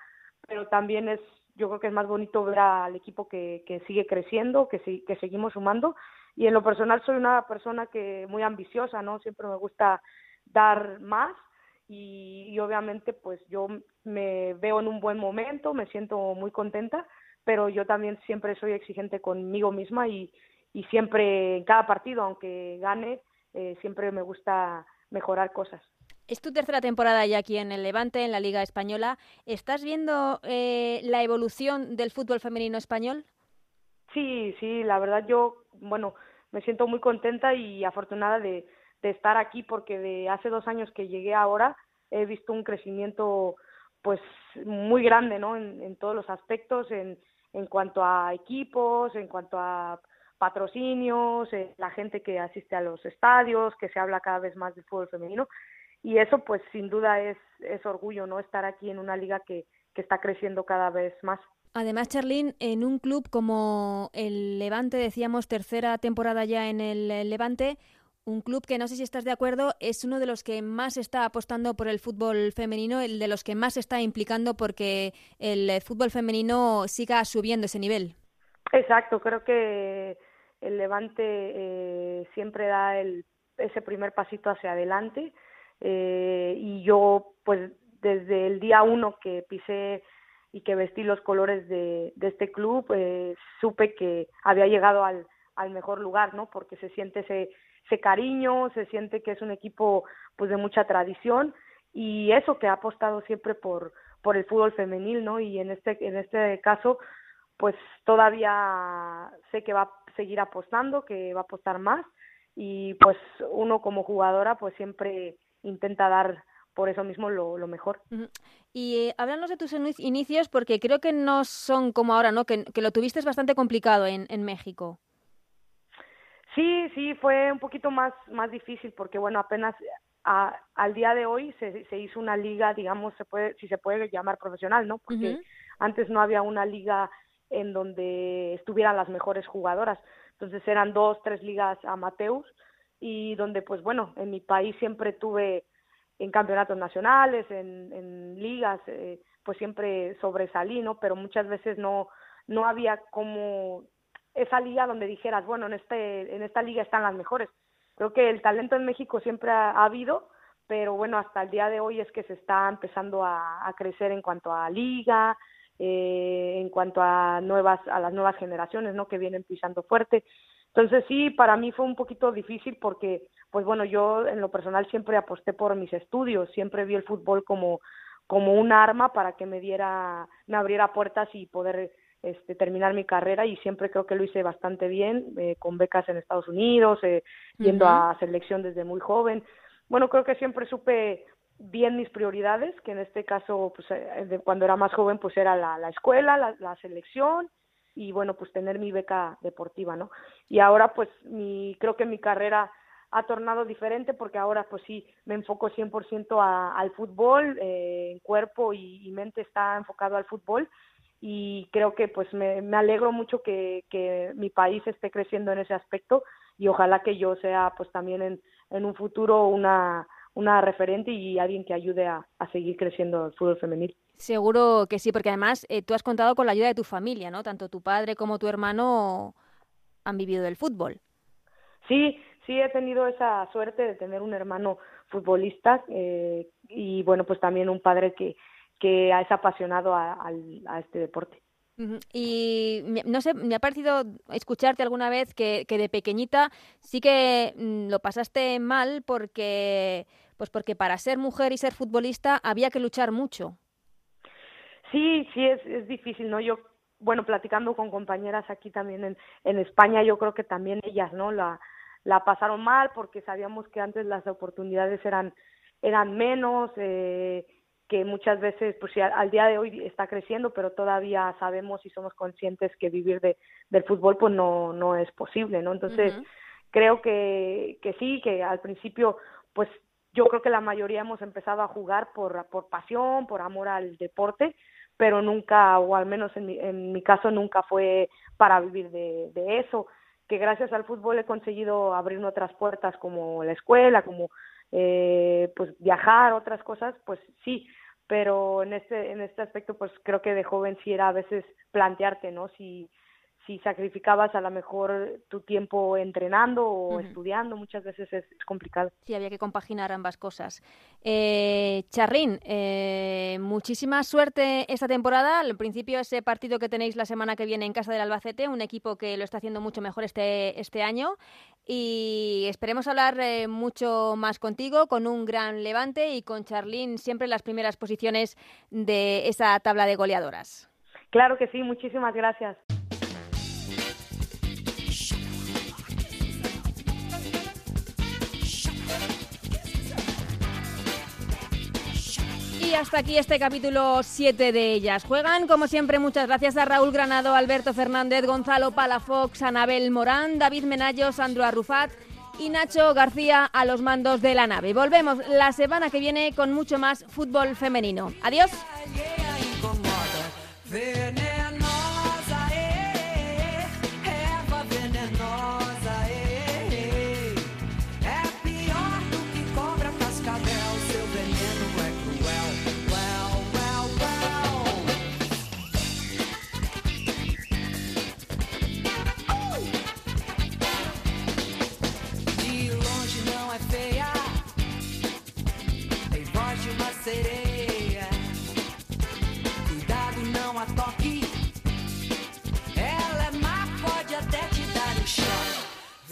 pero 0.48 0.68
también 0.68 1.10
es, 1.10 1.20
yo 1.56 1.68
creo 1.68 1.80
que 1.80 1.88
es 1.88 1.94
más 1.94 2.08
bonito 2.08 2.44
ver 2.44 2.60
al 2.60 2.96
equipo 2.96 3.28
que, 3.28 3.64
que 3.66 3.80
sigue 3.82 4.06
creciendo, 4.06 4.68
que, 4.70 4.80
que 4.80 5.16
seguimos 5.18 5.54
sumando. 5.54 5.96
Y 6.36 6.48
en 6.48 6.54
lo 6.54 6.64
personal 6.64 7.04
soy 7.06 7.16
una 7.16 7.46
persona 7.48 7.88
que 7.88 8.26
muy 8.30 8.44
ambiciosa, 8.44 9.02
¿no? 9.02 9.20
Siempre 9.20 9.48
me 9.48 9.56
gusta 9.56 10.02
dar 10.46 11.00
más 11.00 11.36
y, 11.88 12.58
obviamente 12.60 13.14
pues 13.14 13.40
yo 13.50 13.68
me 14.04 14.54
veo 14.56 14.80
en 14.80 14.88
un 14.88 15.00
buen 15.00 15.18
momento, 15.18 15.74
me 15.74 15.88
siento 15.88 16.34
muy 16.36 16.52
contenta, 16.52 17.06
pero 17.44 17.70
yo 17.70 17.86
también 17.86 18.20
siempre 18.26 18.56
soy 18.56 18.72
exigente 18.72 19.20
conmigo 19.20 19.72
misma 19.72 20.08
y, 20.08 20.32
y 20.74 20.84
siempre 20.86 21.58
en 21.58 21.64
cada 21.66 21.86
partido, 21.86 22.24
aunque 22.24 22.78
gane, 22.82 23.22
eh, 23.54 23.78
siempre 23.82 24.12
me 24.12 24.22
gusta 24.22 24.86
mejorar 25.10 25.52
cosas. 25.52 25.82
Es 26.28 26.42
tu 26.42 26.54
tercera 26.54 26.80
temporada 26.80 27.26
ya 27.26 27.40
aquí 27.40 27.58
en 27.58 27.72
el 27.72 27.84
Levante, 27.84 28.24
en 28.24 28.32
la 28.32 28.40
Liga 28.40 28.64
Española. 28.64 29.18
¿Estás 29.46 29.84
viendo 29.84 30.40
eh, 30.44 31.02
la 31.04 31.22
evolución 31.22 31.98
del 31.98 32.12
fútbol 32.12 32.40
femenino 32.40 32.78
español? 32.78 33.26
Sí, 34.14 34.56
sí, 34.60 34.84
la 34.84 35.00
verdad 35.00 35.26
yo, 35.28 35.64
bueno, 35.82 36.16
me 36.52 36.62
siento 36.62 36.88
muy 36.88 37.00
contenta 37.00 37.54
y 37.54 37.84
afortunada 37.84 38.40
de, 38.40 38.66
de 39.04 39.12
estar 39.12 39.38
aquí 39.38 39.62
porque 39.62 40.00
de 40.00 40.30
hace 40.30 40.50
dos 40.50 40.68
años 40.68 40.90
que 40.96 41.08
llegué 41.08 41.36
ahora 41.36 41.78
he 42.10 42.26
visto 42.26 42.54
un 42.54 42.64
crecimiento 42.64 43.56
pues 44.02 44.20
muy 44.66 45.04
grande, 45.04 45.38
¿no? 45.38 45.56
En, 45.56 45.82
en 45.84 45.96
todos 45.96 46.16
los 46.16 46.30
aspectos, 46.30 46.90
en, 46.92 47.20
en 47.54 47.68
cuanto 47.68 48.04
a 48.04 48.34
equipos, 48.34 49.16
en 49.16 49.28
cuanto 49.28 49.58
a 49.60 50.00
patrocinios, 50.38 51.52
eh, 51.54 51.74
la 51.78 51.92
gente 51.92 52.22
que 52.22 52.40
asiste 52.40 52.76
a 52.76 52.82
los 52.82 53.06
estadios, 53.06 53.74
que 53.80 53.90
se 53.90 54.00
habla 54.00 54.20
cada 54.20 54.40
vez 54.40 54.56
más 54.56 54.76
de 54.76 54.84
fútbol 54.84 55.08
femenino 55.10 55.48
y 56.02 56.18
eso 56.18 56.40
pues 56.40 56.62
sin 56.72 56.90
duda 56.90 57.22
es, 57.22 57.38
es 57.60 57.86
orgullo, 57.86 58.28
¿no? 58.28 58.40
Estar 58.40 58.66
aquí 58.66 58.90
en 58.90 59.00
una 59.00 59.16
liga 59.16 59.40
que, 59.40 59.66
que 59.94 60.02
está 60.02 60.20
creciendo 60.20 60.66
cada 60.66 60.90
vez 60.90 61.14
más. 61.24 61.40
Además, 61.74 62.10
Charlín, 62.10 62.56
en 62.60 62.84
un 62.84 63.00
club 63.00 63.30
como 63.30 64.12
el 64.14 64.60
Levante, 64.60 64.98
decíamos 64.98 65.48
tercera 65.48 65.98
temporada 65.98 66.46
ya 66.46 66.70
en 66.70 66.82
el 66.82 67.08
Levante, 67.30 67.78
un 68.26 68.42
club 68.42 68.66
que 68.66 68.78
no 68.78 68.88
sé 68.88 68.96
si 68.96 69.04
estás 69.04 69.26
de 69.26 69.32
acuerdo, 69.32 69.74
es 69.80 70.04
uno 70.04 70.20
de 70.20 70.26
los 70.26 70.44
que 70.44 70.62
más 70.62 70.98
está 70.98 71.26
apostando 71.26 71.74
por 71.76 71.88
el 71.88 72.00
fútbol 72.00 72.52
femenino, 72.54 73.02
el 73.02 73.20
de 73.20 73.28
los 73.28 73.44
que 73.44 73.56
más 73.56 73.78
está 73.78 74.02
implicando 74.02 74.56
porque 74.56 75.14
el 75.40 75.70
fútbol 75.82 76.10
femenino 76.10 76.88
siga 76.88 77.24
subiendo 77.26 77.66
ese 77.66 77.80
nivel. 77.80 78.16
Exacto, 78.72 79.20
creo 79.20 79.44
que 79.44 80.18
el 80.62 80.78
Levante 80.78 81.24
eh, 81.24 82.28
siempre 82.34 82.68
da 82.68 82.98
el, 83.00 83.26
ese 83.58 83.82
primer 83.82 84.14
pasito 84.14 84.50
hacia 84.50 84.72
adelante 84.72 85.34
eh, 85.82 86.56
y 86.58 86.84
yo 86.84 87.34
pues 87.44 87.72
desde 88.02 88.48
el 88.48 88.60
día 88.60 88.84
uno 88.84 89.18
que 89.22 89.46
pisé 89.48 90.04
y 90.54 90.62
que 90.62 90.76
vestí 90.76 91.04
los 91.04 91.20
colores 91.22 91.68
de, 91.68 92.14
de 92.16 92.28
este 92.28 92.52
club 92.52 92.86
eh, 92.96 93.36
supe 93.60 93.96
que 93.96 94.28
había 94.44 94.68
llegado 94.68 95.04
al, 95.04 95.28
al 95.56 95.72
mejor 95.72 96.00
lugar, 96.00 96.34
¿no? 96.34 96.50
Porque 96.50 96.78
se 96.78 96.90
siente 96.90 97.22
ese, 97.22 97.50
ese 97.86 98.00
cariño, 98.00 98.70
se 98.74 98.86
siente 98.88 99.22
que 99.22 99.32
es 99.32 99.42
un 99.42 99.52
equipo 99.52 100.04
pues 100.36 100.50
de 100.50 100.58
mucha 100.58 100.86
tradición 100.86 101.54
y 101.94 102.32
eso 102.32 102.58
que 102.60 102.68
ha 102.68 102.74
apostado 102.74 103.22
siempre 103.22 103.56
por 103.56 103.94
por 104.22 104.38
el 104.38 104.46
fútbol 104.46 104.72
femenil, 104.72 105.24
¿no? 105.24 105.40
Y 105.40 105.60
en 105.60 105.72
este 105.72 105.98
en 106.06 106.18
este 106.18 106.60
caso 106.62 106.98
pues 107.58 107.76
todavía 108.06 109.30
sé 109.52 109.64
que 109.64 109.74
va 109.74 109.84
a 109.84 109.92
seguir 110.16 110.40
apostando, 110.40 111.06
que 111.06 111.34
va 111.34 111.42
a 111.42 111.44
apostar 111.44 111.80
más 111.80 112.06
y 112.56 112.94
pues 112.96 113.18
uno 113.52 113.82
como 113.82 114.04
jugadora 114.04 114.56
pues 114.56 114.76
siempre 114.76 115.38
intenta 115.62 116.10
dar 116.10 116.44
por 116.74 116.90
eso 116.90 117.04
mismo 117.04 117.30
lo, 117.30 117.58
lo 117.58 117.68
mejor. 117.68 118.02
Y 118.74 118.98
eh, 118.98 119.16
háblanos 119.18 119.50
de 119.50 119.58
tus 119.58 119.74
inicios 120.00 120.50
porque 120.50 120.80
creo 120.80 121.00
que 121.00 121.14
no 121.14 121.46
son 121.46 121.92
como 121.92 122.16
ahora, 122.16 122.32
¿no? 122.32 122.46
Que, 122.46 122.66
lo 122.76 122.92
tuviste 122.92 123.22
bastante 123.22 123.56
complicado 123.56 124.08
en, 124.08 124.26
en 124.30 124.44
México. 124.44 125.00
Sí, 126.56 126.90
sí, 126.94 127.16
fue 127.16 127.52
un 127.52 127.60
poquito 127.60 127.90
más, 127.90 128.14
más 128.28 128.52
difícil 128.52 128.94
porque, 128.94 129.18
bueno, 129.18 129.40
apenas 129.40 129.76
a, 130.24 130.56
al 130.76 130.94
día 130.94 131.14
de 131.16 131.26
hoy 131.26 131.54
se, 131.60 131.86
se 131.86 131.98
hizo 131.98 132.20
una 132.20 132.38
liga, 132.38 132.74
digamos, 132.74 133.14
se 133.16 133.26
puede, 133.26 133.56
si 133.56 133.68
se 133.68 133.78
puede 133.78 134.10
llamar 134.10 134.38
profesional, 134.38 134.88
¿no? 134.88 135.00
Porque 135.00 135.40
antes 135.80 136.10
no 136.10 136.22
había 136.22 136.42
una 136.42 136.66
liga 136.66 137.10
en 137.50 137.74
donde 137.74 138.54
estuvieran 138.56 138.96
las 138.96 139.10
mejores 139.10 139.46
jugadoras. 139.48 140.00
Entonces 140.34 140.68
eran 140.68 140.94
dos, 140.94 141.18
tres 141.24 141.42
ligas 141.44 141.78
amateurs 141.86 142.46
y 143.00 143.36
donde, 143.36 143.62
pues 143.62 143.82
bueno, 143.82 144.14
en 144.16 144.30
mi 144.32 144.40
país 144.40 144.76
siempre 144.80 145.14
tuve 145.14 145.66
en 146.20 146.32
campeonatos 146.32 146.78
nacionales, 146.78 147.50
en, 147.50 147.92
en 147.92 148.36
ligas, 148.36 148.80
eh, 148.88 149.20
pues 149.44 149.58
siempre 149.58 150.18
sobresalí, 150.22 150.82
¿no? 150.82 151.00
Pero 151.00 151.16
muchas 151.16 151.48
veces 151.48 151.78
no, 151.78 152.08
no 152.48 152.66
había 152.66 152.98
como 153.12 153.84
esa 154.34 154.60
liga 154.60 154.88
donde 154.88 155.08
dijeras, 155.08 155.46
bueno, 155.46 155.68
en, 155.68 155.74
este, 155.74 156.36
en 156.36 156.44
esta 156.44 156.62
liga 156.62 156.82
están 156.82 157.04
las 157.04 157.14
mejores. 157.14 157.50
Creo 157.96 158.14
que 158.14 158.30
el 158.30 158.42
talento 158.42 158.76
en 158.76 158.86
México 158.86 159.20
siempre 159.20 159.52
ha, 159.52 159.72
ha 159.72 159.86
habido, 159.86 160.30
pero 160.68 160.96
bueno, 160.96 161.18
hasta 161.18 161.44
el 161.44 161.50
día 161.50 161.70
de 161.70 161.80
hoy 161.80 162.00
es 162.00 162.12
que 162.12 162.24
se 162.24 162.34
está 162.34 162.68
empezando 162.70 163.24
a, 163.24 163.68
a 163.68 163.74
crecer 163.74 164.12
en 164.12 164.22
cuanto 164.22 164.52
a 164.52 164.70
liga, 164.70 165.38
eh, 165.80 166.60
en 166.62 166.70
cuanto 166.70 167.02
a 167.02 167.42
nuevas 167.42 167.80
a 167.88 168.00
las 168.00 168.14
nuevas 168.14 168.36
generaciones 168.38 168.94
no 168.94 169.08
que 169.08 169.18
vienen 169.18 169.44
pisando 169.44 169.82
fuerte 169.82 170.24
entonces 170.68 171.04
sí 171.08 171.32
para 171.32 171.58
mí 171.58 171.72
fue 171.72 171.84
un 171.84 171.96
poquito 171.96 172.32
difícil 172.32 172.78
porque 172.80 173.24
pues 173.50 173.66
bueno 173.66 173.84
yo 173.84 174.28
en 174.28 174.40
lo 174.40 174.52
personal 174.52 174.88
siempre 174.92 175.18
aposté 175.18 175.52
por 175.52 175.76
mis 175.76 175.92
estudios 175.92 176.48
siempre 176.52 176.86
vi 176.86 176.94
el 176.94 177.02
fútbol 177.02 177.44
como 177.44 177.80
como 178.28 178.54
un 178.54 178.72
arma 178.72 179.14
para 179.14 179.32
que 179.32 179.48
me 179.48 179.60
diera 179.60 180.28
me 180.46 180.58
abriera 180.58 180.94
puertas 180.94 181.28
y 181.34 181.48
poder 181.48 181.92
este, 182.24 182.56
terminar 182.56 182.94
mi 182.94 183.06
carrera 183.06 183.46
y 183.46 183.58
siempre 183.58 183.92
creo 183.92 184.06
que 184.06 184.16
lo 184.16 184.24
hice 184.24 184.42
bastante 184.42 184.88
bien 184.88 185.34
eh, 185.38 185.56
con 185.60 185.78
becas 185.78 186.08
en 186.10 186.18
Estados 186.18 186.48
Unidos 186.48 187.00
eh, 187.04 187.24
yendo 187.60 187.88
a 187.88 188.18
selección 188.20 188.64
desde 188.64 188.84
muy 188.84 189.00
joven 189.00 189.44
bueno 189.90 190.10
creo 190.10 190.24
que 190.24 190.36
siempre 190.36 190.66
supe 190.66 191.26
bien 191.60 191.96
mis 191.96 192.10
prioridades, 192.10 192.80
que 192.82 192.92
en 192.92 193.00
este 193.00 193.24
caso, 193.24 193.74
pues 193.76 193.88
eh, 193.92 194.40
cuando 194.44 194.66
era 194.66 194.76
más 194.76 194.94
joven, 194.94 195.18
pues 195.18 195.36
era 195.38 195.56
la, 195.56 195.78
la 195.78 195.90
escuela, 195.90 196.38
la, 196.38 196.56
la, 196.60 196.76
selección 196.78 197.50
y 197.96 198.12
bueno, 198.12 198.34
pues 198.34 198.52
tener 198.52 198.80
mi 198.80 198.92
beca 198.92 199.38
deportiva, 199.42 199.96
¿no? 199.96 200.10
Y 200.50 200.60
ahora 200.60 200.94
pues 200.94 201.10
mi, 201.24 201.78
creo 201.80 201.96
que 201.96 202.06
mi 202.06 202.20
carrera 202.20 202.72
ha 203.12 203.24
tornado 203.28 203.66
diferente 203.66 204.14
porque 204.14 204.40
ahora 204.40 204.66
pues 204.70 204.82
sí 204.88 205.06
me 205.26 205.36
enfoco 205.36 205.70
100% 205.70 206.42
a, 206.42 206.76
al 206.76 206.92
fútbol, 206.92 207.58
eh, 207.62 208.20
cuerpo 208.24 208.74
y, 208.74 209.08
y, 209.08 209.12
mente 209.12 209.42
está 209.42 209.78
enfocado 209.78 210.18
al 210.18 210.26
fútbol 210.26 210.68
y 211.26 211.70
creo 211.72 211.96
que 211.96 212.10
pues 212.10 212.32
me, 212.34 212.62
me 212.62 212.76
alegro 212.76 213.14
mucho 213.14 213.42
que, 213.42 213.86
que 213.90 214.34
mi 214.36 214.50
país 214.50 214.86
esté 214.86 215.10
creciendo 215.10 215.54
en 215.54 215.60
ese 215.60 215.74
aspecto 215.74 216.24
y 216.58 216.68
ojalá 216.68 217.02
que 217.02 217.18
yo 217.18 217.38
sea 217.38 217.74
pues 217.78 217.90
también 217.94 218.22
en, 218.22 218.42
en 218.72 218.84
un 218.84 218.94
futuro 218.94 219.48
una 219.48 220.06
una 220.34 220.60
referente 220.60 221.12
y 221.12 221.40
alguien 221.40 221.64
que 221.64 221.74
ayude 221.74 222.08
a, 222.08 222.28
a 222.40 222.52
seguir 222.52 222.76
creciendo 222.76 223.28
el 223.28 223.34
fútbol 223.36 223.58
femenil. 223.58 223.96
Seguro 224.18 224.86
que 224.90 225.00
sí, 225.00 225.14
porque 225.14 225.30
además 225.30 225.66
eh, 225.70 225.82
tú 225.82 225.94
has 225.94 226.04
contado 226.04 226.36
con 226.36 226.46
la 226.46 226.52
ayuda 226.52 226.68
de 226.68 226.76
tu 226.76 226.84
familia, 226.84 227.32
¿no? 227.32 227.42
Tanto 227.42 227.70
tu 227.70 227.82
padre 227.82 228.16
como 228.16 228.38
tu 228.38 228.50
hermano 228.50 229.34
han 230.04 230.18
vivido 230.18 230.44
del 230.44 230.58
fútbol. 230.58 231.00
Sí, 231.88 232.20
sí 232.46 232.60
he 232.60 232.68
tenido 232.70 233.08
esa 233.08 233.50
suerte 233.54 233.84
de 233.84 233.96
tener 233.96 234.22
un 234.22 234.34
hermano 234.34 234.78
futbolista 235.08 235.86
eh, 235.88 236.50
y 236.68 237.04
bueno, 237.04 237.24
pues 237.24 237.40
también 237.40 237.70
un 237.70 237.80
padre 237.80 238.14
que, 238.14 238.36
que 238.80 239.10
es 239.10 239.32
apasionado 239.32 239.94
a, 239.94 240.14
a, 240.14 240.32
a 240.68 240.80
este 240.80 241.00
deporte. 241.00 241.42
Y 242.14 242.84
no 243.06 243.22
sé, 243.22 243.34
me 243.34 243.56
ha 243.56 243.60
parecido 243.60 244.04
escucharte 244.30 244.84
alguna 244.84 245.10
vez 245.10 245.34
que, 245.34 245.66
que 245.68 245.80
de 245.80 245.90
pequeñita 245.90 246.52
sí 246.80 247.02
que 247.02 247.54
mm, 247.58 247.90
lo 247.90 248.00
pasaste 248.00 248.60
mal 248.60 249.02
porque, 249.04 250.06
pues 250.38 250.52
porque 250.52 250.76
para 250.76 250.98
ser 250.98 251.18
mujer 251.18 251.52
y 251.52 251.58
ser 251.58 251.74
futbolista 251.74 252.40
había 252.44 252.70
que 252.70 252.80
luchar 252.80 253.12
mucho. 253.12 253.58
Sí, 254.92 255.28
sí, 255.34 255.44
es, 255.44 255.66
es 255.66 255.88
difícil, 255.88 256.30
¿no? 256.30 256.40
Yo, 256.40 256.60
bueno, 257.00 257.26
platicando 257.26 257.76
con 257.76 257.90
compañeras 257.90 258.48
aquí 258.50 258.70
también 258.70 259.04
en, 259.04 259.18
en 259.44 259.58
España, 259.58 260.04
yo 260.04 260.20
creo 260.20 260.36
que 260.36 260.44
también 260.44 260.80
ellas, 260.84 261.12
¿no? 261.12 261.32
La, 261.32 261.60
la 262.04 262.24
pasaron 262.24 262.64
mal 262.64 262.92
porque 262.94 263.22
sabíamos 263.22 263.68
que 263.70 263.82
antes 263.82 264.06
las 264.06 264.28
oportunidades 264.28 265.04
eran, 265.04 265.34
eran 265.82 266.16
menos, 266.16 266.70
eh, 266.78 267.48
que 267.88 268.06
muchas 268.06 268.40
veces, 268.40 268.76
pues 268.80 268.96
al, 268.98 269.12
al, 269.14 269.32
día 269.32 269.46
de 269.46 269.58
hoy 269.58 269.86
está 269.86 270.08
creciendo, 270.08 270.52
pero 270.52 270.72
todavía 270.72 271.36
sabemos 271.40 271.86
y 271.86 271.90
somos 271.90 272.14
conscientes 272.14 272.76
que 272.78 272.90
vivir 272.90 273.20
de, 273.20 273.38
del 273.70 273.84
fútbol 273.84 274.18
pues 274.18 274.34
no, 274.34 274.74
no 274.74 274.96
es 274.96 275.12
posible, 275.12 275.62
¿no? 275.62 275.74
Entonces, 275.74 276.16
uh 276.16 276.22
-huh. 276.22 276.28
creo 276.72 277.02
que, 277.02 277.78
que 277.82 277.94
sí, 277.94 278.22
que 278.24 278.42
al 278.44 278.60
principio, 278.60 279.18
pues 279.54 279.70
yo 280.14 280.26
creo 280.26 280.42
que 280.42 280.50
la 280.50 280.62
mayoría 280.62 281.02
hemos 281.02 281.22
empezado 281.22 281.62
a 281.62 281.68
jugar 281.68 282.10
por, 282.14 282.46
por 282.50 282.70
pasión, 282.70 283.28
por 283.28 283.42
amor 283.42 283.68
al 283.68 283.98
deporte, 283.98 284.56
pero 284.96 285.22
nunca, 285.22 285.80
o 285.80 285.96
al 285.96 286.06
menos 286.06 286.36
en 286.38 286.46
mi, 286.46 286.60
en 286.60 286.94
mi 286.94 287.02
caso, 287.02 287.32
nunca 287.32 287.64
fue 287.64 288.10
para 288.38 288.60
vivir 288.60 288.90
de, 288.92 289.32
de 289.34 289.60
eso, 289.60 289.88
que 290.28 290.38
gracias 290.38 290.72
al 290.72 290.86
fútbol 290.86 291.20
he 291.20 291.26
conseguido 291.26 291.94
abrirme 291.94 292.28
otras 292.28 292.54
puertas 292.54 292.96
como 292.98 293.44
la 293.44 293.52
escuela, 293.54 294.04
como 294.04 294.30
eh, 294.76 295.54
pues 295.56 295.78
viajar, 295.80 296.34
otras 296.34 296.64
cosas, 296.64 296.96
pues 297.06 297.20
sí, 297.46 297.68
pero 298.08 298.64
en 298.64 298.74
este, 298.74 299.12
en 299.12 299.22
este 299.22 299.44
aspecto 299.44 299.78
pues 299.78 299.92
creo 300.04 300.22
que 300.22 300.34
de 300.34 300.44
joven 300.44 300.78
sí 300.84 300.92
era 300.92 301.10
a 301.10 301.14
veces 301.14 301.46
plantearte, 301.72 302.32
¿no? 302.32 302.48
Si, 302.58 302.90
si 303.46 303.60
sacrificabas 303.60 304.34
a 304.36 304.42
lo 304.42 304.50
mejor 304.52 305.20
tu 305.28 305.42
tiempo 305.42 305.98
entrenando 305.98 306.66
o 306.66 307.00
estudiando, 307.00 307.58
muchas 307.58 307.84
veces 307.84 308.12
es, 308.14 308.26
complicado. 308.46 308.92
Sí, 309.06 309.14
había 309.14 309.30
que 309.30 309.38
compaginar 309.38 309.92
ambas 309.92 310.18
cosas. 310.18 310.62
Eh, 311.02 311.84
Charrín, 311.90 312.40
eh, 312.44 313.38
muchísima 313.42 314.04
suerte 314.04 314.72
esta 314.72 314.88
temporada. 314.88 315.42
Al 315.42 315.58
principio 315.58 316.00
ese 316.00 316.22
partido 316.22 316.58
que 316.60 316.70
tenéis 316.70 316.96
la 316.96 317.06
semana 317.06 317.36
que 317.36 317.46
viene 317.46 317.66
en 317.66 317.74
casa 317.74 317.92
del 317.92 318.02
Albacete, 318.02 318.48
un 318.48 318.62
equipo 318.62 318.96
que 318.96 319.18
lo 319.18 319.24
está 319.24 319.38
haciendo 319.38 319.60
mucho 319.60 319.82
mejor 319.82 320.04
este, 320.04 320.60
este 320.60 320.82
año. 320.82 321.16
Y 321.66 322.46
esperemos 322.50 322.88
hablar 322.88 323.20
eh, 323.20 323.48
mucho 323.48 324.16
más 324.18 324.40
contigo, 324.40 324.88
con 324.88 325.06
un 325.06 325.26
gran 325.26 325.64
levante 325.64 326.16
y 326.16 326.24
con 326.24 326.46
Charlín 326.46 326.98
siempre 326.98 327.26
en 327.26 327.32
las 327.32 327.44
primeras 327.44 327.78
posiciones 327.78 328.38
de 328.70 329.28
esa 329.28 329.60
tabla 329.60 329.86
de 329.86 329.96
goleadoras. 329.96 330.70
Claro 331.10 331.38
que 331.38 331.48
sí, 331.48 331.62
muchísimas 331.62 332.14
gracias. 332.14 332.58
Y 342.74 342.76
hasta 342.76 342.98
aquí 342.98 343.20
este 343.20 343.38
capítulo 343.38 344.02
7 344.02 344.52
de 344.52 344.74
ellas. 344.74 345.04
Juegan, 345.04 345.46
como 345.46 345.68
siempre, 345.68 346.00
muchas 346.00 346.26
gracias 346.26 346.58
a 346.58 346.66
Raúl 346.66 346.92
Granado, 346.92 347.36
Alberto 347.36 347.72
Fernández, 347.72 348.26
Gonzalo 348.26 348.72
Palafox, 348.72 349.44
Anabel 349.44 349.92
Morán, 349.92 350.40
David 350.40 350.64
Menayo, 350.64 351.12
Sandro 351.12 351.44
Arrufat 351.44 351.92
y 352.40 352.50
Nacho 352.50 352.96
García 352.96 353.46
a 353.46 353.66
los 353.66 353.84
mandos 353.84 354.24
de 354.24 354.34
la 354.34 354.48
nave. 354.48 354.74
Volvemos 354.74 355.20
la 355.30 355.52
semana 355.52 355.92
que 355.92 356.00
viene 356.00 356.34
con 356.34 356.52
mucho 356.52 356.80
más 356.80 357.06
fútbol 357.10 357.56
femenino. 357.56 358.12
Adiós. 358.24 358.50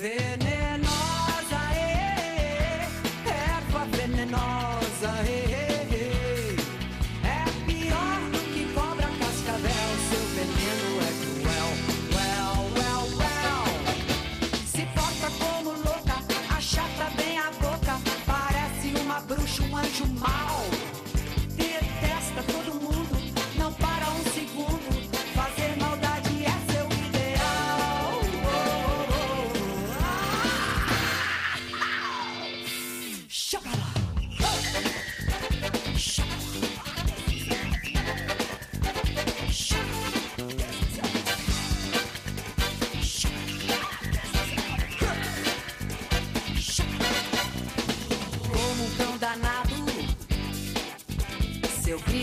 Then 0.02 0.51